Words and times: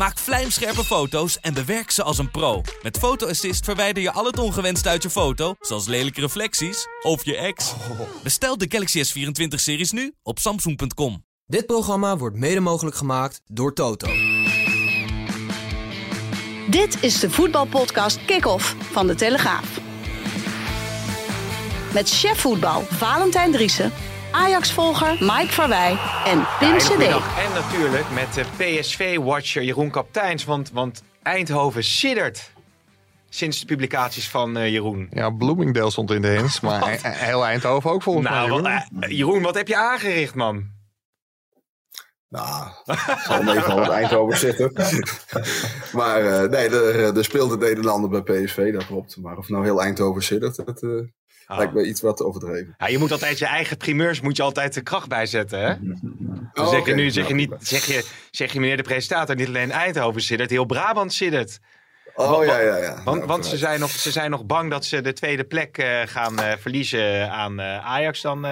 Maak 0.00 0.18
vlijmscherpe 0.18 0.84
foto's 0.84 1.40
en 1.40 1.54
bewerk 1.54 1.90
ze 1.90 2.02
als 2.02 2.18
een 2.18 2.30
pro. 2.30 2.62
Met 2.82 2.98
Photo 2.98 3.28
Assist 3.28 3.64
verwijder 3.64 4.02
je 4.02 4.12
al 4.12 4.24
het 4.24 4.38
ongewenst 4.38 4.86
uit 4.86 5.02
je 5.02 5.10
foto, 5.10 5.54
zoals 5.60 5.86
lelijke 5.86 6.20
reflecties 6.20 6.86
of 7.02 7.24
je 7.24 7.36
ex. 7.36 7.74
Bestel 8.22 8.58
de 8.58 8.66
Galaxy 8.68 9.02
S24-series 9.04 9.90
nu 9.90 10.14
op 10.22 10.38
samsung.com. 10.38 11.24
Dit 11.46 11.66
programma 11.66 12.16
wordt 12.16 12.36
mede 12.36 12.60
mogelijk 12.60 12.96
gemaakt 12.96 13.40
door 13.46 13.74
Toto. 13.74 14.08
Dit 16.70 17.02
is 17.02 17.20
de 17.20 17.30
voetbalpodcast 17.30 18.24
Kick-Off 18.24 18.76
van 18.92 19.06
De 19.06 19.14
Telegraaf. 19.14 19.80
Met 21.92 22.10
chef 22.10 22.40
voetbal 22.40 22.82
Valentijn 22.82 23.52
Driessen, 23.52 23.92
Ajax-volger 24.32 25.16
Mike 25.20 25.52
Verwij 25.52 25.98
en 26.26 26.46
Pim 26.58 26.68
Ja, 26.68 26.76
CD. 26.76 27.00
En 27.38 27.52
natuurlijk 27.54 28.10
met 28.14 28.34
de 28.34 28.44
PSV-watcher 28.56 29.62
Jeroen 29.62 29.90
Kapteins. 29.90 30.44
Want, 30.44 30.70
want 30.72 31.02
Eindhoven 31.22 31.84
siddert 31.84 32.52
sinds 33.28 33.60
de 33.60 33.66
publicaties 33.66 34.28
van 34.28 34.56
eh, 34.56 34.68
Jeroen. 34.72 35.08
Ja, 35.10 35.30
Bloomingdale 35.30 35.90
stond 35.90 36.10
in 36.10 36.22
de 36.22 36.28
hints, 36.28 36.60
maar 36.60 36.98
heel 37.02 37.44
Eindhoven 37.44 37.90
ook 37.90 38.02
volgens 38.02 38.28
Nou, 38.28 38.48
mij. 38.48 38.48
wat, 38.50 38.64
Jeroen. 38.88 39.02
eh, 39.02 39.16
Jeroen, 39.16 39.42
wat 39.42 39.54
heb 39.54 39.68
je 39.68 39.76
aangericht, 39.76 40.34
man? 40.34 40.78
Nou, 42.28 42.68
het 42.84 42.98
zal 43.26 43.40
even 43.54 43.64
aan 43.72 43.78
het 43.78 43.88
Eindhoven 43.88 44.38
zitten. 44.38 44.72
maar 46.00 46.24
eh, 46.42 46.48
nee, 46.50 46.68
er, 46.68 47.16
er 47.16 47.24
speelde 47.24 47.56
Nederlander 47.56 48.22
bij 48.22 48.42
PSV, 48.44 48.72
dat 48.72 48.86
klopt. 48.86 49.16
Maar 49.16 49.36
of 49.36 49.48
nou 49.48 49.64
heel 49.64 49.82
Eindhoven 49.82 50.22
zit, 50.22 50.40
dat 50.40 50.82
eh, 50.82 50.90
Ah. 51.50 51.58
lijkt 51.58 51.72
me 51.72 51.86
iets 51.86 52.00
wat 52.00 52.22
overdreven. 52.22 52.74
Ja, 52.78 52.86
je 52.88 52.98
moet 52.98 53.12
altijd 53.12 53.38
je 53.38 53.46
eigen 53.46 53.76
primeurs 53.76 54.20
moet 54.20 54.36
je 54.36 54.42
altijd 54.42 54.74
de 54.74 54.80
kracht 54.80 55.08
bijzetten, 55.08 55.60
hè? 55.60 55.74
Oh, 56.54 56.68
zeg, 56.68 56.74
je 56.74 56.80
oké. 56.80 56.94
nu, 56.94 57.10
zeg, 57.10 57.28
je 57.28 57.34
Nou, 57.34 57.46
niet, 57.48 57.68
zeg, 57.68 57.84
je, 57.84 58.04
zeg 58.30 58.52
je 58.52 58.60
meneer 58.60 58.76
de 58.76 58.82
presentator, 58.82 59.34
niet 59.34 59.46
alleen 59.46 59.70
Eindhoven 59.70 60.22
siddert, 60.22 60.50
heel 60.50 60.64
Brabant 60.64 61.12
siddert. 61.12 61.58
Oh 62.14 62.44
ja, 62.44 62.58
ja, 62.58 62.76
ja. 62.76 63.02
Want, 63.04 63.16
Nou, 63.16 63.26
want 63.26 63.44
ze, 63.44 63.50
vooruit. 63.50 63.68
zijn 63.68 63.80
nog, 63.80 63.90
ze 63.90 64.10
zijn 64.10 64.30
nog 64.30 64.44
bang 64.44 64.70
dat 64.70 64.84
ze 64.84 65.00
de 65.00 65.12
tweede 65.12 65.44
plek 65.44 65.78
eh, 65.78 66.00
gaan 66.04 66.38
eh, 66.38 66.56
verliezen 66.56 67.30
aan 67.30 67.60
eh, 67.60 67.86
Ajax 67.86 68.20
dan, 68.20 68.46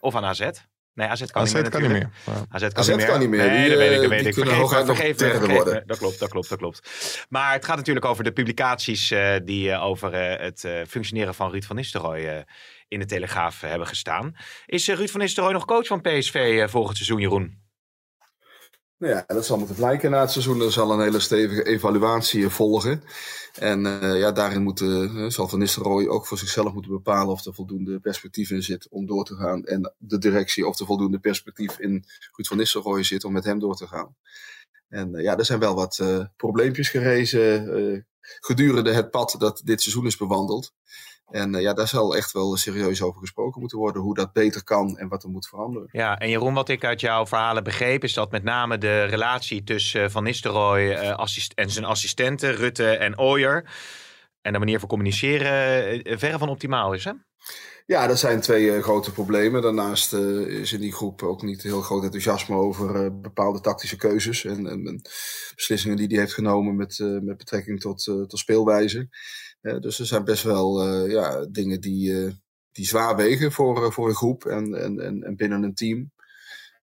of 0.00 0.14
aan 0.14 0.24
AZ. 0.24 0.48
Nee, 0.94 1.08
AZ 1.08 1.24
kan 1.30 1.42
AZ 1.42 1.52
niet 1.52 1.62
meer 1.62 1.70
kan 1.70 1.82
niet 1.82 1.90
meer. 1.90 2.10
Ja. 2.26 2.32
AZ 2.48 2.60
kan, 2.68 2.70
AZ 2.74 2.88
niet 2.88 2.96
meer. 2.96 3.06
kan 3.06 3.20
niet 3.20 3.28
meer. 3.28 3.46
Nee, 3.46 3.60
Die, 3.60 3.68
dat 3.68 3.78
weet 3.78 3.90
ik, 3.90 3.94
dat 3.96 4.04
eh, 4.04 4.08
weet 4.08 4.18
die 4.18 4.28
ik. 4.28 4.34
kunnen 4.34 4.54
Vergeef 4.68 4.86
vergeef 4.86 5.16
vergeef 5.18 5.48
me. 5.48 5.54
worden. 5.54 5.82
Dat 5.86 5.98
klopt, 5.98 6.18
dat 6.18 6.28
klopt, 6.30 6.48
dat 6.48 6.58
klopt. 6.58 6.80
Maar 7.28 7.52
het 7.52 7.64
gaat 7.64 7.76
natuurlijk 7.76 8.06
over 8.06 8.24
de 8.24 8.32
publicaties 8.32 9.10
eh, 9.10 9.34
die 9.44 9.70
eh, 9.70 9.84
over 9.84 10.12
eh, 10.14 10.44
het 10.44 10.64
eh, 10.64 10.80
functioneren 10.88 11.34
van 11.34 11.50
Ruud 11.50 11.64
van 11.64 11.76
Nistelrooy 11.76 12.24
eh, 12.26 12.42
in 12.88 12.98
de 12.98 13.06
Telegraaf 13.06 13.60
hebben 13.60 13.86
gestaan. 13.88 14.36
Is 14.66 14.88
Ruud 14.88 15.08
van 15.10 15.20
Nistelrooy 15.20 15.52
nog 15.52 15.64
coach 15.64 15.86
van 15.86 16.00
PSV 16.00 16.34
eh, 16.34 16.68
volgend 16.68 16.96
seizoen, 16.96 17.20
Jeroen? 17.20 17.61
Nou 19.02 19.14
ja, 19.14 19.24
dat 19.26 19.46
zal 19.46 19.58
moeten 19.58 19.76
blijken 19.76 20.10
na 20.10 20.20
het 20.20 20.30
seizoen. 20.30 20.60
Er 20.60 20.72
zal 20.72 20.92
een 20.92 21.00
hele 21.00 21.20
stevige 21.20 21.64
evaluatie 21.64 22.44
eh, 22.44 22.50
volgen. 22.50 23.02
En 23.58 23.86
eh, 23.86 24.18
ja, 24.18 24.32
daarin 24.32 24.62
moet, 24.62 24.80
eh, 24.80 25.26
zal 25.28 25.48
Van 25.48 25.58
Nistelrooy 25.58 26.06
ook 26.06 26.26
voor 26.26 26.38
zichzelf 26.38 26.72
moeten 26.72 26.92
bepalen 26.92 27.32
of 27.32 27.44
er 27.44 27.54
voldoende 27.54 28.00
perspectief 28.00 28.50
in 28.50 28.62
zit 28.62 28.88
om 28.88 29.06
door 29.06 29.24
te 29.24 29.34
gaan. 29.34 29.64
En 29.64 29.94
de 29.98 30.18
directie 30.18 30.66
of 30.66 30.78
er 30.78 30.86
voldoende 30.86 31.18
perspectief 31.18 31.78
in 31.78 32.04
Ruud 32.32 32.46
van 32.46 32.56
Nistelrooy 32.56 33.02
zit 33.02 33.24
om 33.24 33.32
met 33.32 33.44
hem 33.44 33.58
door 33.58 33.76
te 33.76 33.86
gaan. 33.86 34.16
En 34.88 35.10
ja, 35.12 35.38
er 35.38 35.44
zijn 35.44 35.58
wel 35.58 35.74
wat 35.74 36.02
probleempjes 36.36 36.88
gerezen 36.88 38.06
gedurende 38.20 38.92
het 38.92 39.10
pad 39.10 39.34
dat 39.38 39.60
dit 39.64 39.82
seizoen 39.82 40.06
is 40.06 40.16
bewandeld. 40.16 40.72
En 41.32 41.54
eh, 41.54 41.62
ja, 41.62 41.72
daar 41.72 41.88
zal 41.88 42.16
echt 42.16 42.32
wel 42.32 42.56
serieus 42.56 43.02
over 43.02 43.20
gesproken 43.20 43.60
moeten 43.60 43.78
worden. 43.78 44.02
Hoe 44.02 44.14
dat 44.14 44.32
beter 44.32 44.64
kan 44.64 44.98
en 44.98 45.08
wat 45.08 45.22
er 45.22 45.28
moet 45.28 45.48
veranderen. 45.48 45.88
Ja, 45.92 46.18
en 46.18 46.28
Jeroen, 46.28 46.54
wat 46.54 46.68
ik 46.68 46.84
uit 46.84 47.00
jouw 47.00 47.26
verhalen 47.26 47.64
begreep, 47.64 48.04
is 48.04 48.14
dat 48.14 48.30
met 48.30 48.42
name 48.42 48.78
de 48.78 49.02
relatie 49.02 49.64
tussen 49.64 50.04
eh, 50.04 50.10
Van 50.10 50.22
Nistelrooy 50.22 50.90
eh, 50.90 51.16
assist- 51.16 51.52
en 51.52 51.70
zijn 51.70 51.84
assistenten, 51.84 52.54
Rutte 52.54 52.90
en 52.90 53.18
Ooyer, 53.18 53.70
en 54.40 54.52
de 54.52 54.58
manier 54.58 54.78
van 54.78 54.88
communiceren 54.88 56.18
verre 56.18 56.38
van 56.38 56.48
optimaal 56.48 56.92
is, 56.92 57.04
hè? 57.04 57.12
Ja, 57.86 58.06
dat 58.06 58.18
zijn 58.18 58.40
twee 58.40 58.82
grote 58.82 59.12
problemen. 59.12 59.62
Daarnaast 59.62 60.12
is 60.12 60.72
in 60.72 60.80
die 60.80 60.92
groep 60.92 61.22
ook 61.22 61.42
niet 61.42 61.62
heel 61.62 61.80
groot 61.80 62.02
enthousiasme 62.02 62.56
over 62.56 63.20
bepaalde 63.20 63.60
tactische 63.60 63.96
keuzes 63.96 64.44
en, 64.44 64.66
en, 64.66 64.86
en 64.86 65.00
beslissingen 65.54 65.96
die 65.96 66.06
hij 66.06 66.18
heeft 66.18 66.34
genomen 66.34 66.76
met, 66.76 66.98
met 66.98 67.36
betrekking 67.36 67.80
tot, 67.80 68.04
tot 68.04 68.38
speelwijze. 68.38 69.08
Dus 69.62 69.98
er 69.98 70.06
zijn 70.06 70.24
best 70.24 70.42
wel 70.42 70.82
eh, 70.82 71.10
ja, 71.10 71.46
dingen 71.46 71.80
die, 71.80 72.24
eh, 72.24 72.32
die 72.72 72.86
zwaar 72.86 73.16
wegen 73.16 73.52
voor, 73.52 73.84
eh, 73.84 73.90
voor 73.90 74.08
een 74.08 74.14
groep 74.14 74.44
en, 74.44 74.74
en, 74.74 75.00
en, 75.00 75.22
en 75.22 75.36
binnen 75.36 75.62
een 75.62 75.74
team. 75.74 76.10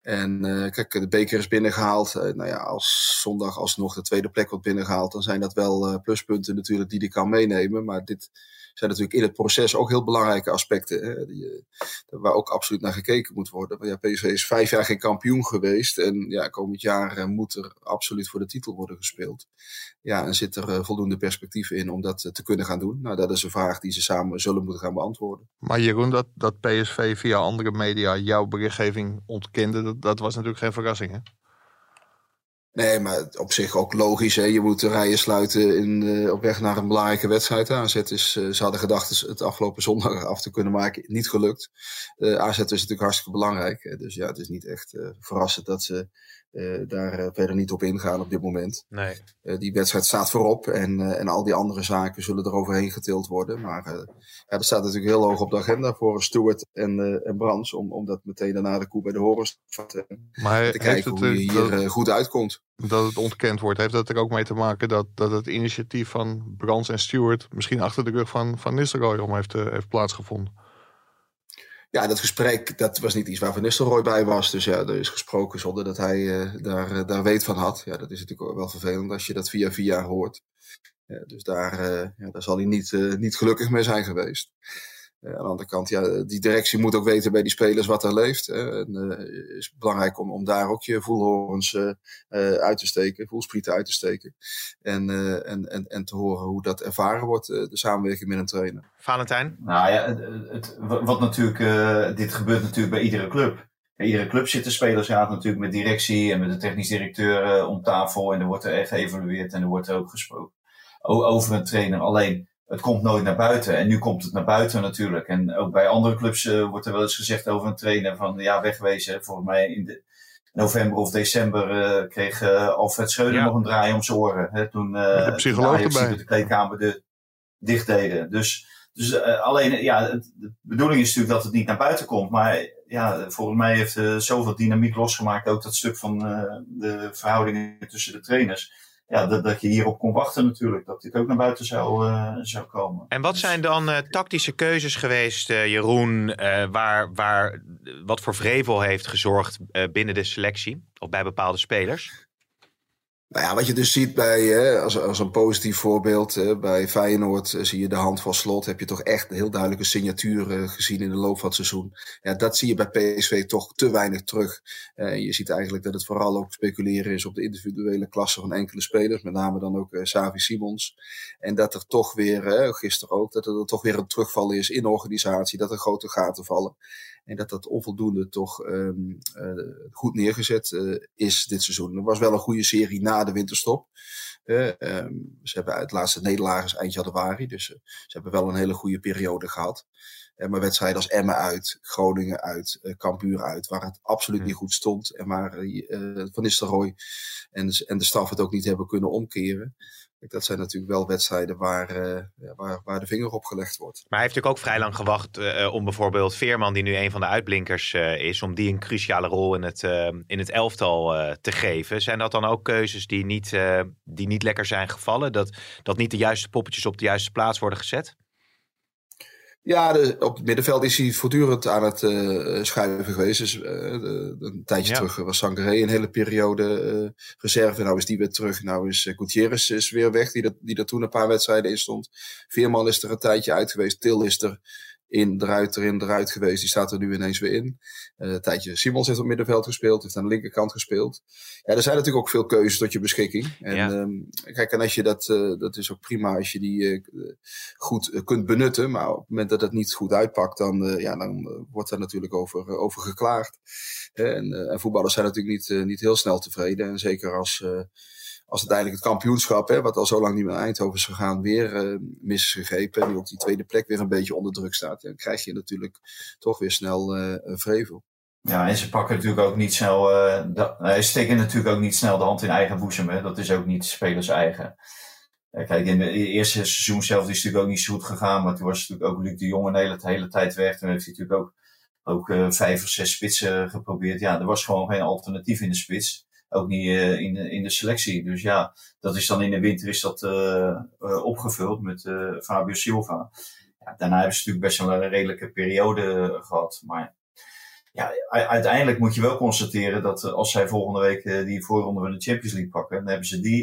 En 0.02 0.40
kijk, 0.70 0.90
de 0.90 1.08
beker 1.08 1.38
is 1.38 1.48
binnengehaald. 1.48 2.14
Eh, 2.14 2.22
nou 2.22 2.48
ja, 2.48 2.56
als 2.56 3.18
zondag 3.22 3.58
alsnog 3.58 3.94
de 3.94 4.02
tweede 4.02 4.28
plek 4.30 4.50
wordt 4.50 4.64
binnengehaald, 4.64 5.12
dan 5.12 5.22
zijn 5.22 5.40
dat 5.40 5.52
wel 5.52 6.00
pluspunten 6.00 6.54
natuurlijk 6.54 6.90
die 6.90 6.98
hij 6.98 7.08
kan 7.08 7.28
meenemen. 7.28 7.84
Maar 7.84 8.04
dit 8.04 8.30
zijn 8.78 8.90
natuurlijk 8.90 9.18
in 9.18 9.22
het 9.22 9.32
proces 9.32 9.74
ook 9.74 9.88
heel 9.88 10.04
belangrijke 10.04 10.50
aspecten. 10.50 11.04
Hè, 11.04 11.26
die, 11.26 11.44
eh, 11.44 12.18
waar 12.20 12.32
ook 12.32 12.48
absoluut 12.48 12.82
naar 12.82 12.92
gekeken 12.92 13.34
moet 13.34 13.48
worden. 13.48 13.78
Want 13.78 13.90
ja, 13.90 14.10
PSV 14.10 14.22
is 14.22 14.46
vijf 14.46 14.70
jaar 14.70 14.84
geen 14.84 14.98
kampioen 14.98 15.46
geweest. 15.46 15.98
En 15.98 16.30
ja, 16.30 16.48
komend 16.48 16.80
jaar 16.80 17.16
eh, 17.16 17.24
moet 17.24 17.54
er 17.54 17.72
absoluut 17.82 18.28
voor 18.28 18.40
de 18.40 18.46
titel 18.46 18.74
worden 18.74 18.96
gespeeld. 18.96 19.46
Ja, 20.00 20.26
en 20.26 20.34
zit 20.34 20.56
er 20.56 20.68
eh, 20.68 20.84
voldoende 20.84 21.16
perspectief 21.16 21.70
in 21.70 21.90
om 21.90 22.00
dat 22.00 22.30
te 22.32 22.42
kunnen 22.42 22.66
gaan 22.66 22.78
doen? 22.78 23.00
Nou, 23.02 23.16
dat 23.16 23.30
is 23.30 23.42
een 23.42 23.50
vraag 23.50 23.78
die 23.78 23.92
ze 23.92 24.02
samen 24.02 24.40
zullen 24.40 24.64
moeten 24.64 24.82
gaan 24.82 24.94
beantwoorden. 24.94 25.48
Maar 25.58 25.80
Jeroen, 25.80 26.10
dat, 26.10 26.26
dat 26.34 26.60
PSV 26.60 27.18
via 27.18 27.36
andere 27.36 27.70
media 27.70 28.16
jouw 28.16 28.46
berichtgeving 28.46 29.22
ontkende, 29.26 29.82
dat, 29.82 30.02
dat 30.02 30.18
was 30.18 30.34
natuurlijk 30.34 30.62
geen 30.62 30.72
verrassing. 30.72 31.10
Hè? 31.10 31.18
Nee, 32.72 33.00
maar 33.00 33.28
op 33.38 33.52
zich 33.52 33.76
ook 33.76 33.92
logisch. 33.92 34.36
Hè? 34.36 34.44
Je 34.44 34.60
moet 34.60 34.80
de 34.80 34.88
rijen 34.88 35.18
sluiten 35.18 35.76
in, 35.76 36.02
eh, 36.02 36.32
op 36.32 36.42
weg 36.42 36.60
naar 36.60 36.76
een 36.76 36.88
belangrijke 36.88 37.28
wedstrijd. 37.28 37.70
AZ 37.70 37.94
is, 37.94 38.36
eh, 38.36 38.50
ze 38.50 38.62
hadden 38.62 38.80
gedacht 38.80 39.20
het 39.20 39.42
afgelopen 39.42 39.82
zondag 39.82 40.24
af 40.24 40.40
te 40.42 40.50
kunnen 40.50 40.72
maken. 40.72 41.04
Niet 41.06 41.28
gelukt. 41.28 41.70
Eh 42.16 42.34
AZ 42.34 42.58
is 42.58 42.70
natuurlijk 42.70 43.00
hartstikke 43.00 43.30
belangrijk. 43.30 43.96
Dus 43.98 44.14
ja, 44.14 44.26
het 44.26 44.38
is 44.38 44.48
niet 44.48 44.66
echt 44.66 44.94
eh, 44.94 45.08
verrassend 45.20 45.66
dat 45.66 45.82
ze 45.82 46.08
daar 46.86 47.18
eh, 47.18 47.28
verder 47.32 47.54
niet 47.54 47.70
op 47.70 47.82
ingaan 47.82 48.20
op 48.20 48.30
dit 48.30 48.42
moment. 48.42 48.84
Nee. 48.88 49.14
Eh, 49.42 49.58
die 49.58 49.72
wedstrijd 49.72 50.04
staat 50.04 50.30
voorop 50.30 50.66
en, 50.66 51.00
eh, 51.00 51.20
en 51.20 51.28
al 51.28 51.44
die 51.44 51.54
andere 51.54 51.82
zaken 51.82 52.22
zullen 52.22 52.44
er 52.44 52.52
overheen 52.52 52.90
getild 52.90 53.26
worden. 53.26 53.60
Maar 53.60 53.86
eh, 53.86 53.92
ja, 54.48 54.56
dat 54.56 54.64
staat 54.64 54.82
natuurlijk 54.82 55.10
heel 55.10 55.22
hoog 55.22 55.40
op 55.40 55.50
de 55.50 55.56
agenda 55.56 55.94
voor 55.94 56.22
Stuart 56.22 56.66
en, 56.72 56.98
eh 56.98 57.28
en 57.28 57.36
Brands. 57.36 57.74
Om, 57.74 57.92
om 57.92 58.04
dat 58.04 58.20
meteen 58.22 58.52
daarna 58.52 58.78
de 58.78 58.88
koe 58.88 59.02
bij 59.02 59.12
de 59.12 59.18
horens 59.18 59.60
te 59.86 60.06
Maar 60.42 60.72
te 60.72 60.78
kijken 60.78 61.10
het, 61.10 61.20
hoe 61.20 61.28
je 61.28 61.46
eh, 61.46 61.54
hier 61.54 61.70
dat, 61.70 61.80
eh, 61.80 61.88
goed 61.88 62.10
uitkomt. 62.10 62.62
dat 62.76 63.06
het 63.06 63.16
ontkend 63.16 63.60
wordt, 63.60 63.78
heeft 63.78 63.92
dat 63.92 64.08
er 64.08 64.16
ook 64.16 64.30
mee 64.30 64.44
te 64.44 64.54
maken 64.54 64.88
dat, 64.88 65.06
dat 65.14 65.30
het 65.30 65.46
initiatief 65.46 66.08
van 66.08 66.54
Brands 66.56 66.88
en 66.88 66.98
Stewart 66.98 67.48
misschien 67.54 67.80
achter 67.80 68.04
de 68.04 68.10
rug 68.10 68.28
van, 68.28 68.58
van 68.58 68.74
Nistelrooy 68.74 69.18
om 69.18 69.34
heeft, 69.34 69.54
eh, 69.54 69.70
heeft 69.70 69.88
plaatsgevonden? 69.88 70.66
Ja, 71.90 72.06
dat 72.06 72.20
gesprek 72.20 72.78
dat 72.78 72.98
was 72.98 73.14
niet 73.14 73.28
iets 73.28 73.40
waar 73.40 73.52
Van 73.52 73.62
Nistelrooy 73.62 74.02
bij 74.02 74.24
was. 74.24 74.50
Dus 74.50 74.64
ja, 74.64 74.78
er 74.78 74.96
is 74.96 75.08
gesproken 75.08 75.60
zonder 75.60 75.84
dat 75.84 75.96
hij 75.96 76.40
eh, 76.40 76.62
daar, 76.62 76.90
eh, 76.90 77.06
daar 77.06 77.22
weet 77.22 77.44
van 77.44 77.56
had. 77.56 77.82
Ja, 77.84 77.96
dat 77.96 78.10
is 78.10 78.20
natuurlijk 78.20 78.56
wel 78.56 78.68
vervelend 78.68 79.10
als 79.10 79.26
je 79.26 79.34
dat 79.34 79.50
via 79.50 79.72
via 79.72 80.02
hoort. 80.02 80.42
Ja, 81.06 81.24
dus 81.26 81.42
daar, 81.42 81.72
eh, 81.78 82.08
ja, 82.16 82.30
daar 82.30 82.42
zal 82.42 82.56
hij 82.56 82.66
niet, 82.66 82.92
niet 83.18 83.36
gelukkig 83.36 83.70
mee 83.70 83.82
zijn 83.82 84.04
geweest. 84.04 84.52
Eh, 85.20 85.30
aan 85.30 85.42
de 85.42 85.48
andere 85.48 85.68
kant, 85.68 85.88
ja, 85.88 86.22
die 86.22 86.40
directie 86.40 86.78
moet 86.78 86.94
ook 86.94 87.04
weten 87.04 87.32
bij 87.32 87.42
die 87.42 87.50
spelers 87.50 87.86
wat 87.86 88.04
er 88.04 88.14
leeft. 88.14 88.46
Hè. 88.46 88.84
En 88.84 88.94
het 88.94 89.48
is 89.58 89.74
belangrijk 89.78 90.18
om, 90.18 90.32
om 90.32 90.44
daar 90.44 90.68
ook 90.68 90.82
je 90.82 91.00
voelhorens 91.00 91.74
eh, 91.74 91.90
eh, 92.28 92.52
uit 92.52 92.78
te 92.78 92.86
steken, 92.86 93.28
voelsprieten 93.28 93.72
uit 93.72 93.86
te 93.86 93.92
steken. 93.92 94.34
En, 94.82 95.10
eh, 95.10 95.50
en, 95.50 95.70
en, 95.70 95.86
en 95.86 96.04
te 96.04 96.16
horen 96.16 96.46
hoe 96.46 96.62
dat 96.62 96.80
ervaren 96.80 97.26
wordt, 97.26 97.48
eh, 97.48 97.56
de 97.56 97.76
samenwerking 97.76 98.28
met 98.28 98.38
een 98.38 98.46
trainer. 98.46 98.84
Valentijn? 98.98 99.56
Nou 99.60 99.92
ja, 99.92 100.06
het, 100.06 100.48
het, 100.50 100.76
wat 100.80 101.20
natuurlijk, 101.20 101.60
eh, 101.60 102.16
dit 102.16 102.34
gebeurt 102.34 102.62
natuurlijk 102.62 102.94
bij 102.94 103.02
iedere 103.02 103.28
club. 103.28 103.66
Bij 103.96 104.06
iedere 104.06 104.26
club 104.26 104.48
zitten 104.48 104.72
spelersraad 104.72 105.30
natuurlijk 105.30 105.62
met 105.62 105.72
directie 105.72 106.32
en 106.32 106.40
met 106.40 106.50
de 106.50 106.56
technisch 106.56 106.88
directeur 106.88 107.42
eh, 107.42 107.68
om 107.68 107.82
tafel. 107.82 108.34
En 108.34 108.40
er 108.40 108.46
wordt 108.46 108.64
er 108.64 108.72
echt 108.72 108.88
geëvalueerd 108.88 109.52
en 109.52 109.62
er 109.62 109.68
wordt 109.68 109.88
er 109.88 109.96
ook 109.96 110.10
gesproken 110.10 110.56
over 111.00 111.54
een 111.54 111.64
trainer. 111.64 112.00
Alleen, 112.00 112.47
het 112.68 112.80
komt 112.80 113.02
nooit 113.02 113.24
naar 113.24 113.36
buiten. 113.36 113.76
En 113.76 113.88
nu 113.88 113.98
komt 113.98 114.24
het 114.24 114.32
naar 114.32 114.44
buiten 114.44 114.82
natuurlijk. 114.82 115.26
En 115.26 115.56
ook 115.56 115.72
bij 115.72 115.88
andere 115.88 116.14
clubs 116.14 116.44
eh, 116.44 116.68
wordt 116.68 116.86
er 116.86 116.92
wel 116.92 117.02
eens 117.02 117.16
gezegd 117.16 117.48
over 117.48 117.68
een 117.68 117.76
trainer 117.76 118.16
van 118.16 118.38
ja, 118.38 118.60
wegwezen. 118.60 119.24
Volgens 119.24 119.46
mij 119.46 119.68
in 119.68 119.84
de 119.84 120.02
november 120.52 120.98
of 120.98 121.10
december 121.10 121.70
eh, 121.70 122.08
kreeg 122.08 122.42
eh, 122.42 122.68
Alfred 122.68 123.10
Schreuder 123.10 123.34
Ja. 123.34 123.44
nog 123.44 123.54
een 123.54 123.62
draai 123.62 123.92
om 123.92 124.02
zijn 124.02 124.18
oren. 124.18 124.48
Hè, 124.52 124.68
toen 124.68 124.96
eh 124.96 125.24
de 125.24 125.34
psycholoog 125.34 125.82
de 126.16 126.24
kleedkamer 126.24 126.78
de, 126.78 127.02
dicht 127.58 127.86
deden. 127.86 128.30
Dus, 128.30 128.66
dus 128.92 129.22
alleen, 129.22 129.82
ja, 129.82 130.08
de 130.10 130.52
bedoeling 130.60 131.00
is 131.00 131.06
natuurlijk 131.06 131.34
dat 131.34 131.44
het 131.44 131.52
niet 131.52 131.66
naar 131.66 131.76
buiten 131.76 132.06
komt. 132.06 132.30
Maar 132.30 132.66
ja, 132.86 133.30
volgens 133.30 133.58
mij 133.58 133.76
heeft 133.76 133.96
uh, 133.96 134.16
zoveel 134.16 134.56
dynamiek 134.56 134.96
losgemaakt. 134.96 135.48
Ook 135.48 135.62
dat 135.62 135.74
stuk 135.74 135.96
van 135.96 136.18
de 136.66 137.08
verhoudingen 137.12 137.88
tussen 137.88 138.12
de 138.12 138.20
trainers 138.20 138.72
ja, 139.08 139.26
dat, 139.26 139.44
dat 139.44 139.60
je 139.60 139.68
hierop 139.68 139.98
kon 139.98 140.12
wachten 140.12 140.44
natuurlijk. 140.44 140.86
Dat 140.86 141.02
dit 141.02 141.14
ook 141.14 141.26
naar 141.26 141.36
buiten 141.36 141.64
zou, 141.64 142.06
uh, 142.06 142.36
zou 142.40 142.66
komen. 142.66 143.06
En 143.08 143.20
wat 143.20 143.36
zijn 143.36 143.60
dan 143.60 143.88
uh, 143.88 143.96
tactische 143.96 144.52
keuzes 144.52 144.96
geweest, 144.96 145.50
uh, 145.50 145.66
Jeroen, 145.66 146.34
waar, 146.70 147.12
waar, 147.12 147.62
wat 148.04 148.20
voor 148.20 148.34
vrevel 148.34 148.80
heeft 148.80 149.06
gezorgd 149.06 149.58
binnen 149.92 150.14
de 150.14 150.24
selectie 150.24 150.84
of 150.98 151.08
bij 151.08 151.22
bepaalde 151.22 151.58
spelers? 151.58 152.27
Nou 153.28 153.46
ja, 153.46 153.54
wat 153.54 153.66
je 153.66 153.72
dus 153.72 153.92
ziet 153.92 154.14
bij, 154.14 154.42
hè, 154.42 154.80
als, 154.80 154.98
als 154.98 155.18
een 155.18 155.30
positief 155.30 155.76
voorbeeld, 155.76 156.34
hè, 156.34 156.58
bij 156.58 156.88
Feyenoord 156.88 157.54
eh, 157.54 157.62
zie 157.62 157.80
je 157.80 157.88
de 157.88 157.94
hand 157.94 158.20
van 158.20 158.34
slot. 158.34 158.66
Heb 158.66 158.80
je 158.80 158.86
toch 158.86 159.02
echt 159.02 159.30
een 159.30 159.36
heel 159.36 159.50
duidelijke 159.50 159.84
signatuur 159.84 160.50
uh, 160.50 160.68
gezien 160.68 161.00
in 161.00 161.10
de 161.10 161.16
loop 161.16 161.38
van 161.38 161.46
het 161.46 161.54
seizoen. 161.54 161.92
Ja, 162.22 162.34
dat 162.34 162.56
zie 162.56 162.68
je 162.68 162.74
bij 162.74 162.88
PSV 162.88 163.44
toch 163.44 163.74
te 163.74 163.90
weinig 163.90 164.22
terug. 164.22 164.60
Uh, 164.96 165.16
je 165.16 165.32
ziet 165.32 165.50
eigenlijk 165.50 165.84
dat 165.84 165.94
het 165.94 166.04
vooral 166.04 166.36
ook 166.36 166.52
speculeren 166.52 167.12
is 167.12 167.26
op 167.26 167.34
de 167.34 167.42
individuele 167.42 168.08
klasse 168.08 168.40
van 168.40 168.52
enkele 168.52 168.80
spelers. 168.80 169.22
Met 169.22 169.32
name 169.32 169.58
dan 169.58 169.76
ook 169.76 169.92
uh, 169.92 170.04
Savi 170.04 170.38
Simons. 170.38 170.96
En 171.38 171.54
dat 171.54 171.74
er 171.74 171.86
toch 171.86 172.14
weer, 172.14 172.74
gisteren 172.74 173.16
ook, 173.16 173.32
dat 173.32 173.46
er 173.46 173.64
toch 173.64 173.82
weer 173.82 173.98
een 173.98 174.06
terugval 174.06 174.52
is 174.52 174.70
in 174.70 174.84
organisatie. 174.84 175.58
Dat 175.58 175.70
er 175.70 175.78
grote 175.78 176.08
gaten 176.08 176.44
vallen. 176.44 176.76
En 177.28 177.36
dat 177.36 177.48
dat 177.48 177.66
onvoldoende 177.66 178.28
toch 178.28 178.66
um, 178.66 179.18
uh, 179.36 179.88
goed 179.90 180.14
neergezet 180.14 180.70
uh, 180.70 180.96
is 181.14 181.44
dit 181.44 181.62
seizoen. 181.62 181.96
Er 181.96 182.02
was 182.02 182.18
wel 182.18 182.32
een 182.32 182.38
goede 182.38 182.64
serie 182.64 183.00
na 183.00 183.24
de 183.24 183.32
winterstop. 183.32 183.86
Uh, 184.44 184.66
um, 184.78 185.38
ze 185.42 185.54
hebben 185.54 185.78
het 185.78 185.92
laatste 185.92 186.20
nederlaag 186.20 186.74
eind 186.74 186.92
januari. 186.92 187.46
Dus 187.46 187.66
ze 187.66 187.78
hebben 188.08 188.32
wel 188.32 188.48
een 188.48 188.54
hele 188.54 188.74
goede 188.74 189.00
periode 189.00 189.48
gehad. 189.48 189.86
maar 190.36 190.60
wedstrijden 190.60 190.96
als 190.96 191.08
Emmen 191.08 191.36
uit, 191.36 191.78
Groningen 191.80 192.40
uit, 192.40 192.78
uh, 192.82 192.94
Cambuur 192.96 193.42
uit, 193.42 193.66
waar 193.66 193.84
het 193.84 193.98
absoluut 194.02 194.44
niet 194.44 194.54
goed 194.54 194.72
stond. 194.72 195.16
En 195.16 195.26
waar 195.26 195.50
Van 196.32 196.42
Nistelrooy 196.42 196.94
en, 197.50 197.70
en 197.86 197.98
de 197.98 198.04
staf 198.04 198.30
het 198.30 198.40
ook 198.40 198.52
niet 198.52 198.64
hebben 198.64 198.86
kunnen 198.86 199.10
omkeren 199.10 199.76
dat 200.20 200.44
zijn 200.44 200.58
natuurlijk 200.58 200.92
wel 200.92 201.06
wedstrijden 201.06 201.56
waar, 201.56 201.96
uh, 201.96 202.20
waar, 202.56 202.80
waar 202.84 203.00
de 203.00 203.06
vinger 203.06 203.28
op 203.28 203.44
gelegd 203.44 203.76
wordt. 203.76 204.04
Maar 204.08 204.18
hij 204.18 204.28
heeft 204.28 204.34
natuurlijk 204.34 204.56
ook 204.56 204.70
vrij 204.70 204.78
lang 204.78 204.96
gewacht 204.96 205.38
uh, 205.38 205.74
om 205.74 205.84
bijvoorbeeld 205.84 206.34
Veerman, 206.34 206.72
die 206.72 206.82
nu 206.82 206.96
een 206.96 207.10
van 207.10 207.20
de 207.20 207.26
uitblinkers 207.26 207.92
uh, 207.92 208.20
is, 208.20 208.42
om 208.42 208.54
die 208.54 208.72
een 208.72 208.78
cruciale 208.78 209.28
rol 209.28 209.54
in 209.54 209.62
het, 209.62 209.82
in 210.26 210.38
het 210.38 210.50
elftal 210.50 211.36
te 211.40 211.52
geven. 211.52 212.02
Zijn 212.02 212.18
dat 212.18 212.30
dan 212.30 212.44
ook 212.44 212.64
keuzes 212.64 213.06
die 213.06 213.24
niet, 213.24 213.58
die 214.04 214.26
niet 214.26 214.42
lekker 214.42 214.66
zijn 214.66 214.88
gevallen? 214.88 215.32
Dat, 215.32 215.56
dat 215.82 215.96
niet 215.96 216.10
de 216.10 216.16
juiste 216.16 216.48
poppetjes 216.48 216.86
op 216.86 216.98
de 216.98 217.04
juiste 217.04 217.30
plaats 217.30 217.58
worden 217.58 217.78
gezet? 217.78 218.16
Ja, 219.68 219.92
de, 219.92 220.16
op 220.18 220.36
het 220.36 220.46
middenveld 220.46 220.84
is 220.84 220.98
hij 220.98 221.12
voortdurend 221.12 221.66
aan 221.66 221.84
het 221.84 222.02
uh, 222.02 222.62
schuiven 222.62 223.14
geweest. 223.14 223.38
Dus, 223.38 223.56
uh, 223.56 223.62
de, 223.62 224.36
een 224.38 224.62
tijdje 224.64 224.92
ja. 224.92 224.96
terug 224.96 225.16
was 225.16 225.38
Sangaré 225.38 225.82
een 225.82 225.88
hele 225.88 226.10
periode 226.10 226.92
uh, 226.92 227.08
reserve. 227.38 227.82
Nou 227.82 227.98
is 227.98 228.06
die 228.06 228.18
weer 228.18 228.28
terug. 228.28 228.62
Nou 228.62 228.88
is 228.88 229.12
Gutierrez 229.16 229.70
is 229.70 229.90
weer 229.90 230.12
weg, 230.12 230.32
die, 230.32 230.42
dat, 230.42 230.54
die 230.60 230.76
er 230.76 230.86
toen 230.86 231.02
een 231.02 231.08
paar 231.08 231.28
wedstrijden 231.28 231.70
in 231.70 231.78
stond. 231.78 232.08
Veerman 232.48 232.88
is 232.88 233.02
er 233.02 233.10
een 233.10 233.18
tijdje 233.18 233.52
uit 233.52 233.70
geweest. 233.70 234.00
Til 234.00 234.22
is 234.22 234.42
er 234.42 234.60
in, 235.08 235.42
eruit, 235.42 235.76
erin, 235.76 236.02
eruit 236.02 236.30
geweest. 236.30 236.60
Die 236.60 236.68
staat 236.68 236.92
er 236.92 236.98
nu 236.98 237.14
ineens 237.14 237.38
weer 237.38 237.52
in. 237.52 237.78
Uh, 238.18 238.32
een 238.32 238.40
tijdje 238.40 238.76
Simons 238.76 239.06
heeft 239.06 239.18
op 239.18 239.26
middenveld 239.26 239.64
gespeeld, 239.64 240.02
heeft 240.02 240.16
aan 240.16 240.22
de 240.22 240.28
linkerkant 240.28 240.72
gespeeld. 240.72 241.22
Ja, 241.62 241.74
er 241.74 241.82
zijn 241.82 241.96
natuurlijk 241.96 242.24
ook 242.24 242.30
veel 242.30 242.46
keuzes 242.46 242.78
tot 242.78 242.92
je 242.92 243.00
beschikking. 243.00 243.56
En 243.60 243.76
ja. 243.76 243.90
um, 243.90 244.28
kijk, 244.52 244.72
en 244.72 244.80
als 244.80 244.94
je 244.94 245.02
dat, 245.02 245.28
uh, 245.28 245.58
dat 245.58 245.76
is 245.76 245.92
ook 245.92 246.00
prima 246.00 246.36
als 246.36 246.52
je 246.52 246.60
die 246.60 246.80
uh, 246.80 247.02
goed 247.76 248.22
kunt 248.24 248.46
benutten. 248.46 248.90
Maar 248.90 249.10
op 249.10 249.18
het 249.18 249.28
moment 249.28 249.50
dat 249.50 249.60
het 249.60 249.72
niet 249.72 249.94
goed 249.94 250.12
uitpakt, 250.12 250.58
dan, 250.58 250.98
ja, 250.98 251.16
dan 251.16 251.66
wordt 251.70 251.90
daar 251.90 251.98
natuurlijk 251.98 252.34
over, 252.34 252.66
over 252.66 253.02
geklaagd. 253.02 253.58
En, 254.12 254.52
en 254.70 254.80
voetballers 254.80 255.14
zijn 255.14 255.26
natuurlijk 255.26 255.68
niet, 255.68 255.84
niet 255.84 256.00
heel 256.00 256.16
snel 256.16 256.38
tevreden. 256.38 256.88
En 256.88 256.98
zeker 256.98 257.38
als 257.38 257.64
als 258.48 258.60
uiteindelijk 258.60 258.98
het 258.98 259.08
kampioenschap, 259.12 259.68
hè, 259.68 259.82
wat 259.82 259.96
al 259.96 260.06
zo 260.06 260.20
lang 260.20 260.34
niet 260.34 260.44
meer 260.44 260.56
Eindhoven 260.56 260.94
is 260.94 261.04
gegaan, 261.04 261.40
weer 261.40 261.84
uh, 261.84 261.98
mis 262.20 262.42
is 262.42 262.52
gegrepen. 262.52 263.02
En 263.02 263.08
nu 263.08 263.16
ook 263.16 263.26
die 263.26 263.38
tweede 263.38 263.64
plek 263.64 263.86
weer 263.86 264.00
een 264.00 264.08
beetje 264.08 264.34
onder 264.34 264.52
druk 264.52 264.74
staat. 264.74 265.00
Dan 265.00 265.16
krijg 265.16 265.44
je 265.44 265.52
natuurlijk 265.52 265.98
toch 266.38 266.58
weer 266.58 266.70
snel 266.70 267.16
uh, 267.16 267.34
vrevel. 267.44 268.04
Ja, 268.40 268.68
en 268.68 268.76
ze 268.76 268.88
pakken 268.88 269.16
natuurlijk 269.16 269.46
ook 269.46 269.56
niet 269.56 269.74
snel. 269.74 270.10
Uh, 270.10 270.44
de, 270.54 270.92
ze 270.94 271.02
steken 271.02 271.36
natuurlijk 271.36 271.74
ook 271.74 271.80
niet 271.80 271.96
snel 271.96 272.18
de 272.18 272.24
hand 272.24 272.42
in 272.42 272.48
eigen 272.48 272.78
boezem. 272.78 273.08
Hè. 273.08 273.22
Dat 273.22 273.38
is 273.38 273.52
ook 273.52 273.66
niet 273.66 273.84
spelers 273.84 274.28
eigen. 274.28 274.74
Kijk, 275.50 275.86
in 275.86 276.00
het 276.00 276.10
eerste 276.10 276.64
seizoen 276.64 277.02
zelf 277.02 277.22
is 277.22 277.26
het 277.26 277.36
natuurlijk 277.36 277.64
ook 277.64 277.70
niet 277.70 277.80
zo 277.80 277.94
goed 277.94 278.04
gegaan. 278.04 278.44
Maar 278.44 278.56
toen 278.56 278.66
was 278.66 278.88
natuurlijk 278.88 279.16
ook 279.18 279.24
Luc 279.24 279.38
de 279.38 279.46
Jong 279.46 279.66
een 279.66 279.74
hele, 279.74 279.98
hele 280.00 280.28
tijd 280.28 280.54
weg. 280.54 280.78
Toen 280.78 280.88
heeft 280.88 281.04
hij 281.04 281.14
natuurlijk 281.14 281.40
ook, 281.40 281.54
ook 282.02 282.54
vijf 282.54 282.82
of 282.82 282.88
zes 282.88 283.12
spitsen 283.12 283.70
geprobeerd. 283.70 284.20
Ja, 284.20 284.40
er 284.40 284.46
was 284.46 284.64
gewoon 284.64 284.88
geen 284.88 285.00
alternatief 285.00 285.60
in 285.60 285.68
de 285.68 285.76
spits 285.76 286.27
ook 286.48 286.68
niet 286.68 286.86
uh, 286.86 287.20
in, 287.20 287.34
de, 287.34 287.50
in 287.50 287.62
de 287.62 287.70
selectie. 287.70 288.24
Dus 288.24 288.42
ja, 288.42 288.74
dat 289.00 289.16
is 289.16 289.26
dan 289.26 289.42
in 289.42 289.50
de 289.50 289.60
winter 289.60 289.88
is 289.88 290.00
dat 290.00 290.22
uh, 290.22 290.80
uh, 291.00 291.24
opgevuld 291.24 291.82
met 291.82 292.00
Fabio 292.40 292.74
Silva. 292.74 293.30
Ja, 293.80 293.94
daarna 293.96 294.16
hebben 294.16 294.34
ze 294.34 294.38
natuurlijk 294.38 294.66
best 294.66 294.78
wel 294.78 294.92
een 294.92 295.08
redelijke 295.08 295.50
periode 295.50 296.38
gehad. 296.40 296.82
Maar 296.86 297.14
ja, 297.92 298.12
uiteindelijk 298.28 298.98
moet 298.98 299.14
je 299.14 299.20
wel 299.20 299.36
constateren 299.36 300.02
dat 300.02 300.24
als 300.24 300.50
zij 300.50 300.68
volgende 300.68 301.00
week 301.00 301.46
die 301.46 301.64
voorronde 301.64 302.00
van 302.00 302.12
de 302.12 302.20
Champions 302.20 302.52
League 302.52 302.70
pakken, 302.70 302.96
dan 302.96 303.08
hebben 303.08 303.26
ze 303.26 303.40
die, 303.40 303.62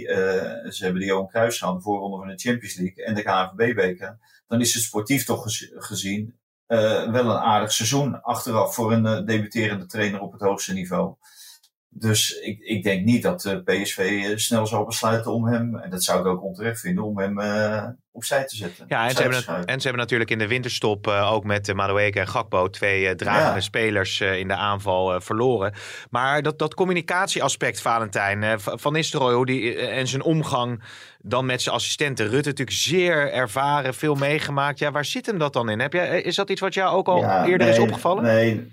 ze 0.70 0.78
hebben 0.80 1.00
die 1.00 1.10
Johan 1.10 1.28
Cruijff 1.28 1.60
de 1.60 1.82
voorronde 1.82 2.18
van 2.18 2.28
de 2.28 2.38
Champions 2.38 2.76
League 2.76 3.06
en 3.06 3.16
de 3.16 3.24
KNVB-beker. 3.24 4.18
Dan 4.48 4.62
is 4.62 4.74
het 4.74 4.84
sportief 4.84 5.26
toch 5.26 5.46
gezien 5.76 6.36
wel 6.68 7.26
een 7.26 7.38
aardig 7.38 7.72
seizoen 7.72 8.22
achteraf 8.22 8.76
voor 8.76 8.92
een 8.92 9.26
debuterende 9.26 9.86
trainer 9.86 10.22
op 10.22 10.32
het 10.32 10.42
hoogste 10.42 10.74
niveau. 10.74 11.16
Dus 11.98 12.40
ik, 12.40 12.60
ik 12.60 12.84
denk 12.84 13.06
niet 13.06 13.24
dat 13.24 13.42
de 13.42 13.64
PSV 13.64 13.98
eh, 13.98 14.38
snel 14.38 14.68
zal 14.68 14.86
besluiten 14.86 15.34
om 15.34 15.46
hem, 15.46 15.76
en 15.76 15.90
dat 15.90 16.04
zou 16.04 16.20
ik 16.20 16.26
ook 16.26 16.44
onterecht 16.44 16.80
vinden, 16.80 17.04
om 17.04 17.20
hem 17.20 17.40
uh, 17.40 17.84
opzij 18.12 18.46
te 18.46 18.56
zetten. 18.56 18.86
Ja, 18.88 19.06
en 19.06 19.16
ze, 19.16 19.22
hebben, 19.22 19.38
het, 19.38 19.48
en 19.48 19.80
ze 19.80 19.88
hebben 19.88 20.02
natuurlijk 20.02 20.32
in 20.32 20.38
de 20.38 20.48
winterstop 20.48 21.08
uh, 21.08 21.32
ook 21.32 21.44
met 21.44 21.68
uh, 21.68 21.76
Madueke 21.76 22.20
en 22.20 22.28
Gakpo 22.28 22.70
twee 22.70 23.04
uh, 23.04 23.12
dragende 23.12 23.56
ja. 23.56 23.60
spelers 23.60 24.22
in 24.22 24.48
de 24.48 24.56
aanval 24.56 25.22
verloren. 25.22 25.74
Maar 26.10 26.42
dat, 26.42 26.60
dat 26.60 26.74
communicatieaspect, 26.74 27.82
Valentijn, 27.82 28.60
van 28.60 28.94
Nistelrooy 28.94 29.46
die, 29.46 29.78
en 29.78 30.08
zijn 30.08 30.24
omgang 30.24 30.84
dan 31.20 31.46
met 31.46 31.62
zijn 31.62 31.76
assistenten. 31.76 32.30
Rutte 32.30 32.50
natuurlijk 32.50 32.78
zeer 32.78 33.32
ervaren, 33.32 33.94
veel 33.94 34.16
meegemaakt. 34.16 34.80
Ja, 34.80 34.92
waar 34.92 35.06
zit 35.06 35.26
hem 35.26 35.38
dat 35.38 35.54
dan 35.54 35.70
in? 35.70 35.80
Heb 35.80 35.94
jij, 35.94 36.22
is 36.22 36.36
dat 36.36 36.50
iets 36.50 36.62
wat 36.62 36.74
jou 36.74 36.96
ook 36.96 37.08
al 37.08 37.20
ja, 37.20 37.46
eerder 37.46 37.68
nee, 37.68 37.76
is 37.76 37.82
opgevallen? 37.82 38.24
Nee, 38.24 38.72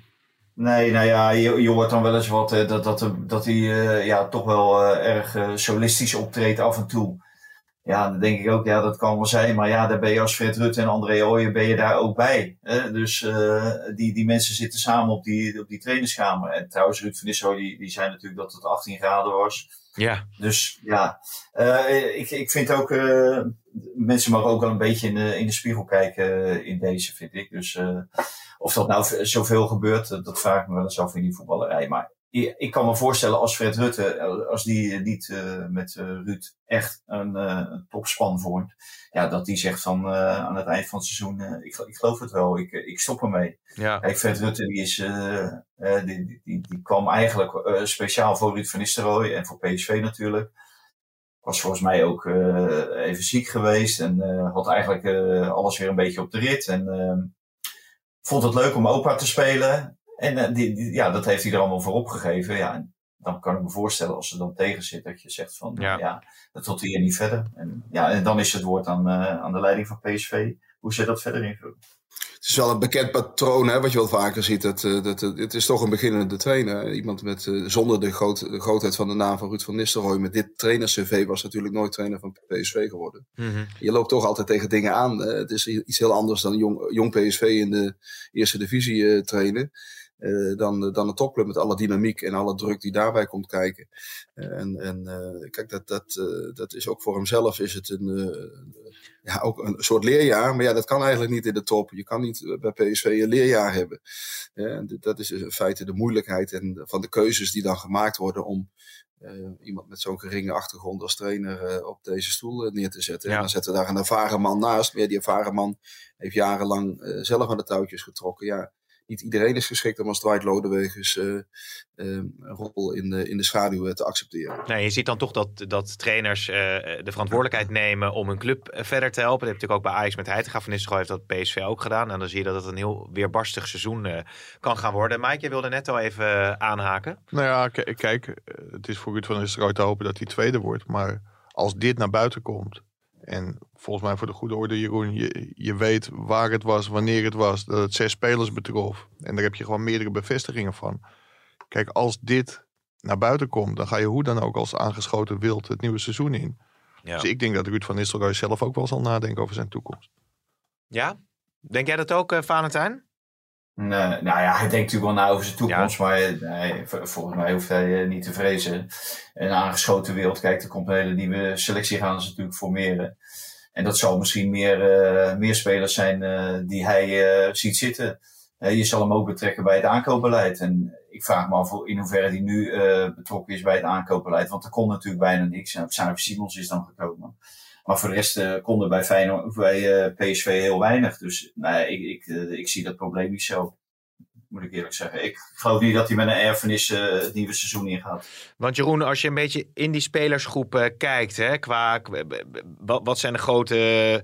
Nee, 0.55 0.91
nou 0.91 1.07
ja, 1.07 1.31
je, 1.31 1.63
je 1.63 1.69
hoort 1.69 1.91
dan 1.91 2.03
wel 2.03 2.15
eens 2.15 2.29
wat 2.29 2.49
dat, 2.49 2.85
dat, 2.85 3.13
dat 3.19 3.45
hij 3.45 3.55
uh, 3.55 4.07
ja, 4.07 4.29
toch 4.29 4.45
wel 4.45 4.83
uh, 4.83 5.07
erg 5.07 5.35
uh, 5.35 5.51
solistisch 5.55 6.15
optreedt 6.15 6.61
af 6.61 6.77
en 6.77 6.87
toe. 6.87 7.31
Ja, 7.85 8.11
dan 8.11 8.21
denk 8.21 8.41
ik 8.41 8.51
ook, 8.51 8.67
ja, 8.67 8.81
dat 8.81 8.97
kan 8.97 9.15
wel 9.15 9.27
zijn. 9.27 9.55
Maar 9.55 9.69
ja, 9.69 9.87
daar 9.87 9.99
ben 9.99 10.11
je 10.11 10.21
als 10.21 10.35
Fred 10.35 10.57
Rutte 10.57 10.81
en 10.81 10.89
André 10.89 11.27
Ooyen 11.27 11.53
ben 11.53 11.69
je 11.69 11.77
daar 11.77 11.97
ook 11.97 12.17
bij. 12.17 12.59
Hè? 12.63 12.93
Dus 12.93 13.27
die, 13.95 14.15
die 14.15 14.25
mensen 14.25 14.55
zitten 14.55 14.79
samen 14.79 15.15
op 15.15 15.25
die, 15.25 15.61
op 15.61 15.69
die 15.69 15.79
trainerskamer. 15.79 16.51
En 16.51 16.69
trouwens, 16.69 17.01
Ruud 17.01 17.17
van 17.17 17.27
Nistelrooy, 17.27 17.59
die, 17.59 17.79
die 17.79 17.91
zei 17.91 18.09
natuurlijk 18.09 18.41
dat 18.41 18.53
het 18.53 18.65
18 18.65 18.97
graden 18.97 19.33
was. 19.33 19.69
Ja. 19.95 20.27
Dus 20.39 20.81
ja, 20.83 21.19
ik, 22.15 22.31
ik 22.31 22.51
vind 22.51 22.71
ook, 22.71 22.91
mensen 23.95 24.33
mogen 24.33 24.51
ook 24.51 24.61
wel 24.61 24.71
een 24.71 24.79
beetje 24.79 25.09
in 25.09 25.15
de, 25.15 25.39
in 25.39 25.47
de 25.47 25.53
spiegel 25.53 25.85
kijken 25.85 26.65
in 26.65 26.79
deze, 26.79 27.15
vind 27.15 27.35
ik. 27.35 27.51
Dus 27.51 27.81
of 28.63 28.73
dat 28.73 28.89
nou 28.89 29.25
zoveel 29.25 29.67
gebeurt, 29.67 30.09
dat 30.09 30.41
vraag 30.41 30.63
ik 30.63 30.69
me 30.69 30.75
wel 30.75 30.83
eens 30.83 30.99
af 30.99 31.15
in 31.15 31.23
die 31.23 31.35
voetballerij. 31.35 31.89
Maar 31.89 32.13
ik 32.33 32.71
kan 32.71 32.87
me 32.87 32.97
voorstellen 32.97 33.41
als 33.41 33.57
Fred 33.57 33.77
Rutte, 33.77 34.21
als 34.51 34.65
die 34.65 35.01
niet 35.01 35.29
uh, 35.29 35.67
met 35.69 35.95
uh, 35.95 36.05
Ruud 36.05 36.55
echt 36.65 37.03
een, 37.07 37.37
uh, 37.37 37.73
topspan 37.89 38.41
vormt, 38.41 38.75
ja, 39.11 39.29
dat 39.29 39.45
die 39.45 39.57
zegt 39.57 39.83
van 39.83 40.07
aan 40.09 40.57
het 40.57 40.67
eind 40.67 40.87
van 40.87 40.99
het 40.99 41.09
seizoen, 41.09 41.63
ik, 41.63 41.77
ik, 41.77 41.97
geloof 41.97 42.21
het 42.21 42.31
wel, 42.31 42.59
ik, 42.59 42.73
ik 42.73 43.01
stop 43.01 43.23
ermee. 43.23 43.59
Ja. 43.75 43.99
Kijk, 43.99 44.19
Fred 44.19 44.39
Rutte 44.39 44.67
die, 44.67 44.81
is, 44.81 44.97
die, 44.97 46.05
die, 46.05 46.41
die, 46.45 46.61
die, 46.61 46.83
kwam 46.83 47.09
eigenlijk 47.09 47.87
speciaal 47.87 48.37
voor 48.37 48.55
Ruud 48.55 48.67
van 48.67 48.79
Nistelrooy 48.81 49.35
en 49.35 49.47
voor 49.47 49.59
PSV 49.59 49.99
natuurlijk. 50.03 50.51
Was 51.41 51.61
volgens 51.61 51.83
mij 51.83 52.05
ook 52.05 52.25
even 52.95 53.23
ziek 53.23 53.49
geweest 53.49 54.01
en 54.01 54.21
had 54.53 54.69
eigenlijk 54.69 55.07
alles 55.49 55.79
weer 55.79 55.89
een 55.89 55.95
beetje 55.95 56.21
op 56.21 56.31
de 56.31 56.39
rit. 56.39 56.67
En 56.67 56.89
ehm, 56.89 57.21
vond 58.23 58.43
het 58.43 58.55
leuk 58.55 58.77
om 58.77 58.89
opa 58.89 59.15
te 59.15 59.27
spelen. 59.27 59.99
En 60.17 60.37
uh, 60.37 60.55
die, 60.55 60.75
die, 60.75 60.93
ja, 60.93 61.11
dat 61.11 61.25
heeft 61.25 61.43
hij 61.43 61.53
er 61.53 61.59
allemaal 61.59 61.81
voor 61.81 61.93
opgegeven. 61.93 62.57
Ja, 62.57 62.75
en 62.75 62.95
dan 63.17 63.41
kan 63.41 63.57
ik 63.57 63.63
me 63.63 63.71
voorstellen 63.71 64.15
als 64.15 64.29
ze 64.29 64.39
dan 64.39 64.55
tegen 64.55 64.83
zit, 64.83 65.05
dat 65.05 65.23
je 65.23 65.31
zegt 65.31 65.57
van 65.57 65.77
ja, 65.81 65.99
ja 65.99 66.23
dat 66.53 66.65
tot 66.65 66.81
hier 66.81 67.01
niet 67.01 67.17
verder. 67.17 67.51
En, 67.55 67.85
ja, 67.91 68.11
en 68.11 68.25
dan 68.25 68.39
is 68.39 68.53
het 68.53 68.63
woord 68.63 68.87
aan, 68.87 69.09
uh, 69.09 69.43
aan 69.43 69.53
de 69.53 69.61
leiding 69.61 69.87
van 69.87 70.01
PSV 70.01 70.53
hoe 70.79 70.95
ze 70.95 71.05
dat 71.05 71.23
verder 71.23 71.45
invullen. 71.45 71.79
Het 72.43 72.51
is 72.51 72.57
wel 72.57 72.71
een 72.71 72.79
bekend 72.79 73.11
patroon, 73.11 73.69
hè, 73.69 73.81
wat 73.81 73.93
je 73.93 73.99
wel 73.99 74.09
vaker 74.09 74.43
ziet. 74.43 74.63
Dat, 74.63 74.81
dat, 74.81 75.05
dat, 75.05 75.21
het 75.21 75.55
is 75.55 75.67
toch 75.67 75.83
een 75.83 75.91
beginnende 75.91 76.37
trainer. 76.37 76.93
Iemand 76.93 77.23
met, 77.23 77.47
uh, 77.47 77.69
zonder 77.69 78.01
de, 78.01 78.13
groot, 78.13 78.51
de 78.51 78.61
grootheid 78.61 78.97
van 78.97 79.09
de 79.09 79.15
naam 79.15 79.39
van 79.39 79.49
Ruud 79.49 79.63
van 79.63 79.77
Nistelrooy. 79.77 80.19
Met 80.19 80.33
dit 80.33 80.59
trainer-cv 80.59 81.27
was 81.27 81.43
natuurlijk 81.43 81.75
nooit 81.75 81.93
trainer 81.93 82.19
van 82.19 82.37
PSV 82.47 82.89
geworden. 82.89 83.27
Mm 83.35 83.51
-hmm. 83.51 83.67
Je 83.79 83.93
loopt 83.93 84.09
toch 84.09 84.25
altijd 84.25 84.47
tegen 84.47 84.69
dingen 84.69 84.95
aan. 84.95 85.19
Het 85.19 85.51
is 85.51 85.67
iets 85.67 85.99
heel 85.99 86.13
anders 86.13 86.43
dan 86.43 86.57
jong, 86.57 86.95
jong 86.95 87.11
PSV 87.11 87.41
in 87.43 87.71
de 87.71 87.95
eerste 88.33 88.59
divisie 88.59 89.03
uh, 89.03 89.21
trainen. 89.21 89.71
uh, 90.19 90.57
dan, 90.57 90.93
dan 90.93 91.09
een 91.09 91.15
topclub 91.15 91.47
met 91.47 91.57
alle 91.57 91.77
dynamiek 91.77 92.21
en 92.21 92.35
alle 92.35 92.55
druk 92.55 92.81
die 92.81 92.93
daarbij 92.93 93.27
komt 93.27 93.47
kijken. 93.47 93.89
en 94.35 94.77
en 94.77 95.05
kijk, 95.51 95.69
dat, 95.69 95.89
dat, 95.89 96.21
dat 96.55 96.75
is 96.75 96.89
ook 96.89 97.03
voor 97.03 97.15
hemzelf 97.15 97.61
is 97.61 97.75
het 97.75 97.91
een, 97.91 98.41
ja, 99.23 99.41
ook 99.41 99.59
een 99.59 99.75
soort 99.83 100.05
leerjaar. 100.05 100.57
Maar 100.57 100.65
ja, 100.65 100.73
dat 100.73 100.85
kan 100.85 101.03
eigenlijk 101.03 101.33
niet 101.33 101.47
in 101.47 101.55
de 101.55 101.63
top. 101.63 101.91
Je 101.91 102.05
kan 102.05 102.21
niet 102.21 102.57
bij 102.61 102.73
PSV 102.73 103.05
een 103.05 103.29
leerjaar 103.29 103.75
hebben. 103.75 104.01
en 104.55 104.97
dat 105.01 105.19
is 105.19 105.31
in 105.31 105.51
feite 105.51 105.85
de 105.85 105.93
moeilijkheid 105.93 106.53
en 106.53 106.83
van 106.85 107.01
de 107.01 107.09
keuzes 107.09 107.53
die 107.53 107.63
dan 107.63 107.77
gemaakt 107.77 108.17
worden 108.17 108.45
om 108.45 108.71
uh, 109.21 109.51
iemand 109.61 109.89
met 109.89 110.01
zo'n 110.01 110.21
geringe 110.21 110.53
achtergrond 110.53 111.03
als 111.03 111.17
trainer 111.17 111.71
uh, 111.71 111.87
op 111.87 112.05
deze 112.05 112.31
stoel 112.31 112.67
uh, 112.67 112.73
neer 112.73 112.91
te 112.91 113.03
zetten. 113.03 113.29
Ja. 113.29 113.35
En 113.35 113.41
dan 113.41 113.51
zetten 113.51 113.73
we 113.73 113.79
daar 113.79 113.89
een 113.89 113.97
ervaren 113.97 114.41
man 114.41 114.59
naast. 114.59 114.95
Maar 114.95 115.09
die 115.09 115.17
ervaren 115.17 115.55
man 115.55 115.79
heeft 116.17 116.35
jarenlang 116.35 116.99
zelf 117.21 117.51
aan 117.51 117.57
de 117.57 117.65
touwtjes 117.65 118.03
getrokken. 118.03 118.47
Ja, 118.47 118.73
niet 119.07 119.21
iedereen 119.21 119.55
is 119.55 119.67
geschikt 119.67 120.01
om 120.01 120.09
als 120.09 120.21
Dwight 120.21 120.45
Lodewegers 120.45 121.17
uh, 121.17 121.25
uh, 121.25 121.43
een 121.97 122.35
rol 122.41 122.93
in 122.93 123.11
de, 123.11 123.29
in 123.29 123.37
de 123.37 123.43
schaduw 123.45 123.87
eh, 123.87 123.93
te 123.93 124.05
accepteren. 124.05 124.61
Nee, 124.67 124.83
je 124.83 124.91
ziet 124.91 125.07
dan 125.07 125.19
toch 125.19 125.31
dat, 125.31 125.65
dat 125.69 125.99
trainers 125.99 126.49
uh, 126.49 126.55
de 126.55 127.11
verantwoordelijkheid 127.11 127.71
nemen 127.71 128.13
om 128.13 128.29
hun 128.29 128.39
club 128.39 128.79
verder 128.81 129.11
te 129.11 129.21
helpen. 129.21 129.47
Dat 129.47 129.49
heb 129.49 129.61
natuurlijk 129.61 129.87
ook 129.87 129.93
bij 129.93 130.01
Ajax 130.03 130.17
met 130.17 130.27
Heitinga 130.27 130.61
van 130.61 130.73
Nistelrooy 130.73 131.05
heeft 131.07 131.27
dat 131.27 131.27
PSV 131.27 131.57
ook 131.57 131.83
gedaan. 131.83 132.11
En 132.11 132.19
dan 132.19 132.29
zie 132.29 132.39
je 132.39 132.45
dat 132.45 132.55
het 132.55 132.65
een 132.65 132.77
heel 132.77 133.11
weerbarstig 133.13 133.69
seizoen 133.69 134.25
kan 134.61 134.79
gaan 134.79 134.93
worden. 134.93 135.21
Mike, 135.21 135.39
je 135.41 135.49
wilde 135.49 135.69
net 135.69 135.89
al 135.89 135.99
even 135.99 136.61
aanhaken. 136.61 137.19
Nou 137.29 137.47
ja, 137.47 137.69
kijk, 137.95 138.35
het 138.71 138.89
is 138.89 138.99
voor 138.99 139.13
Ruud 139.13 139.27
van 139.27 139.41
Nistelrooy 139.41 139.73
te 139.73 139.83
hopen 139.83 140.05
dat 140.05 140.19
hij 140.19 140.27
tweede 140.27 140.59
wordt. 140.59 140.87
Maar 140.87 141.23
als 141.49 141.75
dit 141.75 141.99
naar 141.99 142.11
buiten 142.11 142.43
komt 142.43 142.83
en 143.25 143.59
volgens 143.75 144.07
mij 144.07 144.17
voor 144.17 144.27
de 144.27 144.33
goede 144.33 144.57
orde, 144.57 144.81
Jeroen, 144.81 145.15
je, 145.15 145.53
je 145.55 145.75
weet 145.75 146.09
waar 146.13 146.51
het 146.51 146.63
was, 146.63 146.89
wanneer 146.89 147.25
het 147.25 147.35
was, 147.35 147.65
dat 147.65 147.79
het 147.79 147.95
zes 147.95 148.11
spelers 148.11 148.53
betrof. 148.53 149.09
En 149.21 149.35
daar 149.35 149.45
heb 149.45 149.55
je 149.55 149.65
gewoon 149.65 149.85
meerdere 149.85 150.11
bevestigingen 150.11 150.75
van. 150.75 151.01
Kijk, 151.69 151.89
als 151.89 152.19
dit 152.21 152.67
naar 153.01 153.19
buiten 153.19 153.49
komt, 153.49 153.77
dan 153.77 153.87
ga 153.87 153.97
je 153.97 154.07
hoe 154.07 154.23
dan 154.23 154.41
ook 154.41 154.57
als 154.57 154.77
aangeschoten 154.77 155.39
wild 155.39 155.69
het 155.69 155.81
nieuwe 155.81 155.99
seizoen 155.99 156.35
in. 156.35 156.59
Ja. 157.03 157.15
Dus 157.15 157.31
ik 157.31 157.39
denk 157.39 157.55
dat 157.55 157.67
Ruud 157.67 157.85
van 157.85 157.95
Nistelrooy 157.97 158.33
zelf 158.33 158.63
ook 158.63 158.75
wel 158.75 158.87
zal 158.87 159.01
nadenken 159.01 159.43
over 159.43 159.55
zijn 159.55 159.69
toekomst. 159.69 160.11
Ja? 160.87 161.21
Denk 161.61 161.87
jij 161.87 161.97
dat 161.97 162.13
ook, 162.13 162.33
uh, 162.33 162.43
Valentijn? 162.43 163.05
Nee, 163.89 164.23
nou 164.23 164.41
ja, 164.41 164.53
hij 164.53 164.69
denkt 164.69 164.93
natuurlijk 164.93 165.15
wel 165.15 165.25
na 165.25 165.29
over 165.29 165.45
zijn 165.45 165.57
toekomst, 165.57 165.99
maar 165.99 166.19
nee, 166.41 166.83
volgens 166.87 167.37
mij 167.37 167.53
hoeft 167.53 167.69
hij 167.69 168.03
eh, 168.03 168.09
niet 168.09 168.23
te 168.23 168.33
vrezen. 168.33 168.87
Een 169.35 169.51
aangeschoten 169.51 170.15
wereld, 170.15 170.41
kijk, 170.41 170.63
er 170.63 170.69
komt 170.69 170.89
een 170.89 170.95
hele 170.95 171.15
nieuwe 171.15 171.57
selectie 171.57 171.99
gaan 171.99 172.21
ze 172.21 172.29
natuurlijk 172.29 172.57
formeren. 172.57 173.17
En 173.73 173.85
dat 173.85 173.99
zal 173.99 174.19
misschien 174.19 174.51
meer, 174.51 175.05
uh, 175.31 175.37
meer 175.37 175.55
spelers 175.55 175.95
zijn 175.95 176.23
uh, 176.23 176.59
die 176.67 176.87
hij 176.87 177.09
uh, 177.47 177.53
ziet 177.53 177.77
zitten. 177.77 178.19
je 178.59 178.85
zal 178.85 179.01
hem 179.01 179.13
ook 179.13 179.27
betrekken 179.27 179.65
bij 179.65 179.77
het 179.77 179.85
aankoopbeleid. 179.85 180.61
En 180.61 180.99
ik 181.11 181.25
vraag 181.25 181.49
me 181.49 181.55
af 181.55 181.73
in 181.85 181.99
hoeverre 181.99 182.29
hij 182.29 182.41
nu 182.41 182.73
betrokken 183.17 183.55
is 183.55 183.63
bij 183.63 183.75
het 183.75 183.85
aankoopbeleid. 183.85 184.49
Want 184.49 184.65
er 184.65 184.71
kon 184.71 184.89
natuurlijk 184.89 185.23
bijna 185.23 185.45
niks. 185.45 185.75
En 185.75 185.89
Xavier 185.89 186.19
Simons 186.19 186.57
is 186.57 186.69
dan 186.69 186.85
gekomen. 186.85 187.37
Maar 187.85 187.99
voor 187.99 188.09
de 188.09 188.15
rest 188.15 188.39
uh, 188.39 188.55
kon 188.63 188.83
er 188.83 188.89
bij, 188.89 189.05
Feyenoord, 189.05 189.55
bij 189.55 190.07
uh, 190.07 190.15
PSV 190.15 190.45
heel 190.45 190.79
weinig. 190.79 191.19
Dus 191.19 191.53
nou, 191.55 191.83
ik, 191.83 192.01
ik, 192.01 192.27
uh, 192.27 192.59
ik 192.59 192.69
zie 192.69 192.85
dat 192.85 192.97
probleem 192.97 193.31
niet 193.31 193.43
zo. 193.43 193.77
Moet 194.49 194.63
ik 194.63 194.73
eerlijk 194.73 194.95
zeggen. 194.95 195.25
Ik 195.25 195.39
geloof 195.55 195.81
niet 195.81 195.95
dat 195.95 196.09
hij 196.09 196.17
met 196.17 196.27
een 196.27 196.33
erfenis 196.33 196.89
het 196.89 197.35
nieuwe 197.35 197.53
seizoen 197.53 197.89
ingaat. 197.89 198.29
Want 198.57 198.77
Jeroen, 198.77 199.03
als 199.03 199.21
je 199.21 199.29
een 199.29 199.35
beetje 199.35 199.67
in 199.75 199.93
die 199.93 200.01
spelersgroep 200.01 200.93
kijkt, 200.99 201.37
hè, 201.37 201.59
qua, 201.59 202.03
wat 202.79 203.19
zijn 203.19 203.33
de 203.33 203.39
grote 203.39 204.23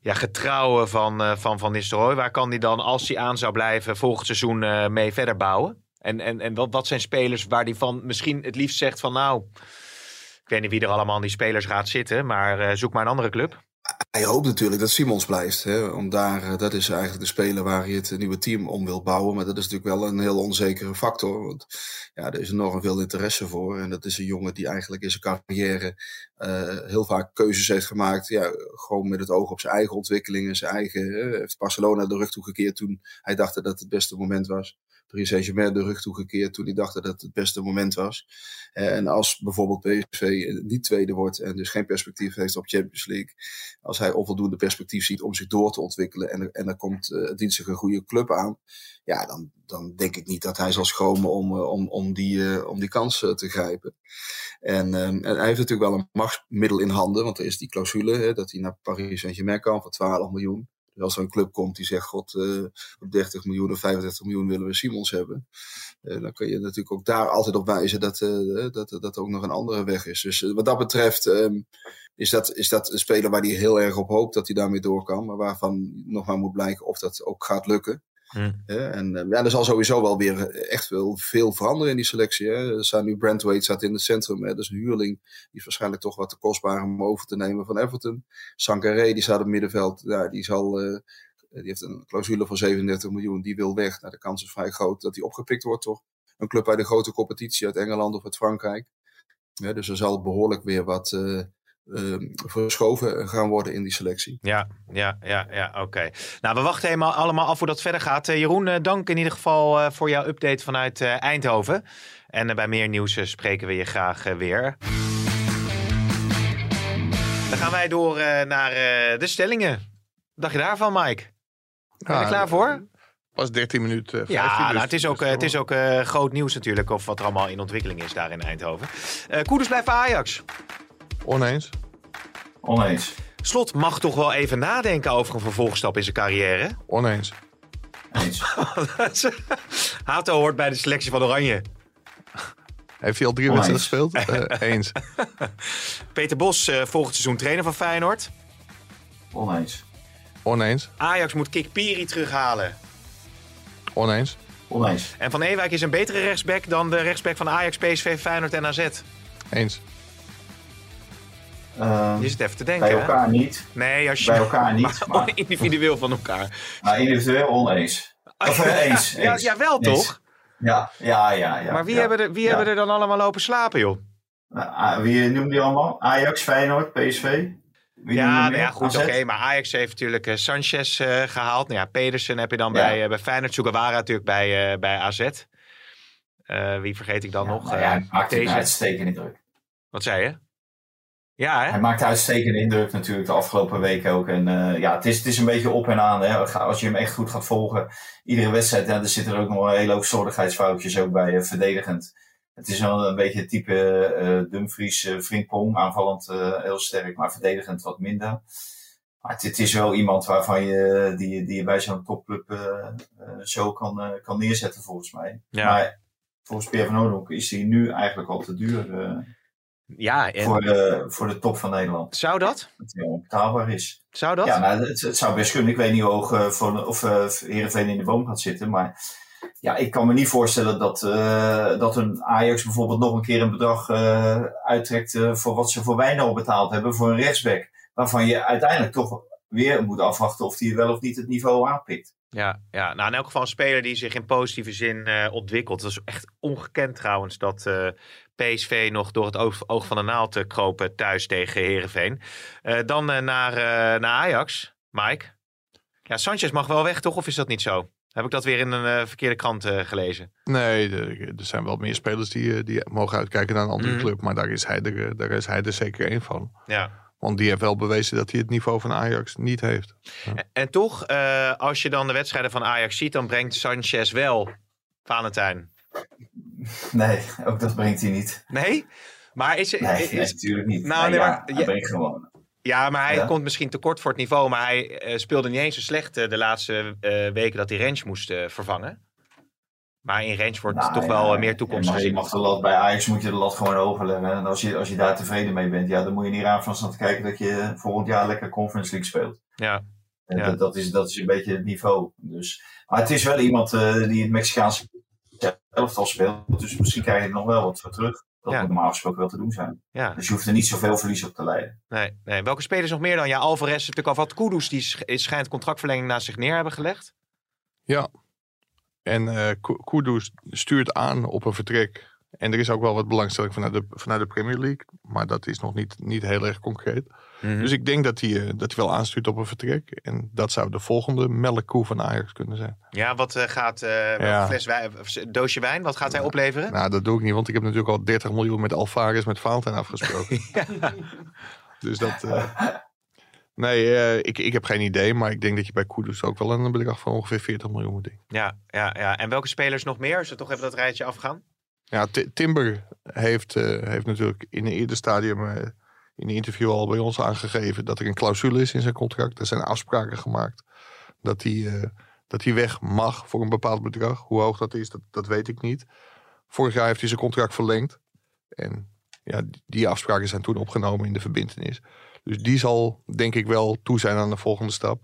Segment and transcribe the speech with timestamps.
[0.00, 2.14] ja, getrouwen van Van, van Nistelrooy?
[2.14, 5.84] Waar kan hij dan, als hij aan zou blijven, volgend seizoen mee verder bouwen?
[5.98, 9.12] En, en, en wat, wat zijn spelers waar hij van misschien het liefst zegt van
[9.12, 9.42] nou
[10.46, 13.08] ik weet niet wie er allemaal in die spelersraad zitten, maar uh, zoek maar een
[13.08, 13.64] andere club.
[14.10, 15.64] Hij hoopt natuurlijk dat Simons blijft.
[15.64, 16.08] Hè?
[16.08, 19.34] Daar, eh, dat is eigenlijk de speler waar hij het nieuwe team om wil bouwen.
[19.34, 21.46] Maar dat is natuurlijk wel een heel onzekere factor.
[21.46, 21.66] Want
[22.14, 23.78] ja, er is enorm veel interesse voor.
[23.78, 25.94] En dat is een jongen die eigenlijk in zijn carrière
[26.38, 28.28] uh, heel vaak keuzes heeft gemaakt.
[28.28, 30.56] Ja, gewoon met het oog op zijn eigen ontwikkelingen.
[30.56, 34.46] Zijn eigen, heeft Barcelona de rug toegekeerd toen hij dacht dat het het beste moment
[34.46, 34.78] was.
[35.06, 38.26] Paris Saint-Germain de rug toegekeerd toen hij dacht dat het het beste moment was.
[38.72, 43.06] Eh, en als bijvoorbeeld PSV niet tweede wordt en dus geen perspectief heeft op Champions
[43.06, 43.34] League,
[43.80, 47.34] als hij onvoldoende perspectief ziet om zich door te ontwikkelen en en er komt uh,
[47.34, 48.58] dienstig een goede club aan,
[49.04, 52.68] ja, dan, dan denk ik niet dat hij zal schromen om, uh, om, om, die,
[52.68, 53.94] om die kans te grijpen.
[54.60, 58.16] En, en, hij heeft natuurlijk wel een machtsmiddel in handen, want er is die clausule
[58.16, 60.68] hè, dat hij naar Paris Saint-Germain kan voor 12 miljoen.
[60.98, 62.64] Als er een club komt die zegt, god, uh,
[62.98, 65.46] op 30 miljoen of 35 miljoen willen we Simons hebben.
[66.02, 69.22] Uh, dan kun je natuurlijk ook daar altijd op wijzen dat, uh, dat, dat er
[69.22, 70.20] ook nog een andere weg is.
[70.20, 71.66] Dus wat dat betreft um,
[72.14, 74.80] is, dat, is dat een speler waar hij heel erg op hoopt dat hij daarmee
[74.80, 75.24] door kan.
[75.24, 78.02] Maar waarvan nog maar moet blijken of dat ook gaat lukken.
[78.26, 78.62] Hmm.
[78.66, 82.48] en ehm, ja, er zal sowieso wel weer echt wel veel veranderen in die selectie.
[82.48, 82.76] Hè.
[82.76, 83.16] Er staat nu
[83.60, 84.42] staat in het centrum.
[84.42, 84.48] Hè.
[84.48, 85.20] Dat is een huurling.
[85.22, 88.24] Die is waarschijnlijk toch wat te kostbaar om over te nemen van Everton.
[88.56, 90.02] Sankaré, die staat op middenveld.
[90.04, 90.98] Ja, die, zal, uh,
[91.50, 93.42] die heeft een clausule van 37 miljoen.
[93.42, 94.00] Die wil weg.
[94.00, 96.02] Nou, de kans is vrij groot dat hij opgepikt wordt toch.
[96.36, 98.86] Een club uit de grote competitie uit Engeland of uit Frankrijk.
[99.54, 101.42] Dus er zal behoorlijk weer wat, uh,
[101.86, 102.16] uh,
[102.46, 104.38] verschoven gaan worden in die selectie.
[104.40, 106.10] Ja, ja, ja, ja oké.
[106.40, 108.28] Nou, we wachten helemaal allemaal af hoe dat verder gaat.
[108.28, 111.84] Uh, Jeroen, uh, dank in ieder geval uh, voor jouw update vanuit Eindhoven.
[112.26, 114.76] En bij meer nieuws spreken we je graag weer.
[117.48, 118.16] Dan gaan wij door
[118.46, 118.70] naar
[119.18, 119.70] de stellingen.
[119.70, 119.80] Wat
[120.34, 121.22] dacht je daarvan, Mike?
[121.98, 122.86] Ben je er klaar voor?
[123.34, 124.26] Pas 13 minuten.
[124.26, 126.90] 15 ja, dus nou, het is ook, het is ook groot nieuws natuurlijk.
[126.90, 128.88] Of wat er allemaal in ontwikkeling is daar in Eindhoven.
[129.42, 130.42] Koeders blijft bij Ajax.
[131.26, 131.70] Oneens.
[132.60, 133.14] Oneens.
[133.42, 136.70] Slot mag toch wel even nadenken over een vervolgstap in zijn carrière?
[136.86, 137.32] Oneens.
[138.12, 138.42] Eens.
[140.04, 141.62] Hato hoort bij de selectie van Oranje.
[142.98, 144.14] Heeft hij al drie wedstrijden gespeeld?
[144.14, 144.92] Uh, eens.
[146.12, 148.30] Peter Bos, uh, volgend seizoen trainer van Feyenoord.
[149.32, 149.84] Oneens.
[150.42, 150.88] Oneens.
[150.96, 152.76] Ajax moet Kikpiri terughalen.
[153.92, 154.36] Oneens.
[154.68, 155.14] Oneens.
[155.18, 158.66] En Van Ewijk is een betere rechtsback dan de rechtsback van Ajax, PSV, Feyenoord en
[158.66, 158.88] AZ.
[159.50, 159.80] Eens.
[161.80, 162.88] Uh, je zit even te denken.
[162.88, 163.30] Bij elkaar hè?
[163.30, 163.64] niet.
[163.72, 164.30] Nee, als je.
[164.30, 164.82] Bij elkaar niet.
[164.82, 166.78] Maar, maar individueel van elkaar.
[166.80, 168.16] Maar individueel oneens.
[168.38, 169.42] Of uh, eens, eens.
[169.42, 170.06] Ja, ja, wel eens.
[170.06, 170.20] toch?
[170.58, 171.58] Ja, ja, ja.
[171.58, 173.98] ja maar wie, ja, hebben, er, wie hebben er dan allemaal lopen slapen, joh?
[174.50, 176.00] Uh, wie noemde je allemaal?
[176.00, 177.46] Ajax, Feyenoord, PSV?
[177.94, 179.24] Wie Ja, nou ja, goed, oké.
[179.24, 181.68] maar Ajax heeft natuurlijk eh, Sanchez eh, gehaald.
[181.68, 183.54] Nou ja, Pedersen heb je dan bij, eh, bij Feyenoord.
[183.54, 185.28] Sugawara natuurlijk bij, eh, bij AZ.
[186.42, 187.64] Eh, wie vergeet ik dan nog?
[187.64, 188.54] nou Eh, ja, hij maakt deze.
[188.54, 189.42] uitstekende indruk.
[189.90, 190.38] Wat zei je?
[191.36, 191.70] Ja, hè?
[191.70, 194.28] Hij maakt uitstekende indruk natuurlijk de afgelopen weken ook.
[194.28, 196.20] En eh, ja, het is, het is een beetje op en aan.
[196.22, 196.36] Hè.
[196.58, 197.88] Als je hem echt goed gaat volgen,
[198.24, 201.42] iedere wedstrijd, ja, er zitten er ook nog een hele hoop slordigheidsfoutjes ook bij, eh,
[201.42, 202.12] verdedigend.
[202.54, 206.26] Het is wel een beetje het type eh Dumfries, eh Frimpong, aanvallend
[206.62, 208.40] heel sterk, maar verdedigend wat minder.
[209.20, 212.58] Maar het, het is wel iemand waarvan je, die, die je bij zo'n topclub
[213.42, 215.40] zo kan, kan neerzetten volgens mij.
[215.48, 215.64] Ja.
[215.64, 216.00] Maar
[216.42, 218.86] volgens Pierre van Oudonk is hij nu eigenlijk al te duur
[219.86, 222.16] Ja, en voor, de, voor de top van Nederland.
[222.16, 222.68] zou dat?
[222.76, 224.04] Dat hij onbetaalbaar is.
[224.10, 224.46] Zou dat?
[224.46, 225.70] Ja, nou, het, het zou best kunnen.
[225.70, 227.00] Ik weet niet hoe hoog eh, voor, of
[227.40, 228.70] Heerenveen in de boom gaat zitten.
[228.70, 229.00] Maar
[229.60, 233.42] ja, ik kan me niet voorstellen dat, eh, dat een Ajax bijvoorbeeld nog een keer
[233.42, 233.90] een bedrag
[234.64, 237.70] uittrekt voor wat ze voor Wijnal betaald hebben voor een rechtsback.
[237.94, 242.15] Waarvan je uiteindelijk toch weer moet afwachten of hij wel of niet het niveau aanpikt.
[242.30, 245.80] Ja, ja, nou in elk geval een speler die zich in positieve zin eh, ontwikkelt.
[245.82, 247.88] Dat is echt ongekend trouwens dat eh,
[248.34, 252.20] PSV nog door het oog, oog van de naald eh, kropen thuis tegen Herenveen.
[252.86, 255.24] dan eh, naar, eh, naar Ajax, Mike.
[256.02, 257.90] Ja, Sanchez mag wel weg toch, of is dat niet zo?
[258.12, 260.32] Heb ik dat weer in een verkeerde krant gelezen?
[260.44, 264.00] Nee, er zijn wel meer spelers die, die mogen uitkijken naar een andere Mhm.
[264.00, 264.20] club.
[264.20, 266.50] Maar daar is, hij er, daar is hij er zeker één van.
[266.66, 267.05] Ja.
[267.18, 269.94] Want die heeft wel bewezen dat hij het niveau van Ajax niet heeft.
[270.34, 274.10] En, en toch, eh, als je dan de wedstrijden van Ajax ziet, dan brengt Sanchez
[274.12, 274.50] wel
[275.02, 275.70] Valentijn.
[276.92, 278.44] Nee, ook dat brengt hij niet.
[278.48, 278.86] Nee?
[279.32, 280.84] Maar is, Nee, is, nee, natuurlijk niet.
[280.84, 282.30] Nou, Nee, nee, ja, maar- hij ja- gewoon.
[282.62, 283.26] Ja, maar hij Ja.
[283.26, 284.48] komt misschien tekort voor het niveau.
[284.48, 287.78] Maar hij eh, speelde niet eens zo slecht eh, de laatste eh, weken dat hij
[287.78, 289.05] Range moest eh, vervangen.
[290.06, 292.14] Maar in Range wordt Nou, toch ja, wel meer toekomst maar je gezien.
[292.16, 294.32] mag de lat, bij Ajax moet je de lat gewoon hoog leggen.
[294.32, 296.62] En als je, als je daar tevreden mee bent, ja, dan moet je niet raar
[296.64, 299.40] van staan te kijken dat je volgend jaar lekker Conference League speelt.
[299.54, 299.82] Ja,
[300.26, 300.44] En Ja.
[300.46, 302.10] dat, dat, is, dat is een beetje het niveau.
[302.16, 304.88] Dus, maar het is wel iemand eh, die het Mexicaanse
[305.70, 306.60] elftal speelt.
[306.60, 308.24] Dus misschien krijg je er nog wel wat voor terug.
[308.40, 308.60] Dat Ja.
[308.60, 309.82] moet normaal gesproken wel te doen zijn.
[309.90, 310.14] ja.
[310.14, 311.82] Dus je hoeft er niet zoveel verlies op te leiden.
[311.88, 312.42] Nee, nee.
[312.42, 313.28] Welke spelers nog meer dan?
[313.28, 314.34] Ja, Alvarez natuurlijk al wat.
[314.34, 317.14] Kudus, die sch- schijnt contractverlenging naast zich neer hebben gelegd.
[317.82, 318.08] Ja.
[319.06, 322.14] En Kudus stuurt aan op een vertrek.
[322.38, 324.84] En er is ook wel wat belangstelling vanuit de, vanuit de Premier League.
[325.02, 327.04] Maar dat is nog niet, niet heel erg concreet.
[327.40, 329.90] Dus ik denk dat hij, eh, dat hij wel aanstuurt op een vertrek.
[329.90, 332.76] En dat zou de volgende melkkoe van Ajax kunnen zijn.
[332.90, 334.46] Ja, wat eh, gaat welke Ja.
[334.46, 336.72] fles wijn, of doosje wijn, wat gaat hij opleveren?
[336.72, 339.38] Nou, dat doe ik niet, want ik heb natuurlijk al 30 miljoen met Alvarez met
[339.38, 340.40] Valentijn afgesproken.
[341.78, 342.24] Dus dat.
[343.56, 345.14] Nee, eh, ik, ik heb geen idee.
[345.14, 347.92] Maar ik denk dat je bij Kudus ook wel een bedrag van ongeveer 40 miljoen
[347.92, 348.24] moet denken.
[348.28, 349.16] Ja, ja, ja.
[349.16, 350.18] En welke spelers nog meer?
[350.18, 351.42] Als we toch even dat rijtje afgaan.
[351.84, 355.62] Ja, Ti- Timber heeft, eh, heeft natuurlijk in een eerder stadium eh,
[356.16, 359.38] in een interview al bij ons aangegeven dat er een clausule is in zijn contract.
[359.38, 360.64] Er zijn afspraken gemaakt
[361.22, 361.90] dat hij,
[362.26, 364.20] dat hij weg mag voor een bepaald bedrag.
[364.20, 365.86] Hoe hoog dat is, dat, dat weet ik niet.
[366.48, 367.98] Vorig jaar heeft hij zijn contract verlengd.
[368.48, 368.95] En
[369.32, 371.82] ja, die- afspraken zijn toen opgenomen in de verbindenis.
[372.24, 375.00] Dus die zal denk ik wel toe zijn aan de volgende stap.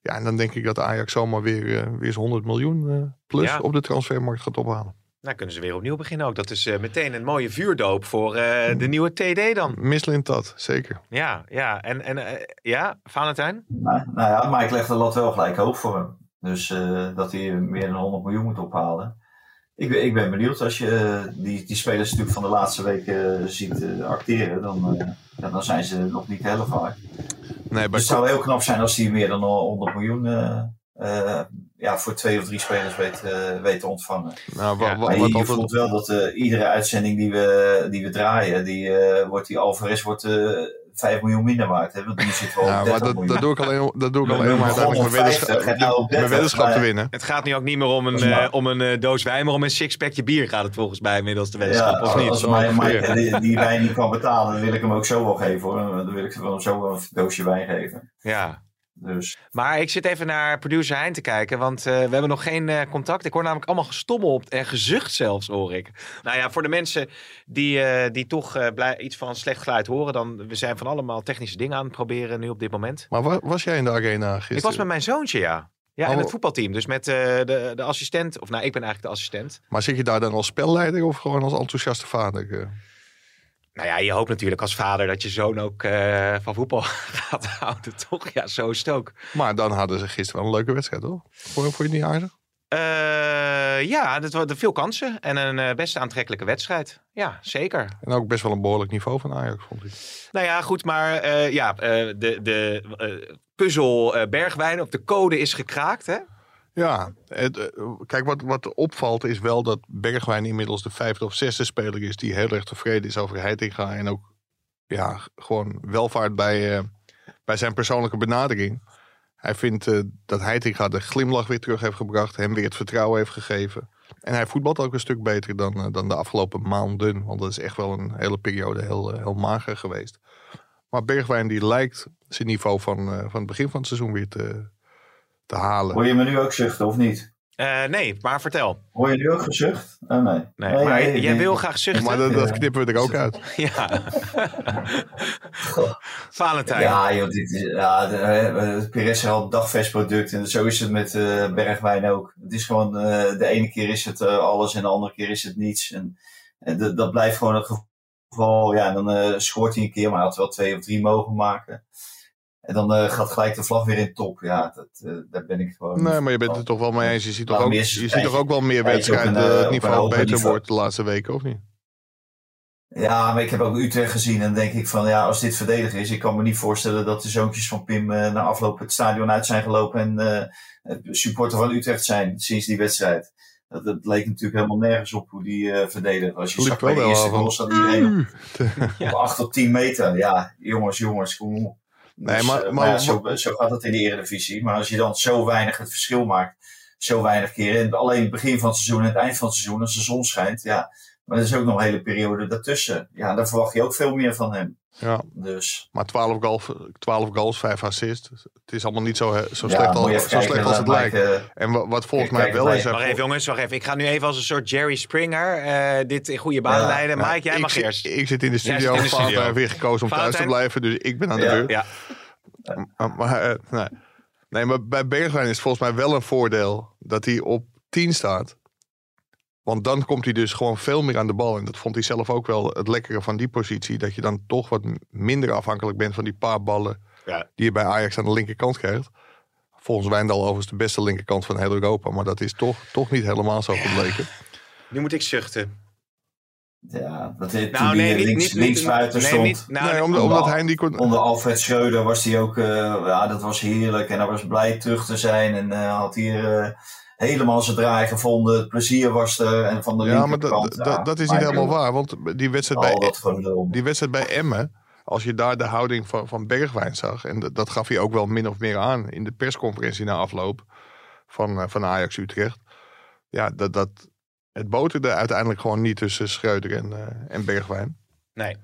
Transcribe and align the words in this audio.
Ja, 0.00 0.14
en 0.16 0.24
dan 0.24 0.36
denk 0.36 0.54
ik 0.54 0.64
dat 0.64 0.78
Ajax 0.78 1.12
zomaar 1.12 1.42
weer, 1.42 1.62
eh, 1.78 1.90
weer 1.92 2.06
eens 2.06 2.14
100 2.14 2.44
miljoen 2.44 2.90
eh, 2.90 3.02
plus 3.26 3.50
Ja. 3.50 3.58
op 3.58 3.72
de 3.72 3.80
transfermarkt 3.80 4.42
gaat 4.42 4.56
ophalen. 4.56 4.94
Nou, 5.20 5.36
kunnen 5.36 5.54
ze 5.54 5.60
weer 5.60 5.74
opnieuw 5.74 5.96
beginnen 5.96 6.26
ook. 6.26 6.34
Dat 6.34 6.50
is 6.50 6.66
eh, 6.66 6.78
meteen 6.78 7.14
een 7.14 7.24
mooie 7.24 7.50
vuurdoop 7.50 8.04
voor 8.04 8.34
eh, 8.34 8.78
de 8.78 8.88
nieuwe 8.88 9.12
TD 9.12 9.54
dan. 9.54 9.74
Mislint 9.78 10.26
dat, 10.26 10.52
zeker. 10.56 11.00
Ja, 11.08 11.44
ja. 11.48 11.82
En, 11.82 12.00
en 12.02 12.46
ja, 12.62 12.98
Valentijn? 13.02 13.64
Nou, 13.68 14.02
nou 14.14 14.30
ja, 14.30 14.48
maar 14.50 14.64
ik 14.64 14.70
leg 14.70 14.86
de 14.86 14.94
lat 14.94 15.14
wel 15.14 15.32
gelijk 15.32 15.56
hoog 15.56 15.78
voor 15.78 15.96
hem. 15.96 16.16
Dus 16.40 16.70
eh, 16.70 17.14
dat 17.14 17.32
hij 17.32 17.50
meer 17.50 17.86
dan 17.86 17.94
100 18.00 18.24
miljoen 18.24 18.44
moet 18.44 18.58
ophalen. 18.58 19.16
Ik, 19.78 19.88
ben- 19.88 20.04
ik 20.04 20.14
ben 20.14 20.30
benieuwd 20.30 20.60
als 20.60 20.78
je 20.78 20.90
eh, 20.96 21.32
die, 21.34 21.64
die 21.66 21.76
spelers 21.76 22.08
natuurlijk 22.10 22.34
van 22.38 22.42
de 22.42 22.48
laatste 22.48 22.82
weken 22.82 23.40
eh, 23.40 23.46
ziet 23.46 23.82
eh, 23.82 24.04
acteren. 24.06 24.62
Dan, 24.62 24.96
eh, 24.98 25.50
dan 25.50 25.62
zijn 25.62 25.84
ze 25.84 25.98
nog 25.98 26.28
niet 26.28 26.42
heel 26.42 26.66
vaak. 26.66 26.96
Nee, 27.46 27.62
bij 27.70 27.88
Dus 27.88 27.98
het 28.00 28.08
zou 28.08 28.28
heel 28.28 28.38
knap 28.38 28.62
zijn 28.62 28.80
als 28.80 28.96
hij 28.96 29.10
meer 29.10 29.28
dan 29.28 29.42
100 29.44 29.94
miljoen 29.94 30.26
eh, 30.26 30.62
eh, 30.94 31.40
ja, 31.76 31.98
voor 31.98 32.14
twee 32.14 32.38
of 32.38 32.44
drie 32.44 32.58
spelers 32.58 32.96
weet, 32.96 33.22
eh, 33.22 33.60
weet 33.62 33.80
te 33.80 33.86
ontvangen. 33.86 34.32
Nou, 34.56 34.78
wa- 34.78 34.86
Ja, 34.86 34.96
wa- 34.98 35.04
Maar 35.04 35.14
je, 35.14 35.20
wat 35.20 35.28
je 35.30 35.34
altijd- 35.36 35.54
voelt 35.56 35.70
wel 35.70 35.88
dat 35.90 36.08
eh, 36.08 36.40
iedere 36.42 36.64
uitzending 36.66 37.16
die 37.16 37.30
we, 37.30 37.86
die 37.90 38.04
we 38.04 38.10
draaien, 38.10 38.64
die, 38.64 38.96
eh, 38.98 39.28
wordt 39.28 39.46
die 39.46 39.58
Alvarez 39.58 40.02
wordt, 40.02 40.24
eh 40.24 40.62
5 40.98 41.22
miljoen 41.22 41.44
minder 41.44 41.66
waard. 41.68 41.92
Hè? 41.92 42.04
Want 42.04 42.18
nu 42.24 42.30
zit 42.30 42.54
wel 42.54 42.64
Ja, 42.66 42.82
30 42.84 42.90
maar 43.02 43.14
dat, 43.14 43.28
dat 43.28 43.40
doe 43.40 43.52
ik 43.52 43.60
alleen, 43.60 43.92
dat 43.94 44.12
doe 44.12 44.26
ik 44.26 44.32
alleen 44.32 44.58
maar 44.58 44.66
uiteindelijk 44.66 44.76
mijn 44.76 44.84
begonnen 44.86 45.04
op 45.04 45.10
50 45.10 45.46
weddenschap, 45.48 45.74
en 45.74 45.78
nou 45.78 45.92
op 45.96 46.10
mijn 46.10 46.20
30, 46.20 46.30
weddenschap 46.30 46.72
te 46.72 46.80
winnen. 46.80 47.06
Het 47.10 47.22
gaat 47.22 47.44
nu 47.44 47.54
ook 47.54 47.62
niet 47.62 47.78
meer 47.78 47.86
om 47.86 48.06
een, 48.06 48.22
eh, 48.22 48.48
om 48.50 48.66
een 48.66 48.80
eh, 48.80 49.00
doos 49.00 49.22
wijn, 49.22 49.44
maar 49.44 49.54
om 49.54 49.62
een 49.62 49.70
sixpackje 49.70 50.22
bier 50.22 50.48
gaat 50.48 50.64
het 50.64 50.74
volgens 50.74 51.00
mij 51.00 51.18
inmiddels 51.18 51.50
de 51.50 51.58
Ja, 51.58 51.64
wedstrijd. 51.64 52.02
of 52.02 52.16
niet? 52.16 52.30
als 52.30 52.46
mij, 52.46 52.72
mij 52.72 53.14
die, 53.14 53.40
die 53.40 53.54
wijn 53.56 53.82
niet 53.82 53.92
kan 53.92 54.10
betalen, 54.10 54.52
dan 54.52 54.62
wil 54.64 54.72
ik 54.74 54.80
hem 54.80 54.92
ook 54.92 55.06
zo 55.06 55.24
wel 55.24 55.34
geven 55.34 55.60
hoor. 55.60 55.78
Dan 55.78 56.14
wil 56.14 56.24
ik 56.24 56.34
hem 56.34 56.60
zo 56.60 56.80
wel 56.80 56.92
een 56.92 57.00
doosje 57.10 57.44
wijn 57.44 57.66
geven. 57.68 58.12
Ja. 58.18 58.66
Dus 59.00 59.38
Maar 59.50 59.80
ik 59.80 59.90
zit 59.90 60.04
even 60.04 60.26
naar 60.26 60.58
producer 60.58 60.96
Hein 60.96 61.12
te 61.12 61.20
kijken, 61.20 61.58
want 61.58 61.78
eh, 61.78 61.92
we 61.92 61.98
hebben 61.98 62.28
nog 62.28 62.42
geen 62.42 62.68
eh, 62.68 62.90
contact. 62.90 63.24
Ik 63.24 63.32
hoor 63.32 63.42
namelijk 63.42 63.66
allemaal 63.66 63.84
gestommel 63.84 64.32
op 64.32 64.44
en 64.48 64.66
gezucht 64.66 65.12
zelfs, 65.12 65.46
hoor 65.46 65.74
ik. 65.74 65.90
Nou 66.22 66.36
ja, 66.36 66.50
voor 66.50 66.62
de 66.62 66.68
mensen 66.68 67.08
die, 67.46 67.80
eh, 67.82 68.10
die 68.12 68.26
toch 68.26 68.74
blij, 68.74 68.98
iets 68.98 69.16
van 69.16 69.36
slecht 69.36 69.62
geluid 69.62 69.86
horen, 69.86 70.12
dan 70.12 70.48
we 70.48 70.54
zijn 70.54 70.78
van 70.78 70.86
allemaal 70.86 71.22
technische 71.22 71.56
dingen 71.56 71.76
aan 71.76 71.84
het 71.84 71.92
proberen 71.92 72.40
nu 72.40 72.48
op 72.48 72.58
dit 72.60 72.70
moment. 72.70 73.06
Maar 73.10 73.22
wa- 73.22 73.40
was 73.42 73.64
jij 73.64 73.76
in 73.76 73.84
de 73.84 73.90
arena 73.90 74.34
gisteren? 74.34 74.56
Ik 74.56 74.62
was 74.62 74.76
met 74.76 74.86
mijn 74.86 75.02
zoontje, 75.02 75.38
ja. 75.38 75.70
Ja, 75.94 76.06
en 76.06 76.12
Oh. 76.14 76.18
het 76.18 76.30
voetbalteam. 76.30 76.72
Dus 76.72 76.86
met 76.86 77.04
de, 77.04 77.72
de 77.74 77.82
assistent, 77.82 78.38
of 78.40 78.48
nou, 78.48 78.64
ik 78.64 78.72
ben 78.72 78.82
eigenlijk 78.82 79.12
de 79.12 79.20
assistent. 79.20 79.60
Maar 79.68 79.82
zit 79.82 79.96
je 79.96 80.02
daar 80.04 80.20
dan 80.20 80.32
als 80.32 80.46
spelleider 80.46 81.04
of 81.04 81.16
gewoon 81.16 81.42
als 81.42 81.52
enthousiaste 81.58 82.06
vader? 82.06 82.70
Nou 83.78 83.90
ja, 83.90 83.98
je 83.98 84.12
hoopt 84.12 84.28
natuurlijk 84.28 84.60
als 84.60 84.74
vader 84.74 85.06
dat 85.06 85.22
je 85.22 85.28
zoon 85.28 85.58
ook 85.58 85.82
eh, 85.82 86.36
van 86.42 86.54
voetbal 86.54 86.82
gaat 87.28 87.46
houden, 87.46 87.96
toch? 88.08 88.28
Ja, 88.28 88.46
zo 88.46 88.70
is 88.70 88.78
het 88.78 88.88
ook. 88.88 89.12
Maar 89.32 89.54
dan 89.54 89.72
hadden 89.72 89.98
ze 89.98 90.08
gisteren 90.08 90.40
wel 90.40 90.50
een 90.50 90.56
leuke 90.56 90.72
wedstrijd, 90.72 91.02
hoor. 91.02 91.22
Vond 91.30 91.76
je 91.76 91.82
het 91.82 91.92
niet 91.92 92.02
aardig? 92.02 92.36
Ja, 93.88 94.18
dat 94.20 94.32
wordt 94.32 94.52
veel 94.56 94.72
kansen 94.72 95.20
en 95.20 95.36
een 95.36 95.58
eh, 95.58 95.74
best 95.74 95.96
aantrekkelijke 95.96 96.44
wedstrijd. 96.44 97.00
Ja, 97.12 97.38
zeker. 97.40 97.88
En 98.00 98.12
ook 98.12 98.28
best 98.28 98.42
wel 98.42 98.52
een 98.52 98.60
behoorlijk 98.60 98.90
niveau 98.90 99.20
van 99.20 99.34
Ajax, 99.34 99.64
vond 99.68 99.84
ik. 99.84 99.92
Nou 100.32 100.46
ja, 100.46 100.62
goed, 100.62 100.84
maar 100.84 101.14
eh, 101.14 101.52
ja, 101.52 101.72
de, 101.72 102.38
de 102.42 102.82
puzzel 103.54 104.26
Bergwijn 104.30 104.80
op 104.80 104.90
de 104.90 105.04
code 105.04 105.38
is 105.38 105.54
gekraakt, 105.54 106.06
hè? 106.06 106.18
Ja, 106.78 107.12
eh, 107.26 107.46
kijk, 108.06 108.24
wat, 108.24 108.42
wat 108.42 108.74
opvalt 108.74 109.24
is 109.24 109.38
wel 109.38 109.62
dat 109.62 109.78
Bergwijn 109.88 110.44
inmiddels 110.44 110.82
de 110.82 110.90
vijfde 110.90 111.24
of 111.24 111.34
zesde 111.34 111.64
speler 111.64 112.02
is 112.02 112.16
die 112.16 112.34
heel 112.34 112.48
erg 112.48 112.64
tevreden 112.64 113.08
is 113.08 113.18
over 113.18 113.40
Heitinga. 113.40 113.94
En 113.94 114.08
ook 114.08 114.34
ja, 114.86 115.20
gewoon 115.36 115.78
welvaart 115.80 116.34
bij, 116.34 116.76
eh, 116.76 116.84
bij 117.44 117.56
zijn 117.56 117.74
persoonlijke 117.74 118.16
benadering. 118.16 118.82
Hij 119.36 119.54
vindt 119.54 119.86
eh, 119.86 120.00
dat 120.26 120.40
Heitinga 120.40 120.88
de 120.88 121.00
glimlach 121.00 121.46
weer 121.46 121.60
terug 121.60 121.80
heeft 121.80 121.96
gebracht, 121.96 122.36
hem 122.36 122.54
weer 122.54 122.64
het 122.64 122.76
vertrouwen 122.76 123.18
heeft 123.18 123.30
gegeven. 123.30 123.88
En 124.20 124.34
hij 124.34 124.46
voetbalt 124.46 124.78
ook 124.78 124.92
een 124.92 125.00
stuk 125.00 125.22
beter 125.22 125.56
dan, 125.56 125.92
dan 125.92 126.08
de 126.08 126.14
afgelopen 126.14 126.62
maanden, 126.62 127.24
want 127.24 127.40
dat 127.40 127.50
is 127.50 127.58
echt 127.58 127.76
wel 127.76 127.92
een 127.92 128.12
hele 128.16 128.38
periode 128.38 128.82
heel, 128.82 129.12
heel 129.12 129.34
mager 129.34 129.76
geweest. 129.76 130.18
Maar 130.90 131.04
Bergwijn 131.04 131.48
die 131.48 131.66
lijkt 131.66 132.06
zijn 132.28 132.48
niveau 132.48 132.80
van, 132.80 133.06
van 133.06 133.38
het 133.38 133.46
begin 133.46 133.68
van 133.68 133.80
het 133.80 133.88
seizoen 133.88 134.12
weer 134.12 134.28
te, 134.28 134.70
te 135.48 135.56
halen. 135.56 135.94
Hoor 135.94 136.06
je 136.06 136.14
me 136.14 136.24
nu 136.24 136.38
ook 136.38 136.52
zuchten 136.52 136.86
of 136.86 136.96
niet? 136.96 137.36
Eh, 137.54 137.84
nee, 137.84 138.16
maar 138.20 138.40
vertel. 138.40 138.82
Hoor 138.92 139.10
je 139.10 139.16
nu 139.16 139.30
ook 139.30 139.42
gezucht? 139.42 139.98
Oh, 140.08 140.22
nee. 140.22 140.44
Nee, 140.56 140.84
maar 140.84 141.00
nee, 141.00 141.20
jij 141.20 141.30
nee. 141.30 141.40
wil 141.40 141.54
graag 141.54 141.78
zuchten. 141.78 142.04
Maar 142.04 142.16
dat, 142.16 142.32
dat 142.32 142.50
knippen 142.50 142.86
we 142.86 142.92
er 142.92 142.98
ook 143.00 143.14
uit. 143.14 143.38
Ja. 143.56 143.88
Valentijn. 146.30 146.80
Ja, 146.82 147.14
joh, 147.14 147.28
dit 147.28 147.50
is, 147.50 147.60
ja, 147.62 148.06
de, 148.06 148.16
eh, 148.16 148.88
Perez 148.90 149.22
is 149.24 149.26
al 149.30 149.42
een 149.44 149.50
dagversproduct 149.50 150.32
en 150.32 150.46
zo 150.46 150.64
is 150.64 150.80
het 150.80 150.90
met 150.90 151.14
eh, 151.14 151.52
Bergwijn 151.52 152.06
ook. 152.06 152.34
Het 152.42 152.52
is 152.52 152.64
gewoon, 152.64 152.96
eh, 152.98 153.38
de 153.38 153.46
ene 153.46 153.70
keer 153.70 153.88
is 153.88 154.04
het 154.04 154.20
eh, 154.20 154.38
alles 154.38 154.74
en 154.74 154.82
de 154.82 154.88
andere 154.88 155.12
keer 155.14 155.30
is 155.30 155.42
het 155.42 155.56
niets. 155.56 155.90
En, 155.92 156.18
en 156.58 156.78
dat- 156.78 156.96
dat 156.96 157.10
blijft 157.10 157.36
gewoon 157.36 157.54
het 157.54 157.70
geval. 158.28 158.74
Ja, 158.74 158.88
en 158.88 158.94
dan 158.94 159.10
eh, 159.10 159.38
scoort 159.38 159.74
hij 159.74 159.84
een 159.84 159.92
keer, 159.92 160.08
maar 160.08 160.18
hij 160.18 160.26
had 160.28 160.36
wel 160.36 160.48
twee 160.48 160.76
of 160.76 160.82
drie 160.84 161.00
mogen 161.00 161.34
maken. 161.34 161.84
En 162.68 162.74
dan 162.74 162.94
eh, 162.94 163.10
gaat 163.10 163.30
gelijk 163.30 163.54
de 163.54 163.62
vlag 163.62 163.84
weer 163.84 163.98
in 163.98 164.14
top. 164.14 164.40
Ja, 164.40 164.72
dat, 164.74 164.88
eh, 165.04 165.12
daar 165.30 165.46
ben 165.46 165.60
ik 165.60 165.74
gewoon. 165.76 166.02
Nee, 166.02 166.20
maar 166.20 166.32
je 166.32 166.38
bent 166.38 166.56
het 166.56 166.66
toch 166.66 166.78
wel 166.78 166.92
mee 166.92 167.10
eens. 167.10 167.24
Je 167.24 167.32
ziet 167.32 167.46
toch 167.46 167.56
Waarom 167.56 167.74
ook, 167.74 167.78
je 167.78 168.08
ziet 168.08 168.22
toch 168.22 168.36
ook 168.36 168.48
wel 168.48 168.60
meer 168.60 168.84
wedstrijden 168.84 169.36
eh, 169.36 169.42
dat 169.42 169.60
het 169.60 169.70
niveau 169.70 170.08
beter 170.08 170.40
wordt 170.40 170.66
de 170.66 170.74
laatste 170.74 171.02
weken, 171.02 171.34
of 171.34 171.42
niet? 171.42 171.58
Ja, 172.88 173.32
maar 173.32 173.42
ik 173.42 173.50
heb 173.50 173.60
ook 173.60 173.76
Utrecht 173.76 174.12
gezien 174.12 174.42
en 174.42 174.54
denk 174.54 174.72
ik 174.72 174.88
van 174.88 175.08
ja, 175.08 175.26
als 175.26 175.40
dit 175.40 175.56
verdedigen 175.56 175.98
is, 175.98 176.10
ik 176.10 176.20
kan 176.20 176.36
me 176.36 176.42
niet 176.42 176.56
voorstellen 176.56 177.04
dat 177.04 177.22
de 177.22 177.28
zoontjes 177.28 177.68
van 177.68 177.84
Pim 177.84 178.10
eh, 178.10 178.32
na 178.32 178.42
afloop 178.42 178.78
het 178.78 178.92
stadion 178.92 179.30
uit 179.30 179.46
zijn 179.46 179.62
gelopen 179.62 180.00
en 180.00 180.18
eh, 180.82 180.96
supporter 181.10 181.58
van 181.58 181.70
Utrecht 181.70 182.04
zijn 182.04 182.38
sinds 182.38 182.66
die 182.66 182.76
wedstrijd. 182.76 183.32
Dat, 183.68 183.84
dat 183.84 184.06
leek 184.06 184.26
natuurlijk 184.26 184.54
helemaal 184.54 184.88
nergens 184.88 185.12
op 185.12 185.30
hoe 185.30 185.42
die 185.42 185.72
eh 185.72 185.88
verdedigt. 185.88 186.34
Als 186.34 186.54
je 186.54 186.62
zag 186.62 186.78
bij 186.78 186.94
de 186.94 187.04
eerste 187.04 187.28
goal 187.28 187.50
staat 187.50 187.72
iedereen 187.72 188.18
op, 188.58 188.94
op 188.98 189.12
8 189.12 189.36
tot 189.36 189.52
10 189.52 189.70
meter. 189.70 190.16
Ja, 190.16 190.54
jongens, 190.58 190.98
jongens, 190.98 191.36
kom 191.36 191.66
op. 191.66 191.76
Nee, 192.20 192.36
Dus, 192.36 192.46
maar- 192.46 192.62
eh, 192.62 192.72
maar- 192.72 192.88
ja, 192.88 192.98
zo, 192.98 193.22
zo 193.34 193.54
gaat 193.54 193.70
het 193.70 193.84
in 193.84 193.92
de 193.92 193.98
Eredivisie. 193.98 194.62
Maar 194.64 194.74
als 194.74 194.88
je 194.88 194.96
dan 194.96 195.14
zo 195.14 195.44
weinig 195.44 195.76
het 195.78 195.88
verschil 195.88 196.24
maakt, 196.24 196.56
zo 196.98 197.22
weinig 197.22 197.52
keren, 197.52 197.80
en 197.86 197.92
alleen 197.92 198.20
het 198.22 198.30
begin 198.30 198.58
van 198.58 198.68
het 198.68 198.78
seizoen 198.78 199.00
en 199.02 199.08
het 199.08 199.16
eind 199.16 199.36
van 199.36 199.48
het 199.48 199.56
seizoen, 199.56 199.80
als 199.80 199.94
de 199.94 200.00
zon 200.02 200.24
schijnt, 200.24 200.62
ja, 200.62 200.90
maar 201.24 201.38
er 201.38 201.44
is 201.44 201.54
ook 201.54 201.64
nog 201.64 201.78
een 201.78 201.84
hele 201.84 202.02
periode 202.02 202.46
daartussen. 202.46 203.08
Ja, 203.12 203.34
daar 203.34 203.48
verwacht 203.48 203.74
je 203.74 203.82
ook 203.82 203.94
veel 203.94 204.14
meer 204.14 204.34
van 204.34 204.54
hem. 204.54 204.77
Ja, 205.00 205.20
Dus 205.32 205.88
maar 205.92 206.04
12, 206.04 206.36
goals, 206.42 206.64
12 206.98 207.28
goals, 207.32 207.58
5 207.58 207.84
assists. 207.84 208.28
Het 208.64 208.72
is 208.72 208.84
allemaal 208.84 209.02
niet 209.02 209.16
zo, 209.16 209.32
zo 209.52 209.68
slecht, 209.68 209.94
als, 209.96 210.28
zo 210.28 210.40
slecht 210.40 210.64
als 210.64 210.76
het 210.76 210.88
lijkt. 210.88 211.14
Eh, 211.14 211.34
En 211.54 211.70
wa- 211.72 211.88
wat 211.88 212.06
volgens 212.06 212.30
mij 212.30 212.52
wel 212.52 212.72
is... 212.72 212.84
Wacht 212.84 213.02
even, 213.04 213.16
jongens, 213.16 213.46
wacht 213.46 213.58
even. 213.58 213.76
Ik 213.76 213.84
ga 213.84 213.94
nu 213.94 214.06
even 214.06 214.26
als 214.26 214.36
een 214.36 214.42
soort 214.42 214.70
Jerry 214.70 214.94
Springer 214.96 215.56
eh, 215.62 216.06
dit 216.06 216.28
in 216.28 216.36
goede 216.38 216.60
banen 216.60 216.80
Ja. 216.80 216.86
leiden. 216.86 217.16
Mike, 217.18 217.40
jij 217.40 217.54
ik 217.54 217.60
mag 217.60 217.70
zit- 217.70 217.82
eerst. 217.82 218.06
Ik 218.06 218.26
zit 218.28 218.42
in 218.42 218.50
de 218.50 218.58
studio. 218.58 218.78
zit 218.78 218.86
in 218.88 218.92
de 219.02 219.08
Valentijn 219.08 219.22
studio. 219.24 219.42
heeft 219.42 219.54
weer 219.54 219.70
gekozen 219.70 220.06
om 220.10 220.12
thuis 220.18 220.36
te 220.36 220.42
blijven. 220.44 220.82
Dus 220.82 220.94
ik 220.96 221.18
ben 221.18 221.30
aan 221.30 221.36
de 221.40 221.44
Ja. 221.44 221.52
beurt. 221.52 221.70
Ja. 221.70 221.84
Maar, 222.96 223.14
maar, 223.16 223.42
eh, 223.50 223.54
nee. 223.70 223.88
nee, 224.48 224.64
maar 224.64 224.86
bij 224.86 225.06
Bergwijn 225.08 225.44
is 225.44 225.50
het 225.50 225.60
volgens 225.60 225.82
mij 225.82 225.94
wel 225.94 226.14
een 226.14 226.22
voordeel 226.22 226.88
dat 226.98 227.24
hij 227.24 227.40
op 227.40 227.64
10 227.88 228.14
staat. 228.14 228.56
Want 229.68 229.84
dan 229.84 230.04
komt 230.04 230.24
hij 230.24 230.32
dus 230.32 230.52
gewoon 230.52 230.78
veel 230.78 231.02
meer 231.02 231.18
aan 231.18 231.26
de 231.26 231.34
bal. 231.34 231.58
En 231.58 231.64
dat 231.64 231.76
vond 231.76 231.94
hij 231.94 232.04
zelf 232.04 232.30
ook 232.30 232.46
wel 232.46 232.66
het 232.66 232.88
lekkere 232.88 233.22
van 233.22 233.36
die 233.36 233.48
positie. 233.48 233.98
Dat 233.98 234.14
je 234.14 234.20
dan 234.20 234.42
toch 234.46 234.68
wat 234.68 234.82
minder 235.10 235.52
afhankelijk 235.52 235.98
bent 235.98 236.14
van 236.14 236.24
die 236.24 236.32
paar 236.32 236.62
ballen 236.62 237.00
Ja. 237.24 237.48
die 237.54 237.64
je 237.64 237.72
bij 237.72 237.84
Ajax 237.84 238.18
aan 238.18 238.24
de 238.24 238.32
linkerkant 238.32 238.78
krijgt. 238.78 239.08
Volgens 239.76 240.08
Wijndal 240.08 240.40
overigens 240.40 240.66
de 240.66 240.76
beste 240.76 241.02
linkerkant 241.02 241.46
van 241.46 241.58
heel 241.58 241.72
Europa. 241.72 242.10
Maar 242.10 242.24
dat 242.24 242.40
is 242.40 242.52
toch, 242.52 242.76
toch 242.92 243.10
niet 243.10 243.24
helemaal 243.24 243.62
zo 243.62 243.74
gebleken. 243.76 244.26
Nu 244.90 245.00
moet 245.00 245.12
ik 245.12 245.22
zuchten. 245.22 245.80
ja, 246.88 247.34
dat 247.38 247.52
hij 247.52 247.68
Nou, 247.70 247.96
nee, 247.96 248.14
niet, 248.14 248.24
links, 248.24 248.44
niet, 248.44 248.52
links 248.52 248.78
niet, 248.78 248.88
buiten 248.88 249.20
nee, 249.20 249.28
stond. 249.28 249.44
niet, 249.44 249.64
nou, 249.68 249.92
nee, 249.92 250.22
omdat, 250.22 250.46
hij 250.46 250.62
die 250.62 250.76
kon... 250.76 250.98
Onder 250.98 251.18
Alfred 251.18 251.60
Schreuder 251.60 252.02
was 252.02 252.24
hij 252.24 252.40
ook, 252.40 252.56
eh, 252.56 252.66
ja, 253.06 253.26
dat 253.26 253.42
was 253.42 253.60
heerlijk. 253.60 254.08
En 254.08 254.18
hij 254.18 254.28
was 254.28 254.46
blij 254.46 254.78
terug 254.78 255.04
te 255.04 255.16
zijn. 255.16 255.54
En 255.54 255.72
eh, 255.72 255.98
had 255.98 256.14
hier 256.14 256.58
eh, 256.58 256.70
helemaal 257.26 257.62
zijn 257.62 257.76
draai 257.76 258.06
gevonden. 258.06 258.58
Het 258.58 258.68
plezier 258.68 259.10
was 259.10 259.38
er. 259.38 259.64
En 259.64 259.82
van 259.82 259.98
de 259.98 260.04
Ja, 260.04 260.26
maar 260.26 260.38
dat, 260.38 260.74
dat, 260.76 261.04
dat 261.04 261.18
is 261.18 261.30
niet 261.30 261.40
helemaal 261.40 261.68
waar. 261.68 261.92
Want 261.92 262.14
die 262.36 262.50
wedstrijd 262.50 262.80
bij, 262.80 262.94
dat 262.94 263.16
gelul. 263.16 263.68
die 263.70 263.82
wedstrijd 263.82 264.12
bij 264.12 264.26
Emmen, 264.26 264.72
als 265.04 265.24
je 265.24 265.34
daar 265.34 265.56
de 265.56 265.64
houding 265.64 266.06
van, 266.06 266.28
van 266.28 266.46
Bergwijn 266.46 266.94
zag, 266.96 267.24
en 267.24 267.38
dat, 267.40 267.54
dat 267.54 267.70
gaf 267.70 267.88
hij 267.88 267.98
ook 267.98 268.12
wel 268.12 268.26
min 268.26 268.48
of 268.48 268.58
meer 268.58 268.76
aan 268.76 269.08
in 269.08 269.24
de 269.24 269.32
persconferentie 269.32 270.04
na 270.04 270.14
afloop 270.14 270.64
van, 271.26 271.60
eh, 271.60 271.68
van 271.68 271.84
Ajax 271.84 272.16
Utrecht. 272.16 272.58
Ja, 273.28 273.50
dat, 273.50 273.72
dat, 273.72 273.88
het 274.52 274.68
boterde 274.68 275.12
uiteindelijk 275.12 275.60
gewoon 275.60 275.80
niet 275.80 275.96
tussen 275.96 276.28
Schreuder 276.28 276.76
en, 276.76 276.92
eh, 276.92 277.34
en 277.36 277.44
Bergwijn. 277.44 277.96
nee. 278.34 278.56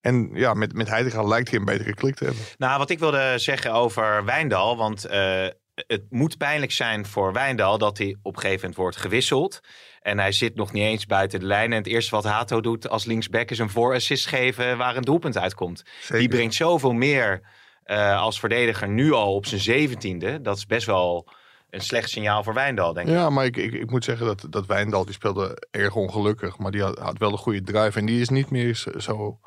En 0.00 0.30
ja, 0.32 0.54
met, 0.54 0.72
met 0.72 0.88
Heitinga 0.88 1.22
lijkt 1.22 1.50
hij 1.50 1.58
een 1.58 1.64
betere 1.64 1.94
klik 1.94 2.14
te 2.14 2.24
hebben. 2.24 2.42
Nou, 2.58 2.78
wat 2.78 2.90
ik 2.90 2.98
wilde 2.98 3.38
zeggen 3.38 3.72
over 3.72 4.24
Wijndal, 4.24 4.76
want 4.76 5.04
eh, 5.04 5.46
het 5.74 6.02
moet 6.10 6.38
pijnlijk 6.38 6.72
zijn 6.72 7.06
voor 7.06 7.32
Wijndal 7.32 7.78
dat 7.78 7.98
hij 7.98 8.16
op 8.22 8.34
een 8.34 8.40
gegeven 8.40 8.60
moment 8.60 8.78
wordt 8.78 8.96
gewisseld. 8.96 9.60
En 10.00 10.18
hij 10.18 10.32
zit 10.32 10.54
nog 10.54 10.72
niet 10.72 10.82
eens 10.82 11.06
buiten 11.06 11.40
de 11.40 11.46
lijn. 11.46 11.70
En 11.72 11.78
het 11.78 11.86
eerste 11.86 12.14
wat 12.14 12.24
Hato 12.24 12.60
doet 12.60 12.88
als 12.88 13.04
linksback 13.04 13.50
is 13.50 13.58
een 13.58 13.70
voorassist 13.70 14.26
geven 14.26 14.76
waar 14.76 14.96
een 14.96 15.02
doelpunt 15.02 15.38
uitkomt. 15.38 15.82
Zeker. 16.00 16.18
Die 16.18 16.28
brengt 16.28 16.54
zoveel 16.54 16.92
meer 16.92 17.40
eh, 17.84 18.20
als 18.20 18.40
verdediger 18.40 18.88
nu 18.88 19.12
al 19.12 19.34
op 19.34 19.46
zijn 19.46 19.60
zeventiende. 19.60 20.40
Dat 20.40 20.56
is 20.56 20.66
best 20.66 20.86
wel 20.86 21.28
een 21.70 21.80
slecht 21.80 22.10
signaal 22.10 22.42
voor 22.44 22.54
Wijndal, 22.54 22.92
denk 22.92 23.08
ik. 23.08 23.14
Ja, 23.14 23.30
maar 23.30 23.44
ik, 23.44 23.56
ik, 23.56 23.72
ik 23.72 23.90
moet 23.90 24.04
zeggen 24.04 24.26
dat, 24.26 24.46
dat 24.50 24.66
Wijndal 24.66 25.04
die 25.04 25.14
speelde 25.14 25.66
erg 25.70 25.94
ongelukkig. 25.94 26.58
Maar 26.58 26.70
die 26.70 26.82
had, 26.82 26.98
had 26.98 27.18
wel 27.18 27.32
een 27.32 27.38
goede 27.38 27.62
drive. 27.62 27.98
En 27.98 28.06
die 28.06 28.20
is 28.20 28.28
niet 28.28 28.50
meer 28.50 28.74
zo, 28.74 28.98
zo 28.98 29.38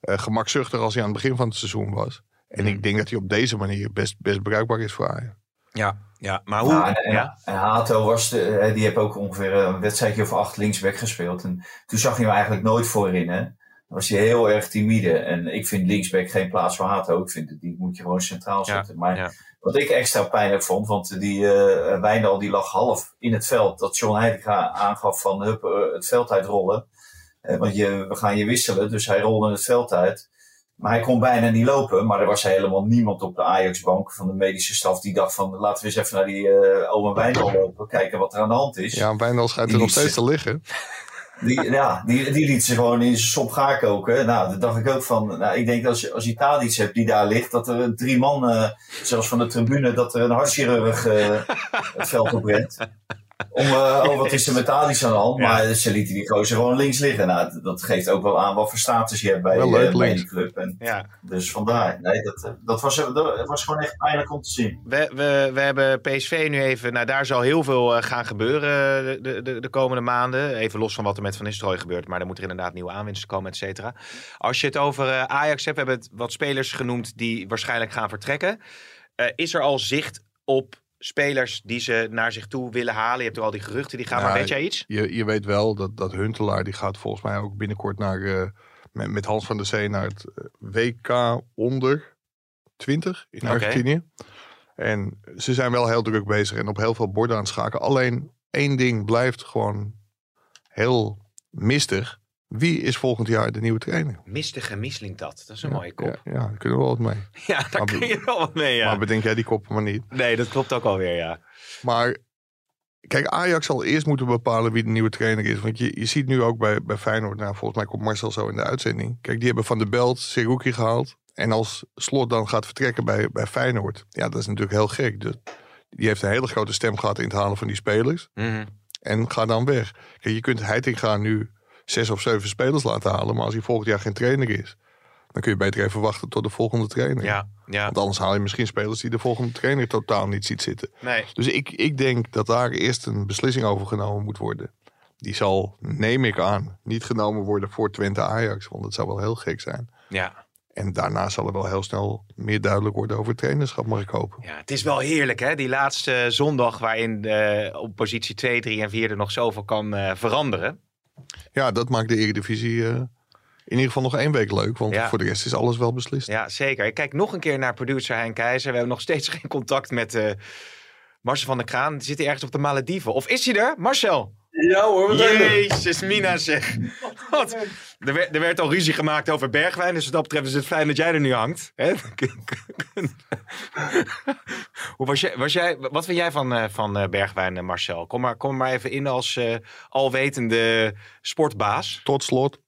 eh, 0.00 0.18
gemakzuchtig 0.18 0.80
als 0.80 0.94
hij 0.94 1.02
aan 1.02 1.12
het 1.12 1.22
begin 1.22 1.36
van 1.36 1.48
het 1.48 1.56
seizoen 1.56 1.94
was. 1.94 2.22
En 2.48 2.64
Hmm. 2.64 2.74
ik 2.74 2.82
denk 2.82 2.96
dat 2.96 3.08
hij 3.10 3.18
op 3.18 3.28
deze 3.28 3.56
manier 3.56 3.92
best, 3.92 4.14
best 4.18 4.42
bruikbaar 4.42 4.80
is 4.80 4.92
voor 4.92 5.08
Ajax. 5.08 5.34
Ja, 5.76 5.96
ja. 6.18 6.40
maar 6.44 6.60
hoe? 6.60 6.82
En, 6.82 7.12
ja? 7.12 7.38
en 7.44 7.54
Hato 7.54 8.04
was 8.04 8.28
de, 8.30 8.58
eh, 8.58 8.74
die 8.74 8.82
heeft 8.82 8.96
ook 8.96 9.16
ongeveer 9.16 9.52
een 9.52 9.80
wedstrijdje 9.80 10.22
of 10.22 10.32
acht 10.32 10.56
linksback 10.56 10.96
gespeeld. 10.96 11.44
En 11.44 11.64
toen 11.86 11.98
zag 11.98 12.16
je 12.16 12.22
hem 12.24 12.32
eigenlijk 12.32 12.62
nooit 12.62 12.86
voorin. 12.86 13.28
Hè? 13.28 13.40
Dan 13.40 13.98
was 13.98 14.08
hij 14.08 14.20
heel 14.20 14.50
erg 14.50 14.68
timide. 14.68 15.12
En 15.18 15.46
ik 15.54 15.66
vind 15.66 15.86
linksback 15.86 16.30
geen 16.30 16.50
plaats 16.50 16.76
voor 16.76 16.86
Hato. 16.86 17.22
Ik 17.22 17.30
vind 17.30 17.60
die 17.60 17.76
moet 17.78 17.96
je 17.96 18.02
gewoon 18.02 18.20
centraal 18.20 18.58
Ja, 18.58 18.64
zetten. 18.74 18.98
maar 18.98 19.16
ja. 19.16 19.30
wat 19.60 19.76
ik 19.76 19.88
extra 19.88 20.22
pijnlijk 20.22 20.62
vond, 20.62 20.86
want 20.86 21.20
die 21.20 21.52
eh 21.52 22.00
Wijndal 22.00 22.38
die 22.38 22.50
lag 22.50 22.66
half 22.66 23.14
in 23.18 23.32
het 23.32 23.46
veld. 23.46 23.78
Dat 23.78 23.96
John 23.96 24.18
Heitinga 24.18 24.70
aangaf 24.70 25.20
van 25.20 25.42
hup, 25.42 25.64
eh, 25.64 25.92
het 25.92 26.06
veld 26.06 26.30
uitrollen. 26.30 26.86
Eh, 27.40 27.56
want 27.56 27.76
je, 27.76 28.06
we 28.08 28.16
gaan 28.16 28.36
je 28.36 28.44
wisselen. 28.44 28.90
Dus 28.90 29.06
hij 29.06 29.20
rolde 29.20 29.50
het 29.50 29.64
veld 29.64 29.92
uit. 29.92 30.30
Maar 30.76 30.92
hij 30.92 31.00
kon 31.00 31.20
bijna 31.20 31.48
niet 31.48 31.64
lopen. 31.64 32.06
Maar 32.06 32.20
er 32.20 32.26
was 32.26 32.42
helemaal 32.42 32.84
niemand 32.84 33.22
op 33.22 33.36
de 33.36 33.42
Ajax-bank 33.42 34.12
van 34.12 34.26
de 34.26 34.32
medische 34.32 34.74
staf 34.74 35.00
die 35.00 35.14
dacht 35.14 35.34
van 35.34 35.50
laten 35.56 35.82
we 35.82 35.88
eens 35.88 35.96
even 35.96 36.16
naar 36.16 36.26
die 36.26 36.48
uh, 36.48 36.94
Owen 36.94 37.14
Wijndal 37.14 37.52
lopen. 37.52 37.88
Kijken 37.88 38.18
wat 38.18 38.34
er 38.34 38.40
aan 38.40 38.48
de 38.48 38.54
hand 38.54 38.76
is. 38.76 38.94
Ja, 38.94 39.16
Wijndal 39.16 39.48
schijnt 39.48 39.72
er 39.72 39.78
nog 39.78 39.90
steeds 39.90 40.14
te 40.14 40.24
liggen. 40.24 40.62
Die, 41.40 41.62
ja, 41.62 42.02
die, 42.06 42.32
die 42.32 42.46
liet 42.46 42.64
ze 42.64 42.74
gewoon 42.74 43.02
in 43.02 43.16
zijn 43.16 43.28
sop 43.28 43.50
gaar 43.50 43.78
koken. 43.78 44.26
Nou, 44.26 44.50
dat 44.50 44.60
dacht 44.60 44.78
ik 44.78 44.88
ook 44.88 45.02
van. 45.02 45.38
Nou, 45.38 45.58
ik 45.58 45.66
denk 45.66 45.82
dat 45.82 45.92
als 45.92 46.00
je, 46.00 46.12
als 46.12 46.24
je 46.24 46.34
Tadic 46.34 46.74
hebt 46.74 46.94
die 46.94 47.06
daar 47.06 47.26
ligt, 47.26 47.50
dat 47.50 47.68
er 47.68 47.96
drie 47.96 48.18
man, 48.18 48.50
eh, 48.50 48.70
zelfs 49.02 49.28
van 49.28 49.38
de 49.38 49.46
tribune, 49.46 49.92
dat 49.92 50.14
er 50.14 50.22
een 50.22 50.30
hartchirurg 50.30 51.06
eh, 51.06 51.40
het 51.96 52.08
veld 52.08 52.32
op 52.32 52.44
rent. 52.44 52.76
Om, 53.50 53.66
oh, 53.66 54.16
wat 54.16 54.32
is 54.32 54.46
er 54.46 54.54
met 54.54 54.68
aan 54.68 54.88
de 54.88 55.06
hand? 55.06 55.38
Ja. 55.38 55.48
Maar 55.48 55.74
ze 55.74 55.90
lieten 55.90 56.14
die 56.14 56.28
gozer 56.28 56.56
gewoon 56.56 56.76
links 56.76 56.98
liggen. 56.98 57.26
Nou, 57.26 57.60
dat 57.62 57.82
geeft 57.82 58.10
ook 58.10 58.22
wel 58.22 58.40
aan 58.40 58.54
wat 58.54 58.70
voor 58.70 58.78
status 58.78 59.20
je 59.20 59.28
hebt 59.28 59.42
bij, 59.42 59.56
Wel 59.56 59.70
leuk 59.70 59.92
eh, 59.92 59.98
bij 59.98 60.14
die 60.14 60.26
club. 60.26 60.56
En, 60.56 60.76
ja. 60.78 61.06
dus 61.20 61.50
vandaar. 61.50 61.98
Nee, 62.00 62.22
dat, 62.22 62.44
eh, 62.44 62.50
dat, 62.64 62.80
was, 62.80 62.96
dat 62.96 63.46
was 63.48 63.64
gewoon 63.64 63.80
echt 63.80 63.96
pijnlijk 63.96 64.32
om 64.32 64.42
te 64.42 64.50
zien. 64.50 64.80
We, 64.84 65.10
we, 65.14 65.50
we 65.54 65.60
hebben 65.60 66.00
PSV 66.00 66.46
nu 66.50 66.62
even. 66.62 66.92
Nou, 66.92 67.06
daar 67.06 67.26
zal 67.26 67.40
heel 67.40 67.62
veel 67.62 68.02
gaan 68.02 68.26
gebeuren 68.26 69.22
de, 69.22 69.42
de, 69.42 69.60
de 69.60 69.68
komende 69.68 70.02
maanden. 70.02 70.54
Even 70.54 70.80
los 70.80 70.94
van 70.94 71.04
wat 71.04 71.16
er 71.16 71.22
met 71.22 71.36
Van 71.36 71.44
Nistelrooy 71.44 71.78
gebeurt. 71.78 72.08
Maar 72.08 72.20
er 72.20 72.26
moeten 72.26 72.48
inderdaad 72.48 72.74
nieuwe 72.74 72.90
aanwinsten 72.90 73.28
komen, 73.28 73.50
et 73.50 73.56
cetera. 73.56 73.94
Als 74.38 74.60
je 74.60 74.66
het 74.66 74.76
over 74.76 75.26
Ajax 75.26 75.64
hebt, 75.64 75.76
we 75.76 75.82
hebben 75.82 76.04
het 76.04 76.08
wat 76.12 76.32
spelers 76.32 76.72
genoemd 76.72 77.18
die 77.18 77.48
waarschijnlijk 77.48 77.92
gaan 77.92 78.08
vertrekken. 78.08 78.60
Eh, 79.14 79.26
is 79.34 79.54
er 79.54 79.60
al 79.60 79.78
zicht 79.78 80.24
op 80.44 80.74
spelers 81.06 81.60
die 81.64 81.80
ze 81.80 82.08
naar 82.10 82.32
zich 82.32 82.46
toe 82.46 82.70
willen 82.70 82.94
halen? 82.94 83.18
Je 83.18 83.24
hebt 83.24 83.36
er 83.36 83.42
al 83.42 83.50
die 83.50 83.60
geruchten 83.60 83.98
die 83.98 84.06
gaan, 84.06 84.22
maar 84.22 84.32
weet 84.32 84.48
jij 84.48 84.62
iets? 84.62 84.84
Je, 84.86 85.14
je 85.14 85.24
weet 85.24 85.44
wel 85.44 85.74
dat, 85.74 85.96
dat 85.96 86.12
Huntelaar, 86.12 86.64
die 86.64 86.72
gaat 86.72 86.98
volgens 86.98 87.22
mij 87.22 87.36
ook 87.36 87.56
binnenkort 87.56 87.98
naar, 87.98 88.22
eh, 88.22 88.48
met, 88.92 89.10
met 89.10 89.24
Hans 89.24 89.46
van 89.46 89.56
der 89.56 89.66
Zee 89.66 89.88
naar 89.88 90.06
het 90.06 90.24
eh, 90.34 90.44
WK 90.58 91.40
onder 91.54 92.16
20 92.76 93.26
in. 93.30 93.48
Argentinië. 93.48 94.02
En 94.74 95.20
ze 95.36 95.54
zijn 95.54 95.72
wel 95.72 95.88
heel 95.88 96.02
druk 96.02 96.24
bezig 96.24 96.58
en 96.58 96.68
op 96.68 96.76
heel 96.76 96.94
veel 96.94 97.10
borden 97.10 97.36
aan 97.36 97.42
het 97.42 97.52
schaken. 97.52 97.80
Alleen 97.80 98.30
één 98.50 98.76
ding 98.76 99.04
blijft 99.04 99.44
gewoon 99.44 99.94
heel 100.68 101.18
mistig. 101.50 102.18
Wie 102.48 102.80
is 102.80 102.96
volgend 102.96 103.28
jaar 103.28 103.52
de 103.52 103.60
nieuwe 103.60 103.78
trainer? 103.78 104.20
Mistige 104.24 104.76
Miesling 104.76 105.16
dat. 105.16 105.44
Dat 105.46 105.56
is 105.56 105.62
een 105.62 105.70
mooie 105.70 105.94
kop. 105.94 106.20
Ja, 106.24 106.32
ja, 106.32 106.38
daar 106.38 106.56
kunnen 106.56 106.78
we 106.78 106.84
wel 106.84 106.96
wat 106.96 106.98
mee. 106.98 107.22
Ja, 107.46 107.58
daar 107.58 107.68
Maar 107.70 107.98
kun 107.98 108.08
je 108.08 108.22
wel 108.24 108.38
wat 108.38 108.54
mee, 108.54 108.76
ja. 108.76 108.86
Maar 108.86 108.98
bedenk 108.98 109.22
jij 109.22 109.34
die 109.34 109.44
koppen 109.44 109.74
maar 109.74 109.82
niet. 109.82 110.02
Nee, 110.10 110.36
dat 110.36 110.48
klopt 110.48 110.72
ook 110.72 110.84
alweer, 110.84 111.16
ja. 111.16 111.40
Maar 111.82 112.16
kijk, 113.00 113.26
Ajax 113.26 113.66
zal 113.66 113.84
eerst 113.84 114.06
moeten 114.06 114.26
bepalen 114.26 114.72
wie 114.72 114.82
de 114.82 114.90
nieuwe 114.90 115.08
trainer 115.08 115.44
is. 115.44 115.60
Want 115.60 115.78
je, 115.78 116.00
je 116.00 116.04
ziet 116.04 116.26
nu 116.26 116.42
ook 116.42 116.58
bij, 116.58 116.82
bij 116.82 116.96
Feyenoord, 116.96 117.38
nou, 117.38 117.54
volgens 117.54 117.76
mij 117.76 117.84
komt 117.86 118.02
Marcel 118.02 118.30
zo 118.32 118.48
in 118.48 118.56
de 118.56 118.64
uitzending. 118.64 119.18
Kijk, 119.20 119.36
die 119.36 119.46
hebben 119.46 119.64
Van 119.64 119.78
de 119.78 119.88
Belt, 119.88 120.18
Seruki 120.18 120.72
gehaald. 120.72 121.16
En 121.34 121.52
als 121.52 121.84
Slot 121.94 122.30
dan 122.30 122.48
gaat 122.48 122.64
vertrekken 122.64 123.04
bij, 123.04 123.28
bij 123.32 123.46
Feyenoord. 123.46 124.04
Ja, 124.08 124.28
dat 124.28 124.40
is 124.40 124.46
natuurlijk 124.46 124.76
heel 124.76 124.88
gek. 124.88 125.20
Dus 125.20 125.34
die 125.88 126.06
heeft 126.08 126.22
een 126.22 126.30
hele 126.30 126.46
grote 126.46 126.72
stem 126.72 126.98
gehad 126.98 127.18
in 127.18 127.24
het 127.24 127.32
halen 127.32 127.56
van 127.56 127.66
die 127.66 127.76
spelers. 127.76 128.28
Mhm. 128.34 128.64
En 129.00 129.30
ga 129.30 129.46
dan 129.46 129.64
weg. 129.64 129.92
Kijk, 130.18 130.34
je 130.34 130.40
kunt 130.40 130.62
Heitinga 130.62 131.16
nu 131.16 131.50
zes 131.86 132.10
of 132.10 132.20
zeven 132.20 132.48
spelers 132.48 132.82
laten 132.82 133.10
halen. 133.10 133.34
Maar 133.34 133.44
als 133.44 133.54
hij 133.54 133.62
volgend 133.62 133.88
jaar 133.88 134.00
geen 134.00 134.12
trainer 134.12 134.50
is. 134.50 134.76
Dan 135.32 135.42
kun 135.42 135.50
je 135.50 135.58
beter 135.58 135.84
even 135.84 136.00
wachten 136.00 136.28
tot 136.28 136.42
de 136.42 136.50
volgende 136.50 136.86
trainer. 136.86 137.24
Ja, 137.24 137.48
ja. 137.66 137.84
Want 137.84 137.98
anders 137.98 138.18
haal 138.18 138.34
je 138.34 138.40
misschien 138.40 138.66
spelers 138.66 139.00
die 139.00 139.10
de 139.10 139.18
volgende 139.18 139.52
trainer 139.52 139.88
totaal 139.88 140.28
niet 140.28 140.44
ziet 140.44 140.62
zitten. 140.62 140.90
Nee. 141.00 141.24
Dus 141.32 141.46
ik, 141.46 141.70
ik 141.70 141.98
denk 141.98 142.32
dat 142.32 142.46
daar 142.46 142.70
eerst 142.70 143.06
een 143.06 143.26
beslissing 143.26 143.64
over 143.64 143.86
genomen 143.86 144.24
moet 144.24 144.38
worden. 144.38 144.70
Die 145.16 145.34
zal, 145.34 145.76
neem 145.80 146.24
ik 146.24 146.38
aan, 146.38 146.78
niet 146.82 147.04
genomen 147.04 147.42
worden 147.42 147.70
voor 147.70 147.90
Twente 147.90 148.20
Ajax. 148.20 148.68
Want 148.68 148.82
dat 148.82 148.94
zou 148.94 149.06
wel 149.06 149.18
heel 149.18 149.34
gek 149.34 149.60
zijn. 149.60 149.88
Ja. 150.08 150.46
En 150.72 150.92
daarna 150.92 151.28
zal 151.28 151.46
er 151.46 151.52
wel 151.52 151.66
heel 151.66 151.82
snel 151.82 152.24
meer 152.34 152.60
duidelijk 152.60 152.94
worden 152.94 153.16
over 153.16 153.28
het 153.28 153.38
trainerschap, 153.38 153.86
mag 153.86 154.00
ik 154.00 154.08
hopen. 154.08 154.38
ja, 154.42 154.56
het 154.56 154.70
is 154.70 154.82
wel 154.82 154.98
heerlijk, 154.98 155.38
hè? 155.40 155.54
Die 155.54 155.68
laatste 155.68 156.26
zondag 156.28 156.78
waarin 156.78 157.24
eh, 157.24 157.80
op 157.80 157.96
positie 157.96 158.34
2, 158.34 158.60
3 158.60 158.82
en 158.82 158.90
4 158.90 159.10
er 159.10 159.16
nog 159.16 159.30
zoveel 159.30 159.64
kan 159.64 159.94
eh, 159.94 160.14
veranderen. 160.14 160.80
Ja, 161.52 161.70
dat 161.70 161.88
maakt 161.88 162.08
de 162.08 162.16
Eredivisie 162.16 162.86
eh, 162.88 162.94
in 162.94 163.06
ieder 163.76 163.86
geval 163.86 164.02
nog 164.02 164.16
één 164.16 164.32
week 164.32 164.52
leuk. 164.52 164.78
Want 164.78 164.94
Ja. 164.94 165.08
voor 165.08 165.18
de 165.18 165.24
rest 165.24 165.46
is 165.46 165.54
alles 165.54 165.76
wel 165.76 165.92
beslist. 165.92 166.26
Ja, 166.26 166.48
zeker. 166.48 166.86
Ik 166.86 166.94
kijk 166.94 167.12
nog 167.12 167.32
een 167.32 167.40
keer 167.40 167.58
naar 167.58 167.74
producer 167.74 168.16
Hein 168.16 168.32
Keizer. 168.34 168.70
We 168.70 168.76
hebben 168.76 168.94
nog 168.94 169.00
steeds 169.02 169.28
geen 169.38 169.48
contact 169.48 169.90
met 169.90 170.14
eh 170.14 170.30
Marcel 171.20 171.46
van 171.46 171.56
der 171.56 171.66
Kraan. 171.66 172.00
Zit 172.00 172.16
hij 172.18 172.26
ergens 172.26 172.44
op 172.44 172.52
de 172.52 172.58
Malediven? 172.58 173.14
Of 173.14 173.28
is 173.28 173.46
hij 173.46 173.56
er? 173.56 173.74
Marcel? 173.78 174.34
Ja 174.56 174.84
hoor, 174.84 175.20
er. 175.20 175.38
Jezus, 175.40 176.00
Mina 176.00 176.36
zeg. 176.36 176.76
Wat? 177.30 177.56
Er 177.98 178.14
werd, 178.14 178.34
er 178.34 178.40
werd 178.40 178.60
al 178.60 178.70
ruzie 178.70 178.92
gemaakt 178.92 179.30
over 179.30 179.50
Bergwijn. 179.50 179.94
Dus 179.94 180.04
wat 180.04 180.12
dat 180.12 180.22
betreft 180.22 180.46
is 180.46 180.54
het 180.54 180.66
fijn 180.66 180.86
dat 180.86 180.96
jij 180.96 181.12
er 181.12 181.20
nu 181.20 181.32
hangt. 181.32 181.72
Hè? 181.74 181.92
Hoe 184.96 185.06
was 185.06 185.20
jij, 185.20 185.36
was 185.36 185.52
jij, 185.52 185.76
wat 185.78 186.04
vind 186.04 186.18
jij 186.18 186.30
van, 186.30 186.52
eh, 186.52 186.64
van 186.68 186.98
eh, 186.98 187.08
Bergwijn, 187.08 187.56
eh, 187.56 187.62
Marcel? 187.62 188.06
Kom 188.06 188.20
maar, 188.20 188.36
kom 188.36 188.56
maar 188.56 188.72
even 188.72 188.90
in 188.90 189.06
als 189.06 189.36
eh, 189.36 189.54
alwetende 189.88 190.94
sportbaas. 191.20 192.00
Tot 192.04 192.24
slot. 192.24 192.60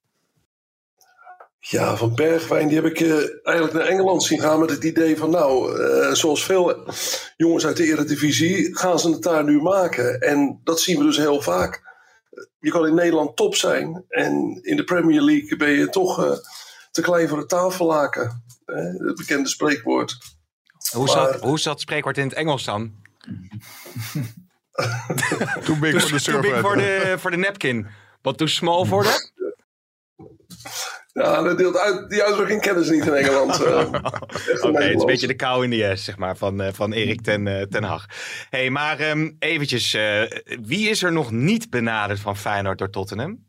Ja, 1.61 1.97
van 1.97 2.15
Bergwijn, 2.15 2.69
die 2.69 2.77
heb 2.77 2.87
ik 2.87 3.01
eh, 3.01 3.17
eigenlijk 3.43 3.73
naar 3.73 3.87
Engeland 3.87 4.23
zien 4.23 4.41
gaan 4.41 4.61
met 4.61 4.71
het 4.71 4.85
idee 4.85 5.17
van, 5.17 5.31
nou, 5.31 5.81
eh, 5.83 6.13
zoals 6.13 6.45
veel 6.45 6.87
jongens 7.37 7.67
uit 7.67 7.77
de 7.77 7.85
Eredivisie, 7.85 8.77
gaan 8.77 8.99
ze 8.99 9.11
het 9.11 9.23
daar 9.23 9.45
nu 9.45 9.61
maken. 9.63 10.21
En 10.21 10.61
dat 10.65 10.81
zien 10.81 10.99
we 10.99 11.05
dus 11.05 11.17
heel 11.17 11.43
vaak. 11.43 11.83
Je 12.59 12.71
kan 12.71 12.87
in 12.87 12.95
Nederland 12.95 13.37
top 13.37 13.55
zijn 13.55 14.05
en 14.09 14.59
in 14.63 14.77
de 14.77 14.85
Premier 14.85 15.21
League 15.21 15.57
ben 15.57 15.71
je 15.71 15.89
toch 15.89 16.25
eh, 16.25 16.33
te 16.91 17.01
klein 17.03 17.29
voor 17.29 17.39
het 17.39 17.49
tafellaken. 17.49 18.43
Het 18.67 19.17
bekende 19.17 19.49
spreekwoord. 19.49 20.17
Hoe 20.93 21.05
Maar- 21.05 21.13
zat, 21.15 21.41
hoe 21.41 21.59
zat 21.59 21.81
spreekwoord 21.81 22.19
in 22.19 22.25
het 22.25 22.35
Engels 22.35 22.65
dan? 22.65 22.93
Too 25.65 25.77
big 25.81 26.03
for 26.03 26.19
the 26.19 26.25
too 26.25 26.41
big 26.41 26.51
surfer. 26.51 26.61
voor 26.61 26.77
de, 26.77 27.15
voor 27.19 27.31
de 27.31 27.37
napkin. 27.37 27.87
Wat 28.23 28.39
too 28.39 28.47
small 28.47 28.85
voor 28.85 29.03
de? 29.03 29.31
Ja, 31.19 31.43
dat 31.43 31.59
deelt 31.59 31.77
uit, 31.79 32.11
die 32.11 32.23
uitdrukking 32.23 32.61
kennen 32.61 32.85
ze 32.85 32.93
niet 32.93 33.07
in 33.07 33.15
Engeland. 33.15 33.63
eh. 33.65 33.79
Oké, 33.89 33.99
het 34.85 34.95
is 34.95 35.01
een 35.01 35.07
beetje 35.07 35.27
de 35.27 35.35
kou 35.35 35.65
in 35.65 35.71
de 35.71 35.97
S, 35.97 36.05
zeg 36.05 36.17
maar, 36.17 36.37
van, 36.37 36.61
eh, 36.61 36.73
van 36.73 36.93
Erik 36.93 37.21
ten, 37.21 37.47
eh, 37.47 37.63
ten 37.63 37.83
Hag. 37.83 38.07
hey, 38.51 38.71
maar 38.71 38.99
ehm, 38.99 39.31
eventjes, 39.39 39.95
eh, 39.95 40.23
wie 40.63 40.89
is 40.89 41.03
er 41.03 41.13
nog 41.13 41.31
niet 41.31 41.71
benaderd 41.71 42.21
van 42.21 42.37
Feyenoord 42.37 42.79
door 42.79 42.91
Tottenham? 42.91 43.47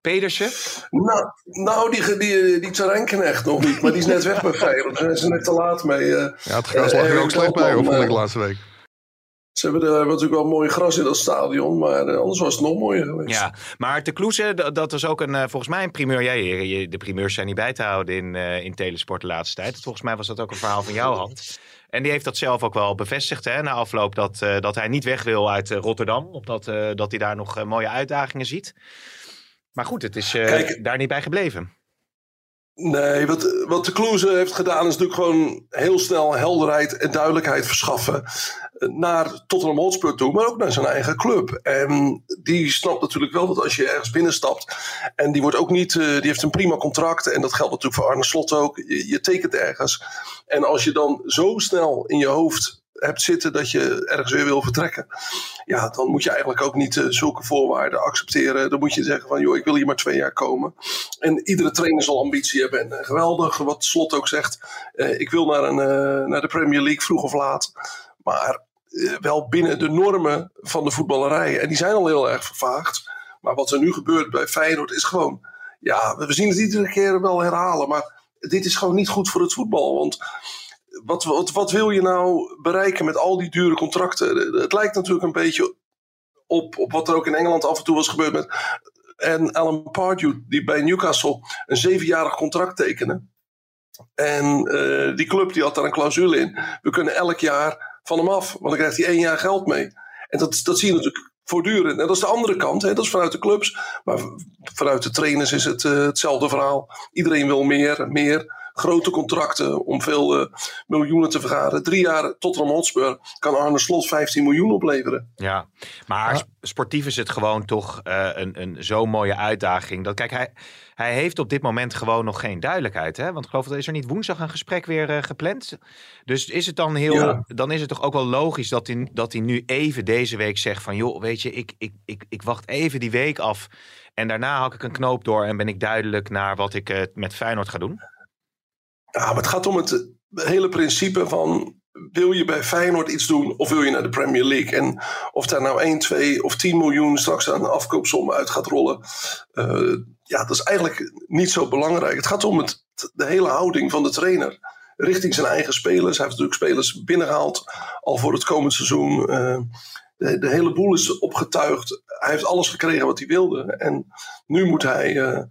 Pedersen? 0.00 0.50
Nou, 0.90 1.24
nou 1.44 1.90
die, 1.90 2.16
die, 2.18 2.58
die 2.58 2.70
Tsarenknecht 2.70 3.44
nog 3.44 3.64
niet, 3.64 3.80
maar 3.82 3.90
die 3.90 4.00
is 4.00 4.06
net 4.06 4.24
weg 4.24 4.42
bij 4.42 4.52
Feyenoord. 4.64 4.94
Daar 4.94 5.04
zijn 5.04 5.16
ze 5.16 5.28
net 5.28 5.44
te 5.44 5.52
laat 5.52 5.84
mee. 5.84 6.14
eh. 6.16 6.32
Ja, 6.42 6.56
het 6.56 6.66
gras 6.66 6.92
lag 6.92 7.06
er 7.06 7.20
ook 7.20 7.30
slecht 7.30 7.52
bij, 7.52 7.74
of 7.74 7.86
vond 7.86 8.02
ik 8.02 8.10
laatste 8.10 8.38
week. 8.38 8.56
Ze 9.60 9.70
hebben 9.70 9.88
er 9.88 10.06
natuurlijk 10.06 10.32
wel 10.32 10.44
mooi 10.44 10.68
gras 10.68 10.98
in 10.98 11.04
dat 11.04 11.16
stadion, 11.16 11.78
maar 11.78 12.06
eh, 12.06 12.16
anders 12.18 12.40
was 12.40 12.54
het 12.54 12.62
nog 12.64 12.78
mooier 12.78 13.04
geweest. 13.04 13.38
Ja, 13.38 13.54
maar 13.78 14.02
de 14.02 14.12
Kloeze, 14.12 14.54
dat, 14.72 14.92
was 14.92 15.06
ook 15.06 15.20
een, 15.20 15.34
eh, 15.34 15.40
volgens 15.48 15.68
mij 15.68 15.84
een 15.84 15.90
primeur. 15.90 16.22
Jij, 16.22 16.66
je- 16.66 16.88
de 16.88 16.96
primeurs 16.96 17.34
zijn 17.34 17.46
niet 17.46 17.54
bij 17.54 17.72
te 17.72 17.82
houden 17.82 18.14
in, 18.16 18.34
eh, 18.34 18.64
in 18.64 18.74
Telesport 18.74 19.20
de 19.20 19.26
laatste 19.26 19.62
tijd. 19.62 19.80
Volgens 19.80 20.04
mij 20.04 20.16
was 20.16 20.26
dat 20.26 20.40
ook 20.40 20.50
een 20.50 20.56
verhaal 20.56 20.82
van 20.82 20.92
jouw 20.94 21.14
hand. 21.14 21.58
En 21.88 22.02
die 22.02 22.12
heeft 22.12 22.24
dat 22.24 22.36
zelf 22.36 22.62
ook 22.62 22.74
wel 22.74 22.94
bevestigd 22.94 23.44
hè, 23.44 23.62
na 23.62 23.70
afloop 23.70 24.14
dat, 24.14 24.42
eh, 24.42 24.58
dat 24.58 24.74
hij 24.74 24.88
niet 24.88 25.04
weg 25.04 25.22
wil 25.22 25.50
uit 25.50 25.70
eh, 25.70 25.78
Rotterdam. 25.78 26.26
Omdat 26.26 26.68
eh, 26.68 26.88
dat 26.94 27.10
hij 27.10 27.18
daar 27.18 27.36
nog 27.36 27.56
eh, 27.56 27.64
mooie 27.64 27.88
uitdagingen 27.88 28.46
ziet. 28.46 28.74
Maar 29.72 29.84
goed, 29.84 30.02
het 30.02 30.16
is 30.16 30.34
eh, 30.34 30.44
Kijk- 30.46 30.84
daar 30.84 30.96
niet 30.96 31.08
bij 31.08 31.22
gebleven. 31.22 31.72
Nee, 32.74 33.26
wat, 33.26 33.64
wat 33.66 33.84
de 33.84 33.92
Kloeze 33.92 34.28
heeft 34.30 34.52
gedaan 34.52 34.86
is 34.86 34.96
natuurlijk 34.96 35.14
gewoon 35.14 35.66
heel 35.70 35.98
snel 35.98 36.34
helderheid 36.34 36.96
en 36.96 37.10
duidelijkheid 37.10 37.66
verschaffen. 37.66 38.24
eh, 38.24 38.88
Naar 38.88 39.44
Tottenham 39.46 39.78
Hotspur 39.78 40.14
toe, 40.14 40.32
maar 40.32 40.46
ook 40.46 40.58
naar 40.58 40.72
zijn 40.72 40.86
eigen 40.86 41.16
club. 41.16 41.50
En 41.62 42.22
die 42.42 42.70
snapt 42.72 43.00
natuurlijk 43.00 43.32
wel 43.32 43.46
dat 43.46 43.62
als 43.62 43.76
je 43.76 43.88
ergens 43.88 44.10
binnenstapt. 44.10 44.76
En 45.16 45.32
die 45.32 45.42
wordt 45.42 45.56
ook 45.56 45.70
niet, 45.70 45.94
eh, 45.96 46.06
die 46.06 46.26
heeft 46.26 46.42
een 46.42 46.50
prima 46.50 46.76
contract. 46.76 47.26
En 47.26 47.40
dat 47.40 47.54
geldt 47.54 47.72
natuurlijk 47.72 48.02
voor 48.02 48.10
Arne 48.10 48.24
Slot 48.24 48.52
ook. 48.52 48.76
Je, 48.76 49.08
je 49.08 49.20
tekent 49.20 49.54
ergens. 49.54 50.02
En 50.46 50.64
als 50.64 50.84
je 50.84 50.92
dan 50.92 51.22
zo 51.26 51.58
snel 51.58 52.04
in 52.06 52.18
je 52.18 52.26
hoofd 52.26 52.79
hebt 52.92 53.22
zitten 53.22 53.52
dat 53.52 53.70
je 53.70 54.04
ergens 54.04 54.32
weer 54.32 54.44
wil 54.44 54.62
vertrekken. 54.62 55.06
Ja, 55.64 55.88
dan 55.88 56.10
moet 56.10 56.22
je 56.22 56.30
eigenlijk 56.30 56.62
ook 56.62 56.74
niet 56.74 56.96
eh, 56.96 57.04
zulke 57.08 57.42
voorwaarden 57.42 58.02
accepteren. 58.02 58.70
Dan 58.70 58.78
moet 58.78 58.94
je 58.94 59.02
zeggen 59.02 59.28
van, 59.28 59.40
joh, 59.40 59.56
ik 59.56 59.64
wil 59.64 59.74
hier 59.74 59.86
maar 59.86 59.96
twee 59.96 60.16
jaar 60.16 60.32
komen. 60.32 60.74
En 61.18 61.48
iedere 61.48 61.70
trainer 61.70 62.02
zal 62.02 62.20
ambitie 62.20 62.60
hebben. 62.60 62.80
En 62.80 62.98
eh, 62.98 63.04
geweldig, 63.04 63.56
wat 63.56 63.84
Slot 63.84 64.12
ook 64.14 64.28
zegt. 64.28 64.58
eh, 64.92 65.20
ik 65.20 65.30
wil 65.30 65.46
naar, 65.46 65.62
een, 65.62 66.28
naar 66.28 66.40
de 66.40 66.46
Premier 66.46 66.80
League, 66.80 67.00
vroeg 67.00 67.22
of 67.22 67.32
laat. 67.32 67.72
Maar 68.24 68.68
wel 69.20 69.48
binnen 69.48 69.78
de 69.78 69.88
normen 69.88 70.52
van 70.54 70.84
de 70.84 70.90
voetballerij. 70.90 71.58
En 71.60 71.68
die 71.68 71.76
zijn 71.76 71.94
al 71.94 72.06
heel 72.06 72.30
erg 72.30 72.44
vervaagd. 72.44 73.10
Maar 73.40 73.54
wat 73.54 73.70
er 73.70 73.78
nu 73.78 73.92
gebeurt 73.92 74.30
bij 74.30 74.46
Feyenoord 74.46 74.90
is 74.90 75.04
gewoon... 75.04 75.40
Ja, 75.80 76.16
we 76.16 76.32
zien 76.32 76.48
het 76.48 76.58
iedere 76.58 76.88
keer 76.88 77.20
wel 77.20 77.40
herhalen. 77.40 77.88
Maar 77.88 78.34
dit 78.38 78.64
is 78.64 78.76
gewoon 78.76 78.94
niet 78.94 79.08
goed 79.08 79.28
voor 79.30 79.40
het 79.40 79.52
voetbal. 79.52 79.94
Want 79.94 80.18
wat, 81.04 81.24
wat, 81.24 81.50
wat 81.50 81.70
wil 81.70 81.90
je 81.90 82.02
nou 82.02 82.56
bereiken 82.62 83.04
met 83.04 83.16
al 83.16 83.38
die 83.38 83.50
dure 83.50 83.74
contracten? 83.74 84.36
Het 84.60 84.72
lijkt 84.72 84.94
natuurlijk 84.94 85.24
een 85.24 85.32
beetje 85.32 85.74
op, 86.46 86.78
op 86.78 86.92
wat 86.92 87.08
er 87.08 87.14
ook 87.14 87.26
in 87.26 87.34
Engeland 87.34 87.64
af 87.64 87.78
en 87.78 87.84
toe 87.84 87.94
was 87.94 88.08
gebeurd 88.08 88.32
met 88.32 88.48
en 89.20 89.52
Alan 89.52 89.90
Pardew, 89.90 90.34
die 90.48 90.64
bij 90.64 90.82
Newcastle 90.82 91.40
een 91.66 91.76
zevenjarig 91.76 92.34
contract 92.34 92.76
tekende. 92.76 93.22
En 94.14 94.64
eh, 94.66 95.16
die 95.16 95.26
club 95.26 95.52
die 95.52 95.62
had 95.62 95.74
daar 95.74 95.84
een 95.84 95.90
clausule 95.90 96.38
in. 96.38 96.58
We 96.82 96.90
kunnen 96.90 97.14
elk 97.14 97.38
jaar 97.38 98.00
van 98.02 98.18
hem 98.18 98.28
af, 98.28 98.52
want 98.52 98.64
dan 98.64 98.76
krijgt 98.76 98.96
hij 98.96 99.06
één 99.06 99.20
jaar 99.20 99.38
geld 99.38 99.66
mee. 99.66 99.88
En 100.28 100.38
dat, 100.38 100.60
dat 100.62 100.78
zie 100.78 100.88
je 100.88 100.94
natuurlijk 100.94 101.32
voortdurend. 101.44 102.00
En 102.00 102.06
dat 102.06 102.16
is 102.16 102.22
de 102.22 102.26
andere 102.26 102.56
kant, 102.56 102.82
hè? 102.82 102.94
dat 102.94 103.04
is 103.04 103.10
vanuit 103.10 103.32
de 103.32 103.38
clubs. 103.38 103.78
Maar 104.04 104.18
vanuit 104.74 105.02
de 105.02 105.10
trainers 105.10 105.52
is 105.52 105.64
het 105.64 105.84
eh, 105.84 106.04
hetzelfde 106.04 106.48
verhaal. 106.48 106.88
Iedereen 107.12 107.46
wil 107.46 107.62
meer, 107.62 108.08
meer. 108.08 108.58
Grote 108.72 109.10
contracten 109.10 109.84
om 109.86 110.02
veel 110.02 110.40
eh, 110.40 110.46
miljoenen 110.86 111.30
te 111.30 111.40
vergaren. 111.40 111.82
Drie 111.82 112.00
jaar 112.00 112.38
Tottenham 112.38 112.72
Hotspur 112.74 113.18
kan 113.38 113.58
Arne 113.58 113.78
Slot 113.78 114.06
15 114.08 114.42
miljoen 114.44 114.72
opleveren. 114.72 115.32
Ja, 115.36 115.66
maar 116.06 116.36
sp- 116.36 116.48
sportief 116.60 117.06
is 117.06 117.16
het 117.16 117.30
gewoon 117.30 117.64
toch 117.64 118.00
eh, 118.02 118.28
een, 118.34 118.60
een 118.62 118.76
zo'n 118.78 119.10
mooie 119.10 119.36
uitdaging. 119.36 120.04
Dat, 120.04 120.14
kijk, 120.14 120.30
hij, 120.30 120.52
hij 120.94 121.14
heeft 121.14 121.38
op 121.38 121.48
dit 121.48 121.62
moment 121.62 121.94
gewoon 121.94 122.24
nog 122.24 122.40
geen 122.40 122.60
duidelijkheid. 122.60 123.16
Hè? 123.16 123.32
Want 123.32 123.44
ik 123.44 123.50
geloof 123.50 123.66
dat 123.66 123.76
is 123.78 123.86
er 123.86 123.92
niet 123.92 124.08
woensdag 124.08 124.38
een 124.40 124.50
gesprek 124.50 124.86
weer 124.86 125.10
eh, 125.10 125.22
gepland. 125.22 125.78
Dus 126.24 126.46
is 126.48 126.66
het 126.66 126.76
dan 126.76 126.94
heel. 126.94 127.14
Ja. 127.14 127.44
Dan 127.46 127.70
is 127.70 127.80
het 127.80 127.88
toch 127.88 128.02
ook 128.02 128.12
wel 128.12 128.26
logisch 128.26 128.68
dat 128.68 128.86
hij, 128.86 129.08
dat 129.12 129.32
hij 129.32 129.42
nu 129.42 129.62
even 129.66 130.04
deze 130.04 130.36
week 130.36 130.58
zegt 130.58 130.82
van 130.82 130.96
joh, 130.96 131.20
weet 131.20 131.42
je, 131.42 131.50
ik, 131.50 131.72
ik, 131.78 131.92
ik, 132.04 132.24
ik 132.28 132.42
wacht 132.42 132.68
even 132.68 133.00
die 133.00 133.10
week 133.10 133.38
af. 133.38 133.68
En 134.14 134.28
daarna 134.28 134.58
hak 134.58 134.74
ik 134.74 134.82
een 134.82 134.92
knoop 134.92 135.24
door 135.24 135.44
en 135.44 135.56
ben 135.56 135.68
ik 135.68 135.80
duidelijk 135.80 136.30
naar 136.30 136.56
wat 136.56 136.74
ik 136.74 137.08
met 137.14 137.34
Feyenoord 137.34 137.68
ga 137.68 137.78
doen. 137.78 138.00
Ja, 139.10 139.26
maar 139.26 139.36
het 139.36 139.46
gaat 139.46 139.66
om 139.66 139.76
het 139.76 140.08
hele 140.34 140.68
principe 140.68 141.28
van 141.28 141.80
wil 142.12 142.32
je 142.32 142.44
bij 142.44 142.62
Feyenoord 142.62 143.08
iets 143.08 143.26
doen 143.26 143.54
of 143.56 143.68
wil 143.68 143.82
je 143.82 143.90
naar 143.90 144.02
de 144.02 144.08
Premier 144.08 144.44
League? 144.44 144.78
En 144.78 145.02
of 145.32 145.46
daar 145.46 145.62
nou 145.62 145.80
1, 145.80 145.98
2 145.98 146.42
of 146.42 146.56
10 146.56 146.78
miljoen 146.78 147.18
straks 147.18 147.50
aan 147.50 147.70
afkoopsom 147.70 148.32
uit 148.32 148.50
gaat 148.50 148.66
rollen, 148.66 149.00
uh, 149.52 149.96
ja, 150.22 150.38
dat 150.38 150.50
is 150.50 150.62
eigenlijk 150.62 151.12
niet 151.26 151.50
zo 151.50 151.68
belangrijk. 151.68 152.16
Het 152.16 152.26
gaat 152.26 152.44
om 152.44 152.58
het, 152.58 152.84
de 153.14 153.24
hele 153.24 153.48
houding 153.48 153.90
van 153.90 154.02
de 154.02 154.10
trainer 154.10 154.58
richting 154.96 155.34
zijn 155.34 155.46
eigen 155.46 155.72
spelers. 155.72 156.18
Hij 156.18 156.26
heeft 156.26 156.38
natuurlijk 156.38 156.54
spelers 156.54 157.04
binnengehaald 157.04 157.64
al 158.00 158.16
voor 158.16 158.32
het 158.32 158.44
komend 158.44 158.72
seizoen. 158.72 159.30
Uh, 159.30 159.60
de, 160.16 160.48
hele 160.48 160.72
boel 160.72 160.94
is 160.94 161.18
opgetuigd. 161.18 162.02
Hij 162.06 162.30
heeft 162.30 162.44
alles 162.44 162.68
gekregen 162.68 163.06
wat 163.06 163.18
hij 163.18 163.28
wilde. 163.28 163.62
En 163.62 164.06
nu 164.46 164.64
moet 164.64 164.82
hij 164.82 165.14
uh, 165.14 165.42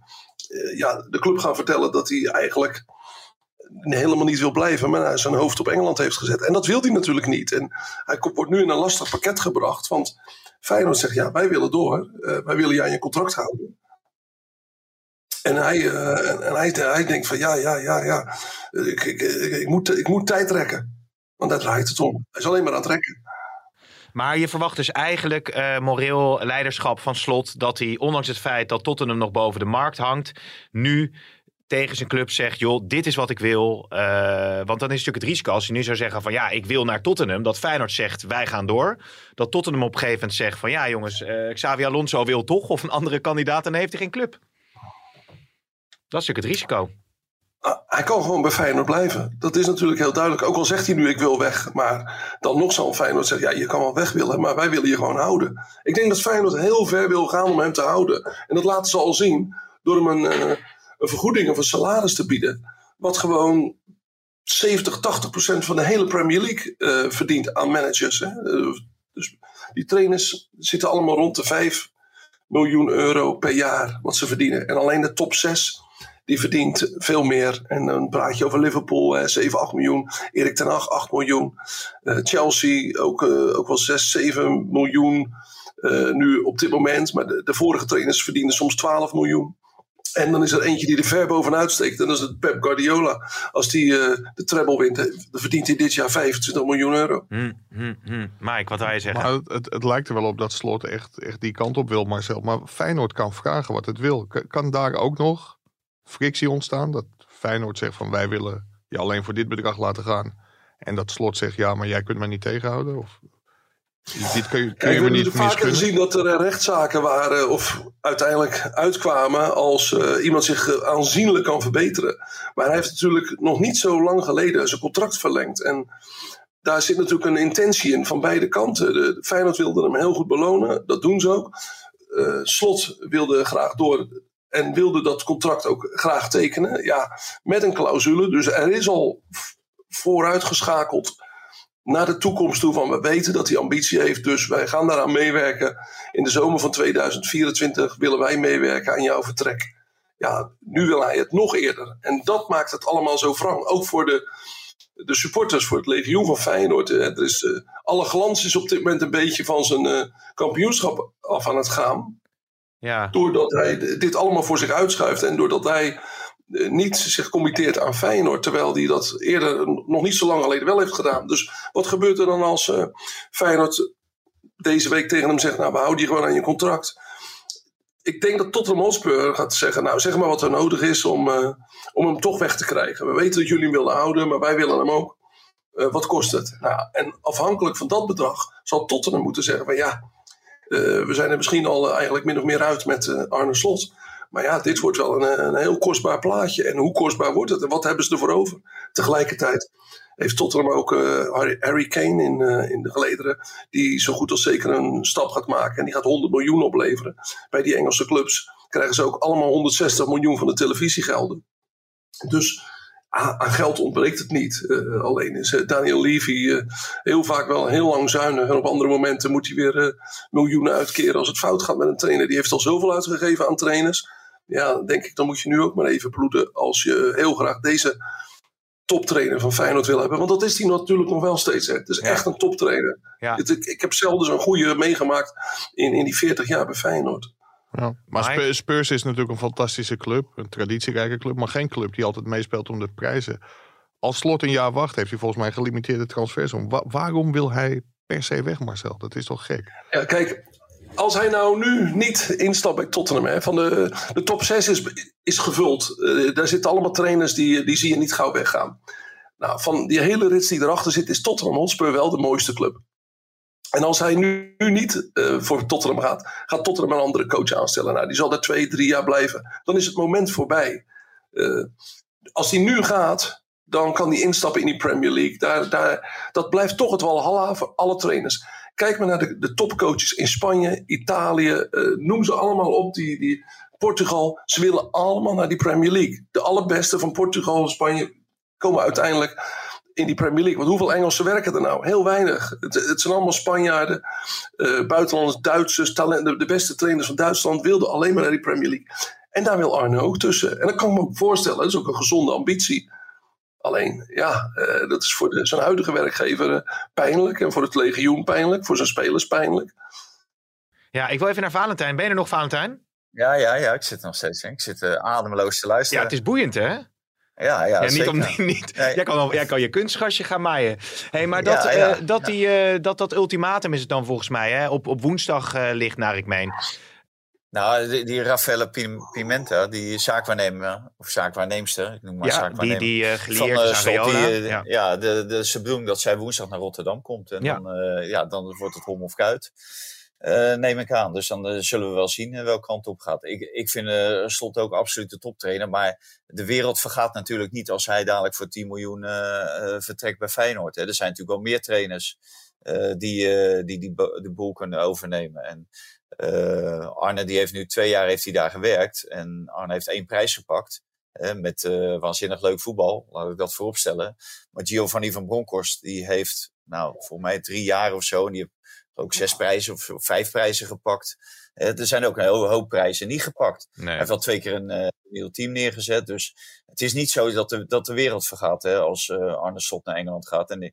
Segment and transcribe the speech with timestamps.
[0.76, 2.84] ja, de club gaan vertellen dat hij eigenlijk
[3.78, 6.46] helemaal niet wil blijven, maar zijn hoofd op Engeland heeft gezet.
[6.46, 7.52] En dat wil hij natuurlijk niet.
[7.52, 7.68] En
[8.04, 9.88] hij wordt nu in een lastig pakket gebracht.
[9.88, 10.20] Want
[10.60, 12.10] Feyenoord zegt, ja, wij willen door.
[12.20, 13.78] Uh, wij willen je aan je contract houden.
[15.42, 18.34] En hij, uh, en hij, hij denkt van, ja, ja, ja, ja.
[18.70, 19.20] Ik, ik,
[19.60, 21.08] ik, moet, ik moet tijd trekken.
[21.36, 22.26] Want daar draait het om.
[22.30, 23.22] Hij is alleen maar aan het trekken.
[24.12, 27.60] Maar je verwacht dus eigenlijk uh, moreel leiderschap van Slot.
[27.60, 31.14] Dat hij, ondanks het feit dat Tottenham nog boven de markt hangt, nu
[31.70, 33.86] tegen zijn club zegt: joh, dit is wat ik wil.
[33.90, 36.66] Uh, want dan is natuurlijk het risico als hij nu zou zeggen: van ja, ik
[36.66, 37.42] wil naar Tottenham.
[37.42, 38.96] Dat Feyenoord zegt: wij gaan door.
[39.34, 42.68] Dat Tottenham op gegeven zegt: van ja, jongens, uh, Xavi Alonso wil toch.
[42.68, 44.38] Of een andere kandidaat, dan heeft hij geen club.
[46.08, 46.90] Dat is natuurlijk het risico.
[47.62, 49.36] Uh, hij kan gewoon bij Feyenoord blijven.
[49.38, 50.42] Dat is natuurlijk heel duidelijk.
[50.42, 51.72] Ook al zegt hij nu ik wil weg.
[51.72, 53.50] Maar dan nog zal Feyenoord zeggen.
[53.50, 54.40] Ja, je kan wel weg willen.
[54.40, 55.60] Maar wij willen je gewoon houden.
[55.82, 58.24] Ik denk dat Feyenoord heel ver wil gaan om hem te houden.
[58.46, 59.54] En dat laten ze al zien.
[59.82, 60.56] Door hem een uh,
[61.00, 62.64] een vergoeding of een salaris te bieden.
[62.96, 63.76] Wat gewoon
[64.42, 68.18] 70, 80 procent van de hele Premier League uh, verdient aan managers.
[68.18, 68.26] Hè?
[68.26, 68.76] Uh,
[69.12, 69.36] dus
[69.72, 71.90] die trainers zitten allemaal rond de 5
[72.46, 74.66] miljoen euro per jaar wat ze verdienen.
[74.66, 75.80] En alleen de top 6
[76.24, 77.62] die verdient veel meer.
[77.66, 80.08] En dan praat je over Liverpool, hè, 7, 8 miljoen.
[80.32, 81.54] Erik ten Hag, 8 miljoen.
[82.02, 85.34] Uh, Chelsea ook, ook wel 6, 7 miljoen
[86.12, 87.12] nu op dit moment.
[87.12, 89.56] Maar de, de vorige trainers verdienen soms 12 miljoen.
[90.12, 92.00] En dan is er eentje die er ver bovenuit steekt.
[92.00, 93.30] En dat is het Pep Guardiola.
[93.52, 97.24] Als die uh, de treble wint, dan verdient hij dit jaar 25 miljoen euro.
[97.28, 98.30] Hmm, hmm, hmm.
[98.38, 99.22] Mike, wat wil je zeggen?
[99.22, 102.04] Maar het, het, lijkt er wel op dat Slot echt, echt die kant op wil,
[102.04, 102.40] Marcel.
[102.40, 104.26] Maar Feyenoord kan vragen wat het wil.
[104.48, 105.58] Kan daar ook nog
[106.04, 106.90] frictie ontstaan?
[106.90, 110.34] Dat Feyenoord zegt van wij willen je alleen voor dit bedrag laten gaan.
[110.78, 112.98] En dat Slot zegt ja, maar jij kunt mij niet tegenhouden?
[112.98, 113.20] Of
[114.34, 117.82] dit kun je, kun je we niet hebben vaker gezien dat er rechtszaken waren of
[118.00, 122.16] uiteindelijk uitkwamen als uh, iemand zich aanzienlijk kan verbeteren.
[122.54, 125.62] Maar hij heeft natuurlijk nog niet zo lang geleden zijn contract verlengd.
[125.62, 125.86] En
[126.62, 128.92] daar zit natuurlijk een intentie in van beide kanten.
[128.92, 131.58] De Feyenoord wilde hem heel goed belonen, dat doen ze ook.
[132.10, 134.08] Uh, Slot wilde graag door
[134.48, 136.84] en wilde dat contract ook graag tekenen.
[136.84, 138.30] Ja, met een clausule.
[138.30, 139.22] Dus er is al
[139.88, 141.16] vooruitgeschakeld
[141.82, 142.72] naar de toekomst toe.
[142.72, 145.76] Van we weten dat hij ambitie heeft, dus wij gaan daaraan meewerken.
[146.12, 149.78] In de zomer van 2024 willen wij meewerken aan jouw vertrek.
[150.16, 151.96] Ja, nu wil hij het nog eerder.
[152.00, 153.64] En dat maakt het allemaal zo wrang.
[153.64, 154.30] Ook voor de,
[154.94, 156.90] de supporters, voor het legioen van Feyenoord.
[156.90, 160.02] Er is, uh, alle glans is op dit moment een beetje van zijn uh,
[160.34, 162.20] kampioenschap af aan het gaan.
[162.78, 163.06] Ja.
[163.06, 165.22] Doordat hij dit allemaal voor zich uitschuift.
[165.22, 166.00] En doordat hij
[166.50, 170.78] niet zich committeert aan Feyenoord, terwijl hij dat eerder nog niet zo lang geleden wel
[170.78, 171.26] heeft gedaan.
[171.26, 172.84] Dus wat gebeurt er dan als uh,
[173.30, 173.92] Feyenoord
[174.56, 176.94] deze week tegen hem zegt, nou we houden je gewoon aan je contract.
[178.02, 181.28] Ik denk dat Tottenham Hotspur gaat zeggen, nou zeg maar wat er nodig is om,
[181.28, 181.50] uh,
[181.92, 183.06] om hem toch weg te krijgen.
[183.06, 185.18] We weten dat jullie hem willen houden, maar wij willen hem ook.
[185.70, 186.56] Wat kost het?
[186.60, 190.10] Nou, en afhankelijk van dat bedrag zal Tottenham moeten zeggen van ja,
[190.68, 193.92] we zijn er misschien al eigenlijk min of meer uit met Arne Slot.
[194.30, 196.68] Maar ja, dit wordt wel een, een heel kostbaar plaatje.
[196.68, 198.60] En hoe kostbaar wordt het en wat hebben ze ervoor over?
[198.92, 199.70] Tegelijkertijd
[200.14, 203.38] heeft Tottenham ook uh, Harry Kane in, uh, in de gelederen.
[203.70, 205.78] Die zo goed als zeker een stap gaat maken.
[205.78, 207.14] En die gaat 100 miljoen opleveren.
[207.50, 211.44] Bij die Engelse clubs krijgen ze ook allemaal 160 miljoen van de televisiegelden.
[212.28, 212.62] Dus
[213.08, 214.66] aan geld ontbreekt het niet.
[215.02, 216.62] Alleen is Daniel Levy
[217.02, 218.48] heel vaak wel heel lang zuinig.
[218.48, 219.94] En op andere momenten moet hij weer
[220.30, 222.26] miljoenen uitkeren als het fout gaat met een trainer.
[222.26, 224.08] Die heeft al zoveel uitgegeven aan trainers
[224.50, 227.34] ja, dan denk ik, dan moet je nu ook maar even bloeden als je heel
[227.34, 227.96] graag deze
[228.84, 230.18] toptrainer van Feyenoord wil hebben.
[230.18, 231.66] Want dat is hij natuurlijk nog wel steeds.
[231.66, 231.74] Hè.
[231.74, 232.98] Het is echt een toptrainer.
[233.18, 233.36] Ja.
[233.36, 235.32] Ik, ik, heb zelden zo'n goede meegemaakt
[235.74, 237.34] in, in die 40 jaar bij Feyenoord.
[237.70, 242.04] Ja, maar Spurs is natuurlijk een fantastische club, een traditierijke club, maar geen club die
[242.04, 243.40] altijd meespeelt om de prijzen.
[243.98, 246.52] Als Slot een jaar wacht, heeft hij volgens mij gelimiteerde transfers.
[246.52, 248.98] Wa waarom wil hij per se weg, Marcel?
[248.98, 249.72] Dat is toch gek?
[249.90, 250.49] Ja, kijk,
[250.94, 254.82] als hij nou nu niet instapt bij Tottenham, hè, van de, de top 6 is,
[255.22, 255.94] is gevuld.
[255.98, 258.80] Uh, daar zitten allemaal trainers die, die zie je niet gauw weggaan.
[259.38, 262.80] Nou, van die hele rits die erachter zit, is Tottenham Hotspur wel de mooiste club.
[263.70, 267.52] En als hij nu, nu niet uh, voor Tottenham gaat, gaat Tottenham een andere coach
[267.52, 267.94] aanstellen.
[267.94, 269.60] Nou, die zal daar twee, drie jaar blijven.
[269.64, 270.84] Dan is het moment voorbij.
[271.32, 271.64] Uh,
[272.32, 275.38] als hij nu gaat, dan kan die instappen in die Premier League.
[275.38, 278.44] Daar, daar, dat blijft toch het walhalla voor alle trainers.
[278.74, 282.94] Kijk maar naar de, de topcoaches in Spanje, Italië, eh, noem ze allemaal op.
[282.94, 283.44] Die, die,
[283.78, 286.26] Portugal, ze willen allemaal naar die Premier League.
[286.30, 288.14] De allerbeste van Portugal en Spanje
[288.56, 289.42] komen uiteindelijk
[289.94, 290.56] in die Premier League.
[290.56, 291.86] Want hoeveel Engelsen werken er nou?
[291.86, 292.56] Heel weinig.
[292.60, 294.00] Het, zijn allemaal Spanjaarden,
[294.56, 295.94] uh, buitenlanders, Duitsers.
[295.94, 298.86] De beste trainers van Duitsland wilden alleen maar naar die Premier League.
[299.30, 300.60] En daar wil Arne ook tussen.
[300.60, 301.58] En dat kan ik me ook voorstellen.
[301.58, 302.90] Dat is ook een gezonde ambitie.
[303.60, 306.60] Alleen, ja, uh, dat is voor de, zijn huidige werkgever uh,
[306.94, 307.40] pijnlijk.
[307.40, 308.64] En voor het legioen pijnlijk.
[308.66, 309.74] Voor zijn spelers pijnlijk.
[310.90, 311.96] Ja, ik wil even naar Valentijn.
[311.96, 312.84] Ben je er nog, Valentijn?
[313.10, 313.72] Ja, ja, ja.
[313.72, 314.50] Ik zit er nog steeds in.
[314.50, 316.02] Ik zit uh, ademloos te luisteren.
[316.02, 316.68] Ja, het is boeiend, hè?
[316.68, 316.86] Ja,
[317.34, 318.10] ja, ja niet zeker.
[318.10, 318.94] om, niet, nee.
[318.94, 320.78] jij, kan wel, jij kan je kunstgasje gaan maaien.
[321.10, 324.06] Hey, maar dat, ja, ja, uh, dat, die, uh, dat, dat ultimatum is het dan
[324.06, 324.68] volgens mij, hè?
[324.68, 326.52] Op, op woensdag uh, ligt naar ik meen.
[327.50, 328.70] Nou, die, die Raffaele
[329.12, 332.78] Pimenta, die zaakwaarnemer, of zaakwaarneemster, ik noem maar ja, zaakwaarnemer.
[332.78, 334.62] Die, die uh, geleerd van, aan die, ja.
[334.64, 337.30] ja, de, de, ze bedoelen dat zij woensdag naar Rotterdam komt.
[337.30, 337.60] En ja.
[337.60, 339.52] Dan, uh, ja, dan wordt het hom of kuit.
[340.20, 341.12] Uh, neem ik aan.
[341.12, 343.24] Dus dan zullen we wel zien welke kant op gaat.
[343.24, 343.90] Ik, ik vind
[344.30, 345.68] Slot ook absoluut de toptrainer.
[345.68, 349.04] Maar de wereld vergaat natuurlijk niet als hij dadelijk voor 10 miljoen
[349.78, 350.74] vertrekt bij Feyenoord.
[350.74, 350.86] Hè.
[350.86, 352.18] Er zijn natuurlijk wel meer trainers
[352.96, 353.28] die,
[353.64, 355.42] die, die de boel kunnen overnemen.
[355.42, 355.68] En
[356.94, 359.08] Arne die heeft nu twee jaar heeft hij daar gewerkt.
[359.08, 360.82] En Arne heeft één prijs gepakt.
[361.34, 361.62] met
[362.00, 364.16] waanzinnig leuk voetbal, laat ik dat vooropstellen.
[364.50, 368.26] Maar Giovanni van Bronckhorst die heeft, nou, voor mij drie jaar of zo.
[368.26, 368.54] En die heeft
[368.94, 371.16] ook zes prijzen of, of vijf prijzen gepakt.
[371.54, 373.68] Uh, er zijn ook een hele hoop prijzen niet gepakt.
[373.72, 373.86] Nee.
[373.86, 376.06] Hij heeft al twee keer een nieuw team neergezet.
[376.06, 376.34] Dus
[376.66, 379.96] het is niet zo dat de, dat de wereld vergaat hè, als Arne Slot naar
[379.96, 380.50] Engeland gaat.
[380.50, 380.72] En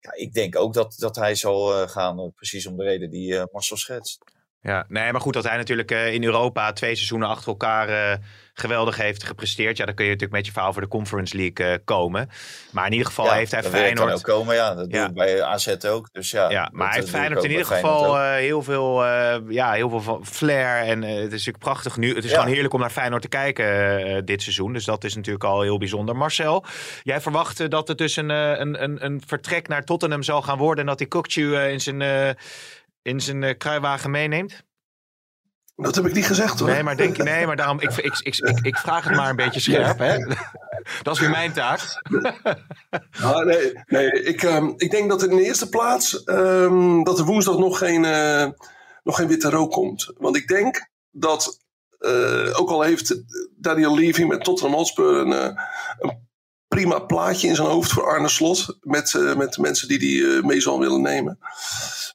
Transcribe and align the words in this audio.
ja, 0.00 0.12
ik 0.12 0.32
denk 0.32 0.56
ook 0.56 0.74
dat, 0.74 0.94
dat 0.98 1.16
hij 1.16 1.34
zal 1.34 1.88
gaan, 1.88 2.32
precies 2.32 2.66
om 2.66 2.76
de 2.76 2.84
reden 2.84 3.10
die 3.10 3.42
Marcel 3.52 3.76
schetst. 3.76 4.18
Ja, 4.62 4.84
nee, 4.88 5.12
maar 5.12 5.20
goed 5.20 5.34
dat 5.34 5.44
hij 5.44 5.56
natuurlijk 5.56 5.90
in 5.90 6.24
Europa 6.24 6.72
twee 6.72 6.94
seizoenen 6.94 7.28
achter 7.28 7.48
elkaar 7.48 8.18
geweldig 8.60 8.96
heeft 8.96 9.24
gepresteerd. 9.24 9.76
Ja, 9.76 9.84
dan 9.84 9.94
kun 9.94 10.04
je 10.04 10.10
natuurlijk 10.10 10.36
met 10.36 10.46
je 10.46 10.52
verhaal 10.52 10.72
voor 10.72 10.82
de 10.82 10.88
Conference 10.88 11.36
League 11.36 11.66
uh, 11.66 11.78
komen. 11.84 12.28
Maar 12.72 12.86
in 12.86 12.92
ieder 12.92 13.06
geval 13.06 13.24
ja, 13.24 13.32
heeft 13.32 13.50
hij 13.50 13.62
dat 13.62 13.70
Feyenoord... 13.70 14.08
kan 14.08 14.16
ook 14.16 14.22
komen, 14.22 14.54
ja. 14.54 14.74
Dat 14.74 14.86
ja. 14.90 14.98
doe 14.98 15.08
ik 15.08 15.14
bij 15.14 15.42
AZ 15.42 15.76
ook. 15.86 16.08
Dus 16.12 16.30
ja, 16.30 16.50
ja 16.50 16.68
maar 16.72 16.88
hij 16.88 16.98
heeft 16.98 17.10
Feyenoord 17.10 17.44
in 17.44 17.50
ieder 17.50 17.66
geval 17.66 18.20
heel, 18.20 18.62
veel, 18.62 19.04
ja, 19.48 19.72
heel 19.72 19.90
veel 19.90 20.00
van 20.00 20.26
flair. 20.26 20.86
En 20.86 21.02
het 21.02 21.24
is 21.24 21.30
natuurlijk 21.30 21.58
prachtig 21.58 21.96
nu. 21.96 22.14
Het 22.14 22.24
is 22.24 22.32
gewoon 22.32 22.46
heerlijk 22.46 22.74
om 22.74 22.80
naar 22.80 22.90
Feyenoord 22.90 23.22
te 23.22 23.28
kijken 23.28 24.24
dit 24.24 24.42
seizoen. 24.42 24.72
Dus 24.72 24.84
dat 24.84 25.04
is 25.04 25.14
natuurlijk 25.14 25.44
al 25.44 25.60
heel 25.60 25.78
bijzonder. 25.78 26.16
Marcel, 26.16 26.64
jij 27.02 27.20
verwacht 27.20 27.70
dat 27.70 27.88
het 27.88 27.98
dus 27.98 28.16
een, 28.16 28.28
een, 28.28 28.82
een, 28.82 29.04
een 29.04 29.22
vertrek 29.26 29.68
naar 29.68 29.84
Tottenham 29.84 30.22
zal 30.22 30.42
gaan 30.42 30.58
worden... 30.58 30.84
en 30.84 30.90
dat 30.90 30.98
hij 30.98 31.08
Kokju 31.08 31.56
in 31.56 31.80
zijn, 31.80 32.36
in 33.02 33.20
zijn 33.20 33.56
kruiwagen 33.56 34.10
meeneemt? 34.10 34.64
Dat 35.82 35.94
heb 35.94 36.06
ik 36.06 36.14
niet 36.14 36.26
gezegd 36.26 36.58
hoor. 36.58 36.68
Nee, 36.68 36.82
maar, 36.82 36.96
denk, 36.96 37.16
nee, 37.16 37.46
maar 37.46 37.56
daarom, 37.56 37.80
ik, 37.80 37.96
ik, 37.96 38.18
ik, 38.18 38.58
ik, 38.62 38.76
vraag 38.76 39.04
het 39.04 39.16
maar 39.16 39.30
een 39.30 39.36
beetje 39.36 39.60
scherp. 39.60 39.98
Hè? 39.98 40.18
Dat 41.02 41.14
is 41.14 41.20
weer 41.20 41.30
mijn 41.30 41.52
taak. 41.52 42.02
Nou, 43.20 43.44
nee, 43.50 43.72
nee 43.86 44.22
ik, 44.22 44.42
um, 44.42 44.74
ik 44.76 44.90
denk 44.90 45.08
dat 45.10 45.22
in 45.22 45.36
de 45.36 45.42
eerste 45.42 45.68
plaats 45.68 46.22
um, 46.26 47.04
dat 47.04 47.18
er 47.18 47.24
woensdag 47.24 47.58
nog 47.58 47.78
geen, 47.78 48.04
uh, 48.04 48.48
nog 49.02 49.16
geen 49.16 49.28
witte 49.28 49.50
rook 49.50 49.70
komt. 49.70 50.12
Want 50.16 50.36
ik 50.36 50.48
denk 50.48 50.90
dat, 51.10 51.58
uh, 51.98 52.60
ook 52.60 52.70
al 52.70 52.82
heeft 52.82 53.22
Daniel 53.56 53.94
Levy 53.94 54.24
met 54.24 54.44
Tottenham 54.44 54.76
Hotspur 54.76 55.16
een, 55.16 55.56
een 55.98 56.28
prima 56.68 56.98
plaatje 56.98 57.48
in 57.48 57.54
zijn 57.54 57.68
hoofd 57.68 57.92
voor 57.92 58.06
Arne 58.06 58.28
Slot. 58.28 58.78
Met, 58.80 59.34
met 59.36 59.58
mensen 59.58 59.88
die 59.88 59.98
die 59.98 60.42
mee 60.42 60.60
zal 60.60 60.78
willen 60.78 61.02
nemen. 61.02 61.38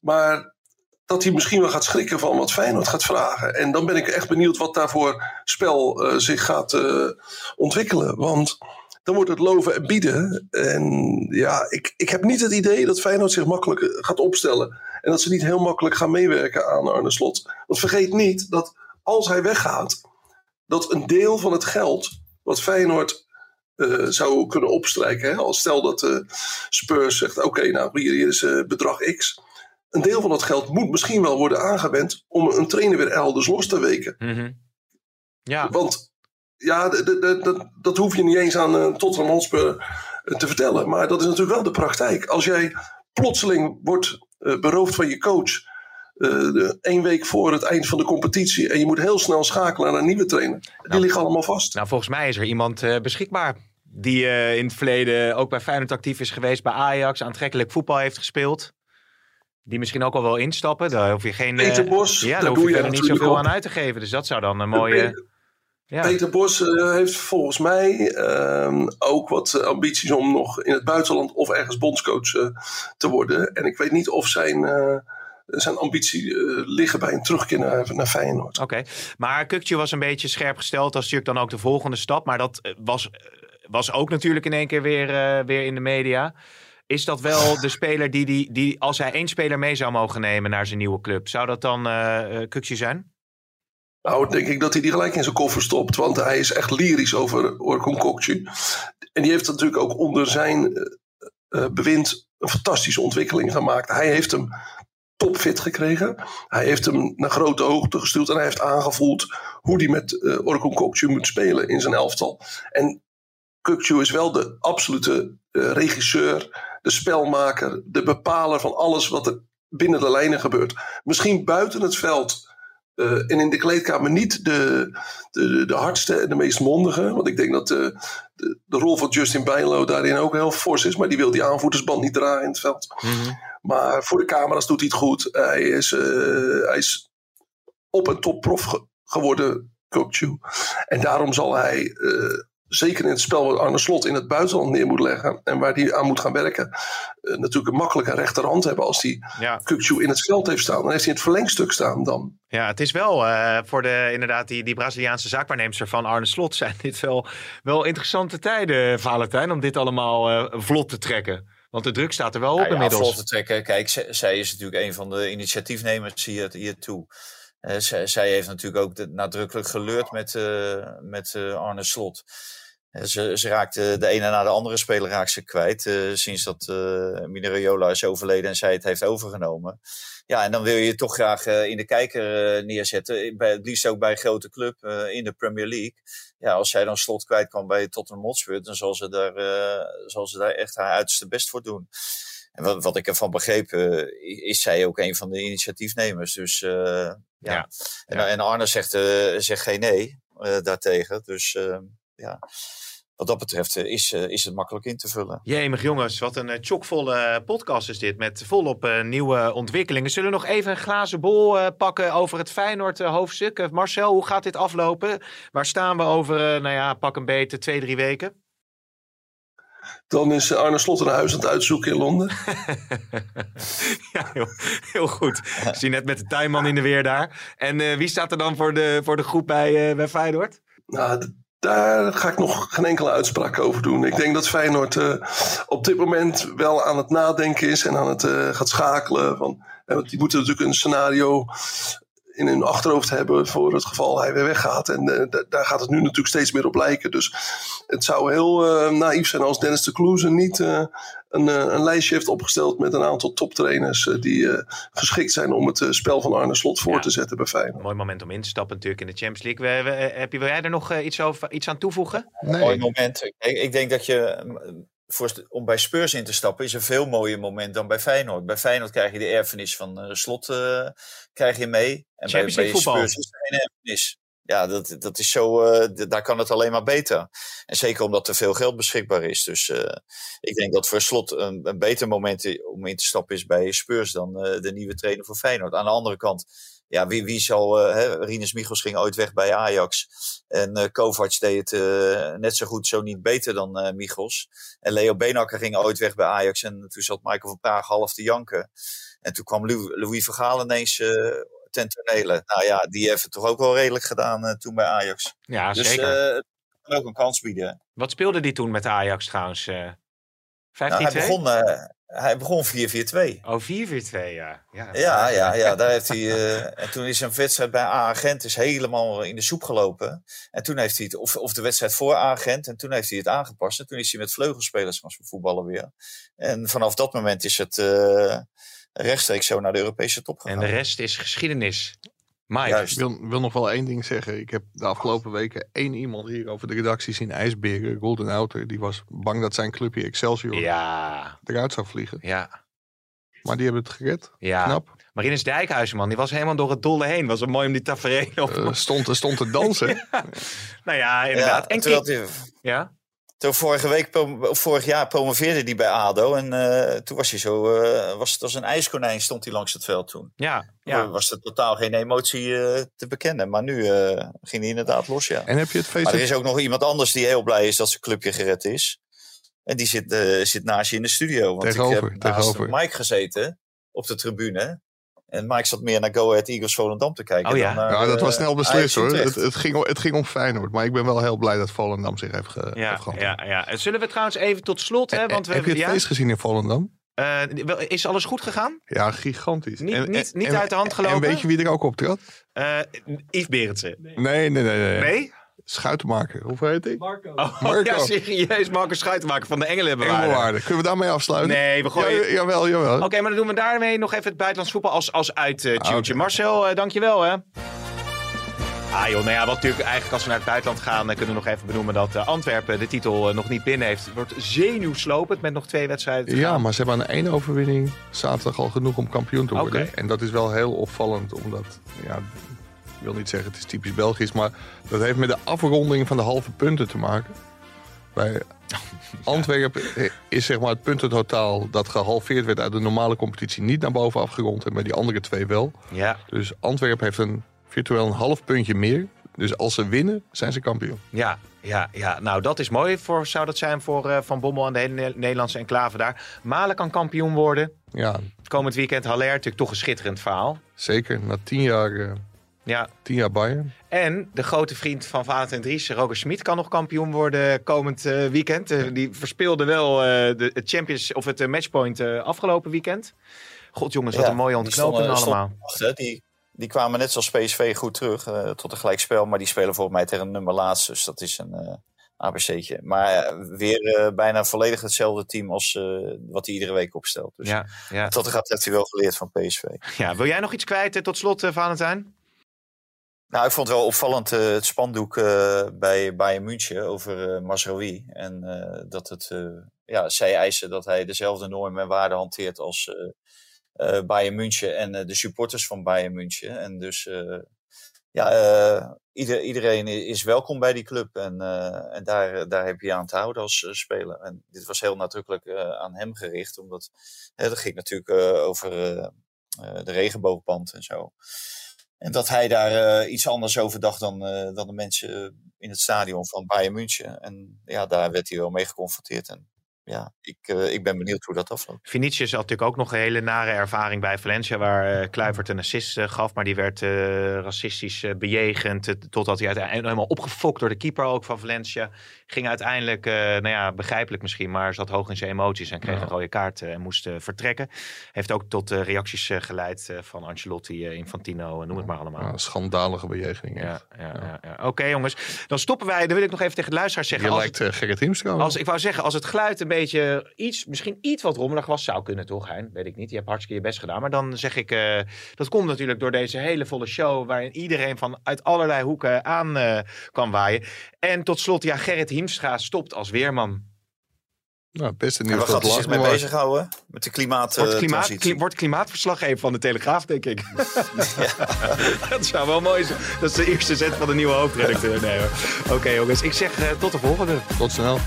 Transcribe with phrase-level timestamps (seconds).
[0.01, 0.54] Maar
[1.05, 3.55] dat hij misschien wel gaat schrikken van wat Feyenoord gaat vragen.
[3.55, 7.09] En dan ben ik echt benieuwd wat daarvoor spel uh, zich gaat uh,
[7.55, 8.15] ontwikkelen.
[8.15, 8.57] Want
[9.03, 10.47] dan wordt het loven en bieden.
[10.49, 14.79] En ja, ik, ik heb niet het idee dat Feyenoord zich makkelijk gaat opstellen.
[15.01, 17.51] En dat ze niet heel makkelijk gaan meewerken aan Arne Slot.
[17.67, 20.01] Want vergeet niet dat als hij weggaat,
[20.65, 22.09] dat een deel van het geld
[22.43, 23.25] wat Feyenoord
[24.09, 25.29] zou kunnen opstrijken.
[25.29, 25.35] Hè?
[25.35, 26.19] Als stel dat uh,
[26.69, 29.39] Spurs zegt: Oké, nou hier, is bedrag X
[29.95, 33.47] een deel van dat geld moet misschien wel worden aangewend om een trainer weer elders
[33.47, 34.15] los te weken.
[34.17, 34.63] Mm -hmm.
[35.43, 35.69] Ja.
[35.69, 36.13] Want
[36.57, 36.89] ja,
[37.81, 39.85] dat hoef je niet eens aan uh, Tottenham Hotspur
[40.23, 40.89] te vertellen.
[40.89, 42.25] Maar dat is natuurlijk wel de praktijk.
[42.25, 42.73] Als jij
[43.13, 45.51] plotseling wordt uh, beroofd van je coach
[46.15, 49.91] uh, één week voor het eind van de competitie en je moet heel snel schakelen
[49.91, 50.59] naar een nieuwe trainer.
[50.59, 51.75] Die nou, liggen allemaal vast.
[51.75, 54.25] Nou, volgens mij is er iemand beschikbaar die
[54.55, 58.73] in het verleden ook bij Feyenoord actief is geweest, bij Ajax, aantrekkelijk voetbal heeft gespeeld.
[59.67, 60.89] Die misschien ook al wel instappen.
[60.89, 61.55] Daar hoef je geen.
[61.55, 62.23] Peter Bos.
[62.23, 63.37] Uh, ja, daar hoef je er niet zoveel op.
[63.37, 64.01] aan uit te geven.
[64.01, 65.01] Dus dat zou dan een mooie.
[65.01, 65.25] Peter,
[65.85, 66.01] ja.
[66.01, 71.33] Peter Bos uh, heeft volgens mij uh, ook wat ambities om nog in het buitenland
[71.33, 72.47] of ergens bondscoach uh,
[72.97, 73.53] te worden.
[73.53, 74.65] En ik weet niet of zijn.
[75.47, 76.35] zijn ambitie
[76.65, 78.59] liggen bij een terugkeer naar, naar Feyenoord.
[78.59, 78.85] Oké, okay.
[79.17, 80.93] maar Kukje was een beetje scherp gesteld.
[80.93, 82.25] Dat is natuurlijk dan ook de volgende stap.
[82.25, 83.09] Maar dat was,
[83.67, 85.07] was ook natuurlijk in één keer weer,
[85.45, 86.33] weer in de media.
[86.87, 90.21] Is dat wel de speler die, die, die, als hij één speler mee zou mogen
[90.21, 93.13] nemen naar zijn nieuwe club, zou dat dan uh, zijn?
[94.01, 95.95] Nou, denk ik dat hij die gelijk in zijn koffer stopt.
[95.95, 98.49] Want hij is echt lyrisch over Orkun.
[99.13, 100.71] En die heeft natuurlijk ook onder zijn
[101.49, 103.89] uh, bewind een fantastische ontwikkeling gemaakt.
[103.89, 104.49] Hij heeft hem
[105.15, 106.23] topfit gekregen.
[106.47, 108.29] Hij heeft hem naar grote hoogte gestuurd.
[108.29, 109.25] En hij heeft aangevoeld
[109.61, 112.41] hoe hij met uh, Orkun moet spelen in zijn elftal.
[112.69, 113.01] En
[113.65, 116.49] Kukcu is wel de absolute uh, regisseur,
[116.81, 119.39] de spelmaker, de bepaler van alles wat er
[119.69, 120.73] binnen de lijnen gebeurt.
[121.03, 122.53] Misschien buiten het veld
[122.95, 124.89] Uh, en in de kleedkamer niet de,
[125.31, 127.13] de, de hardste en de meest mondige.
[127.13, 127.99] Want ik denk dat de,
[128.33, 130.95] de, de rol van Justin Bijlo daarin ook heel fors is.
[130.95, 132.95] Maar die wil die aanvoerdersband niet draaien in het veld.
[133.01, 133.33] Mhm.
[133.61, 135.29] Maar voor de camera's doet hij het goed.
[135.31, 137.11] Hij is, uh, hij is
[137.89, 140.37] op een topprof ge geworden, Kokchu.
[140.85, 144.71] En daarom zal hij uh, zeker in het spel wat Arne Slot in het buitenland
[144.71, 145.41] neer moet leggen.
[145.43, 146.69] En waar hij aan moet gaan werken.
[147.21, 149.61] Uh, natuurlijk een makkelijke rechterhand hebben als hij Ja.
[149.99, 150.81] In het veld heeft staan.
[150.81, 152.33] Dan heeft hij in het verlengstuk staan dan.
[152.47, 156.55] Ja, het is wel eh, voor de, inderdaad die, die Braziliaanse zaakwaarnemster van Arne Slot
[156.55, 157.27] zijn dit wel,
[157.63, 161.53] wel interessante tijden, Valentijn, om dit allemaal eh, vlot te trekken.
[161.69, 163.01] Want de druk staat er wel op Ja, ja, inmiddels.
[163.01, 163.63] vlot te trekken.
[163.63, 167.05] Kijk, zij is natuurlijk een van de initiatiefnemers hier, hiertoe.
[167.65, 172.23] Eh, zij, heeft natuurlijk ook nadrukkelijk geleurd met, eh, met eh, Arne Slot.
[173.03, 175.81] Ze, ze raakte de ene na de andere speler raakt ze kwijt.
[176.13, 179.79] sinds dat uh, Minerola is overleden en zij het heeft overgenomen.
[180.25, 183.37] Ja, en dan wil je toch graag in de kijker neerzetten.
[183.37, 185.93] Bij, het liefst ook bij een grote club in de Premier League.
[186.39, 189.33] Ja, als zij dan slot kwijt kan bij Tottenham Hotspur, dan zal ze daar,
[190.05, 191.87] zal ze daar echt haar uiterste best voor doen.
[192.55, 194.03] En wat, wat ik ervan begreep, uh,
[194.49, 196.33] is zij ook een van de initiatiefnemers.
[196.33, 197.17] Dus uh, ja.
[197.39, 197.67] Ja.
[198.05, 200.19] En, en Arne zegt, uh, zegt geen nee
[200.61, 201.21] daartegen.
[201.23, 201.57] Dus
[202.15, 202.39] ja,
[203.15, 205.39] wat dat betreft is, is het makkelijk in te vullen.
[205.43, 208.17] Jemig jongens, wat een chockvolle podcast is dit.
[208.17, 210.09] Met volop nieuwe ontwikkelingen.
[210.09, 213.71] Zullen we nog even een glazen bol pakken over het Feyenoord hoofdstuk?
[213.71, 215.21] Marcel, hoe gaat dit aflopen?
[215.51, 218.44] Waar staan we over, nou ja, pak een beetje twee, drie weken?
[220.07, 222.27] Dan is Arne Slot een huis aan het uitzoeken in Londen.
[224.13, 224.47] ja, heel,
[224.91, 225.37] heel, goed.
[225.65, 227.53] Ik zie net met de tuinman in de weer daar.
[227.57, 230.61] En uh, wie staat er dan voor de, voor de groep bij, uh, bij Feyenoord?
[230.85, 234.05] Nou, daar ga ik nog geen enkele uitspraak over doen.
[234.05, 235.15] Ik denk dat Feyenoord uh,
[235.65, 238.23] op dit moment wel aan het nadenken is en aan het
[238.55, 239.37] gaat schakelen.
[239.37, 241.45] Van, want die moeten natuurlijk een scenario
[242.35, 244.89] in hun achterhoofd hebben voor het geval hij weer weggaat.
[244.89, 247.11] En uh, daar gaat het nu natuurlijk steeds meer op lijken.
[247.11, 247.33] Dus
[247.87, 250.85] het zou heel uh, naïef zijn als Dennis de Kloeze niet uh,
[251.29, 256.21] een, een, lijstje heeft opgesteld met een aantal toptrainers die geschikt zijn om het spel
[256.21, 256.99] van Arne Slot voor ja.
[256.99, 257.83] te zetten bij Feyenoord.
[257.83, 259.83] Mooi moment om in te stappen natuurlijk in de Champions League.
[259.83, 262.29] We, we, heb je, wil jij er nog iets, over, iets aan toevoegen?
[262.39, 262.61] Nee.
[262.61, 263.23] Mooi moment.
[263.23, 264.43] Ik, ik denk dat je
[265.07, 268.45] voor, om bij Spurs in te stappen is een veel mooier moment dan bij Feyenoord.
[268.45, 270.89] Bij Feyenoord krijg je de erfenis van uh, Slot uh,
[271.33, 272.07] krijg je mee.
[272.15, 274.17] En bij, bij Spurs is er geen erfenis.
[274.47, 277.27] Ja, dat, dat is zo, uh, daar kan het alleen maar beter.
[277.65, 279.43] En zeker omdat er veel geld beschikbaar is.
[279.43, 279.69] Dus
[280.39, 283.71] ik denk dat voor Slot een, een beter moment om in te stappen is bij
[283.71, 285.73] Spurs dan de nieuwe trainer voor Feyenoord.
[285.73, 286.45] Aan de andere kant,
[286.87, 287.75] ja, wie, wie zal.
[287.75, 290.07] Hè, Rinus Michels ging ooit weg bij Ajax.
[290.47, 294.49] En Kovac deed het net zo goed, zo niet beter dan Michels.
[294.79, 296.63] En Leo Beenakker ging ooit weg bij Ajax.
[296.63, 298.71] En toen zat Michael van Praag half te janken.
[299.21, 301.03] En toen kwam Louis, Louis Vergaal ineens
[301.75, 302.43] ten tonele.
[302.45, 305.35] Nou ja, die heeft het toch ook wel redelijk gedaan toen bij Ajax.
[305.41, 306.43] Ja, dus, zeker.
[306.81, 307.81] kan ook een kans bieden.
[307.93, 309.69] Wat speelde die toen met Ajax trouwens?
[309.69, 309.71] 15-2?
[310.77, 311.47] Nou, hij begon,
[312.05, 312.69] hij begon 4-4-2.
[313.43, 313.65] Oh, 4-4-2,
[314.11, 314.65] ja.
[314.71, 316.17] Ja, ja, ja, ja, daar heeft hij.
[316.17, 320.23] Uh, en toen is een wedstrijd bij A-agent is helemaal in de soep gelopen.
[320.51, 323.17] En toen heeft hij het, of, of de wedstrijd voor A-agent, en toen heeft hij
[323.17, 323.79] het aangepast.
[323.79, 325.91] En toen is hij met vleugelspelers gaan voetballen weer.
[326.35, 328.37] En vanaf dat moment is het uh,
[329.01, 330.61] rechtstreeks zo naar de Europese top gegaan.
[330.61, 331.97] En de rest is geschiedenis.
[332.45, 332.69] Mike.
[332.69, 332.91] Juist.
[332.91, 334.39] Ik wil, wil nog wel één ding zeggen.
[334.39, 337.99] Ik heb de afgelopen weken één iemand hier over de redactie zien ijsberen.
[337.99, 338.67] Golden Outer.
[338.67, 341.39] Die was bang dat zijn clubje Excelsior ja.
[341.43, 342.17] eruit zou vliegen.
[342.21, 342.63] Ja.
[343.41, 344.31] Maar die hebben het gered.
[344.39, 344.63] Ja.
[344.63, 344.95] Knap.
[345.13, 346.07] Marinus Dijkhuizen, man.
[346.07, 347.27] Die was helemaal door het dolle heen.
[347.27, 348.57] Was het mooi om die tafereel op...
[348.57, 349.87] Uh, stond, stond te dansen.
[350.11, 350.25] ja.
[350.83, 351.65] Nou ja, inderdaad.
[351.67, 352.21] Ja, en die...
[352.61, 352.91] ja?
[353.37, 354.15] Toen vorige week,
[354.49, 356.33] of vorig jaar promoveerde hij bij ADO.
[356.33, 359.73] En uh, toen was hij zo, uh, was het als een ijskonijn stond hij langs
[359.73, 360.31] het veld toen.
[360.35, 361.07] Ja, ja.
[361.07, 363.49] Was er totaal geen emotie uh, te bekennen.
[363.49, 363.83] Maar nu
[364.41, 365.45] ging hij inderdaad los, ja.
[365.45, 366.05] En heb je het feest...
[366.05, 368.63] Maar er is ook nog iemand anders die heel blij is dat zijn clubje gered
[368.63, 368.99] is.
[369.63, 370.13] En die zit,
[370.43, 371.49] zit naast je in de studio.
[371.49, 372.69] Want tegenover, ik heb naast tegenover.
[372.69, 373.59] Mike gezeten
[373.91, 374.81] op de tribune.
[375.35, 377.51] En Mike zat meer naar Go Ahead Eagles Volendam te kijken.
[377.51, 377.73] Oh, ja.
[377.73, 379.15] Dan naar, ja, dat was uh, snel beslist hoor.
[379.15, 380.71] Het, het, ging om, het ging om Feyenoord.
[380.71, 383.19] Maar ik ben wel heel blij dat Volendam zich heeft, ge, ja, heeft gehad.
[383.19, 383.75] Ja, ja.
[383.75, 385.11] Zullen we trouwens even tot slot...
[385.11, 385.89] Hè, want we, heb je het ja?
[385.89, 386.93] feest gezien in Volendam?
[387.19, 387.41] Uh,
[387.87, 388.79] is alles goed gegaan?
[388.85, 389.79] Ja, gigantisch.
[389.79, 391.15] Niet, en, niet, niet en, uit de hand gelopen?
[391.15, 392.19] En weet je wie er ook optrad?
[392.53, 392.79] Uh,
[393.29, 393.95] Yves Berendsen.
[394.01, 394.19] Nee.
[394.19, 394.99] Nee, nee, nee.
[394.99, 395.33] Nee?
[395.67, 396.41] Schuitenmaker.
[396.43, 396.95] Hoe heet hij?
[396.97, 397.31] Marco.
[397.35, 397.91] Oh, Marco.
[397.91, 398.69] Ja, serieus.
[398.69, 400.61] Marco Schuitenmaker van de Engelenbewaarder.
[400.61, 401.57] Kunnen we daarmee afsluiten?
[401.57, 402.27] Nee, we gooien...
[402.27, 402.95] Ja, jawel, jawel.
[402.95, 405.63] Oké, okay, maar dan doen we daarmee nog even het buitenlands voetbal als, als uit
[405.63, 406.15] uh, ah, okay.
[406.15, 407.35] Marcel, uh, dankjewel hè.
[408.91, 411.35] Ah joh, nou ja, wat natuurlijk eigenlijk als we naar het buitenland gaan, dan kunnen
[411.35, 414.05] we nog even benoemen dat uh, Antwerpen de titel nog niet binnen heeft.
[414.05, 416.61] Het wordt zenuwslopend met nog twee wedstrijden te Ja, gaan.
[416.61, 419.81] maar ze hebben aan één overwinning zaterdag al genoeg om kampioen te worden.
[419.81, 419.93] Okay.
[419.95, 422.19] En dat is wel heel opvallend, omdat ja,
[423.05, 424.49] wil niet zeggen het is typisch Belgisch, maar
[424.89, 427.33] dat heeft met de afronding van de halve punten te maken.
[428.13, 428.41] Bij
[429.23, 429.81] Antwerpen
[430.29, 434.21] is zeg maar het puntentotaal dat gehalveerd werd uit de normale competitie niet naar boven
[434.21, 435.71] afgerond en bij die andere twee wel.
[435.91, 436.17] Ja.
[436.29, 439.07] Dus Antwerpen heeft een virtueel een half puntje meer.
[439.35, 440.99] Dus als ze winnen, zijn ze kampioen.
[441.09, 442.19] Ja, ja, ja.
[442.19, 442.97] nou dat is mooi.
[442.97, 446.39] Voor, zou dat zijn voor uh, Van Bommel en de hele Nederlandse enclave daar.
[446.43, 447.71] Malen kan kampioen worden.
[447.91, 448.19] Ja.
[448.47, 450.57] Komend weekend Haller, natuurlijk toch een schitterend verhaal.
[450.73, 452.11] Zeker, na tien jaar, uh,
[452.65, 452.89] ja.
[453.01, 453.73] tien jaar Bayern.
[453.89, 458.27] En de grote vriend van Valentijn Dries, Roger Smit, kan nog kampioen worden komend uh,
[458.27, 458.93] weekend.
[458.95, 459.97] die verspeelde wel
[460.37, 463.13] de Champions of het matchpoint afgelopen weekend.
[463.71, 465.51] God jongens, wat ja, een mooie ontknoping allemaal.
[465.93, 466.23] Die
[466.55, 469.25] die kwamen net zoals PSV goed terug uh, tot een gelijkspel.
[469.25, 470.87] Maar die spelen volgens mij tegen een nummer laatst.
[470.87, 471.73] Dus dat is een uh,
[472.17, 472.79] ABC'tje.
[472.81, 475.79] Maar uh, weer bijna volledig hetzelfde team als
[476.27, 477.33] wat hij iedere week opstelt.
[477.35, 478.09] Dus ja, ja.
[478.09, 479.63] dat gaat heeft hij wel geleerd van PSV.
[479.97, 482.15] Ja, wil jij nog iets kwijt tot slot, Valentijn?
[483.35, 485.15] Nou, ik vond het wel opvallend het spandoek
[485.73, 488.05] bij Bayern München over Masraoui.
[488.07, 488.41] En
[488.89, 489.31] dat het,
[489.85, 492.95] ja, zij eisen dat hij dezelfde normen en waarden hanteert als
[493.75, 496.59] uh, Bayern München en uh, de supporters van Bayern München.
[496.59, 497.39] En dus uh,
[498.11, 501.15] ja, ieder, iedereen is welkom bij die club.
[501.15, 501.41] En,
[501.91, 504.19] en daar, daar heb je aan te houden als speler.
[504.19, 506.57] En dit was heel nadrukkelijk aan hem gericht.
[506.57, 506.89] Omdat
[507.35, 508.09] het ging natuurlijk
[508.39, 508.69] over
[509.83, 511.11] de regenboogband en zo.
[512.05, 514.19] En dat hij daar iets anders over dacht dan,
[514.53, 517.19] dan de mensen in het stadion van Bayern München.
[517.21, 519.29] En ja, daar werd hij wel mee geconfronteerd.
[519.29, 519.47] En
[519.83, 521.89] ja, ik, ik ben benieuwd hoe dat afloopt.
[521.89, 525.99] Vinicius had natuurlijk ook nog een hele nare ervaring bij Valencia, waar Kluivert een assist
[525.99, 526.81] gaf, maar die werd
[527.43, 531.89] racistisch bejegend, totdat hij uiteindelijk helemaal opgefokt door de keeper ook van Valencia.
[532.27, 536.01] Ging uiteindelijk, nou ja, begrijpelijk misschien, maar zat hoog in zijn emoties en kreeg ja.
[536.01, 537.69] een rode kaart en moest vertrekken.
[538.11, 542.21] Heeft ook tot reacties geleid van Ancelotti, Infantino, noem het maar allemaal.
[542.21, 543.61] Ja, schandalige bejeging.
[543.61, 544.51] Ja, ja, ja.
[544.53, 546.07] Oké okay, jongens, dan stoppen wij.
[546.07, 547.29] Dan wil ik nog even tegen de luisteraars zeggen.
[547.29, 548.31] Je lijkt het, Gerrit Hiemstra.
[548.31, 551.83] Als ik wou zeggen, als het geluid een beetje iets, misschien iets wat rommelig was,
[551.83, 552.69] zou kunnen toch, Hein?
[552.73, 553.09] Weet ik niet.
[553.09, 554.01] Je hebt hartstikke je best gedaan.
[554.01, 554.99] Maar dan zeg ik, uh,
[555.35, 559.57] dat komt natuurlijk door deze hele volle show, waarin iedereen van uit allerlei hoeken aan
[559.57, 559.79] uh,
[560.11, 560.63] kan waaien.
[560.99, 563.63] En tot slot, ja, Gerrit Hiemstra stopt als weerman.
[564.71, 566.67] Nou, best een nieuw gaat hij zich mee bezighouden?
[566.87, 570.43] Met de klimaat, wordt, klimaat, kli wordt klimaatverslaggever van de Telegraaf, denk ik.
[572.09, 572.99] dat zou wel mooi zijn.
[573.19, 575.01] Dat is de eerste zet van de nieuwe hoofdredacteur.
[575.01, 575.19] Nee,
[575.63, 577.37] Oké okay, jongens, ik zeg uh, tot de volgende.
[577.57, 577.99] Tot snel.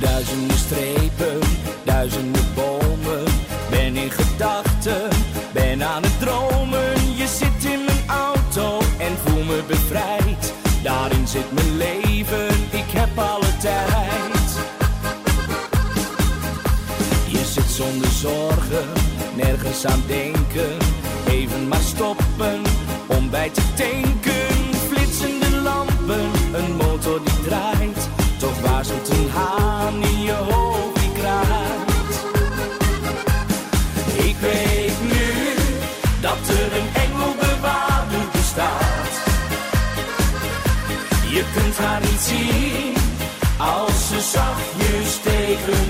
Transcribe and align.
Duizenden 0.00 0.58
strepen, 0.58 1.38
duizenden 1.84 2.54
bomen. 2.54 3.24
Ben 3.70 3.96
in 3.96 4.10
gedachten, 4.10 5.08
ben 5.52 5.82
aan 5.82 6.02
het 6.02 6.20
dromen. 6.20 7.14
Je 7.16 7.26
zit 7.26 7.70
in 7.72 7.84
mijn 7.84 8.08
auto 8.08 8.78
en 8.98 9.16
voel 9.24 9.42
me 9.44 9.62
bevrijd. 9.66 10.52
Daarin 10.82 11.28
zit 11.28 11.52
mijn 11.52 11.76
leven, 11.76 12.09
zorgen, 18.20 18.86
nergens 19.34 19.86
aan 19.86 20.02
denken. 20.06 20.76
Even 21.28 21.68
maar 21.68 21.80
stoppen, 21.80 22.62
om 23.06 23.30
bij 23.30 23.50
te 23.50 23.62
tanken. 23.74 24.56
Flitsende 24.88 25.60
lampen, 25.62 26.30
een 26.52 26.76
motor 26.76 27.20
die 27.24 27.40
draait. 27.46 28.08
Toch 28.38 28.60
waarschuwt 28.60 29.08
een 29.08 29.28
haan 29.30 30.02
in 30.02 30.22
je 30.22 30.32
hoofd 30.32 31.00
die 31.00 31.12
kraait. 31.12 32.14
Ik 34.28 34.36
weet 34.40 35.00
nu 35.02 35.54
dat 36.20 36.48
er 36.48 36.76
een 36.78 36.90
engelbewaarder 37.04 38.24
bestaat. 38.32 39.14
Je 41.28 41.44
kunt 41.54 41.78
haar 41.78 42.00
niet 42.00 42.20
zien 42.20 42.94
als 43.58 44.08
ze 44.08 44.20
zachtjes 44.20 45.20
tegen 45.22 45.89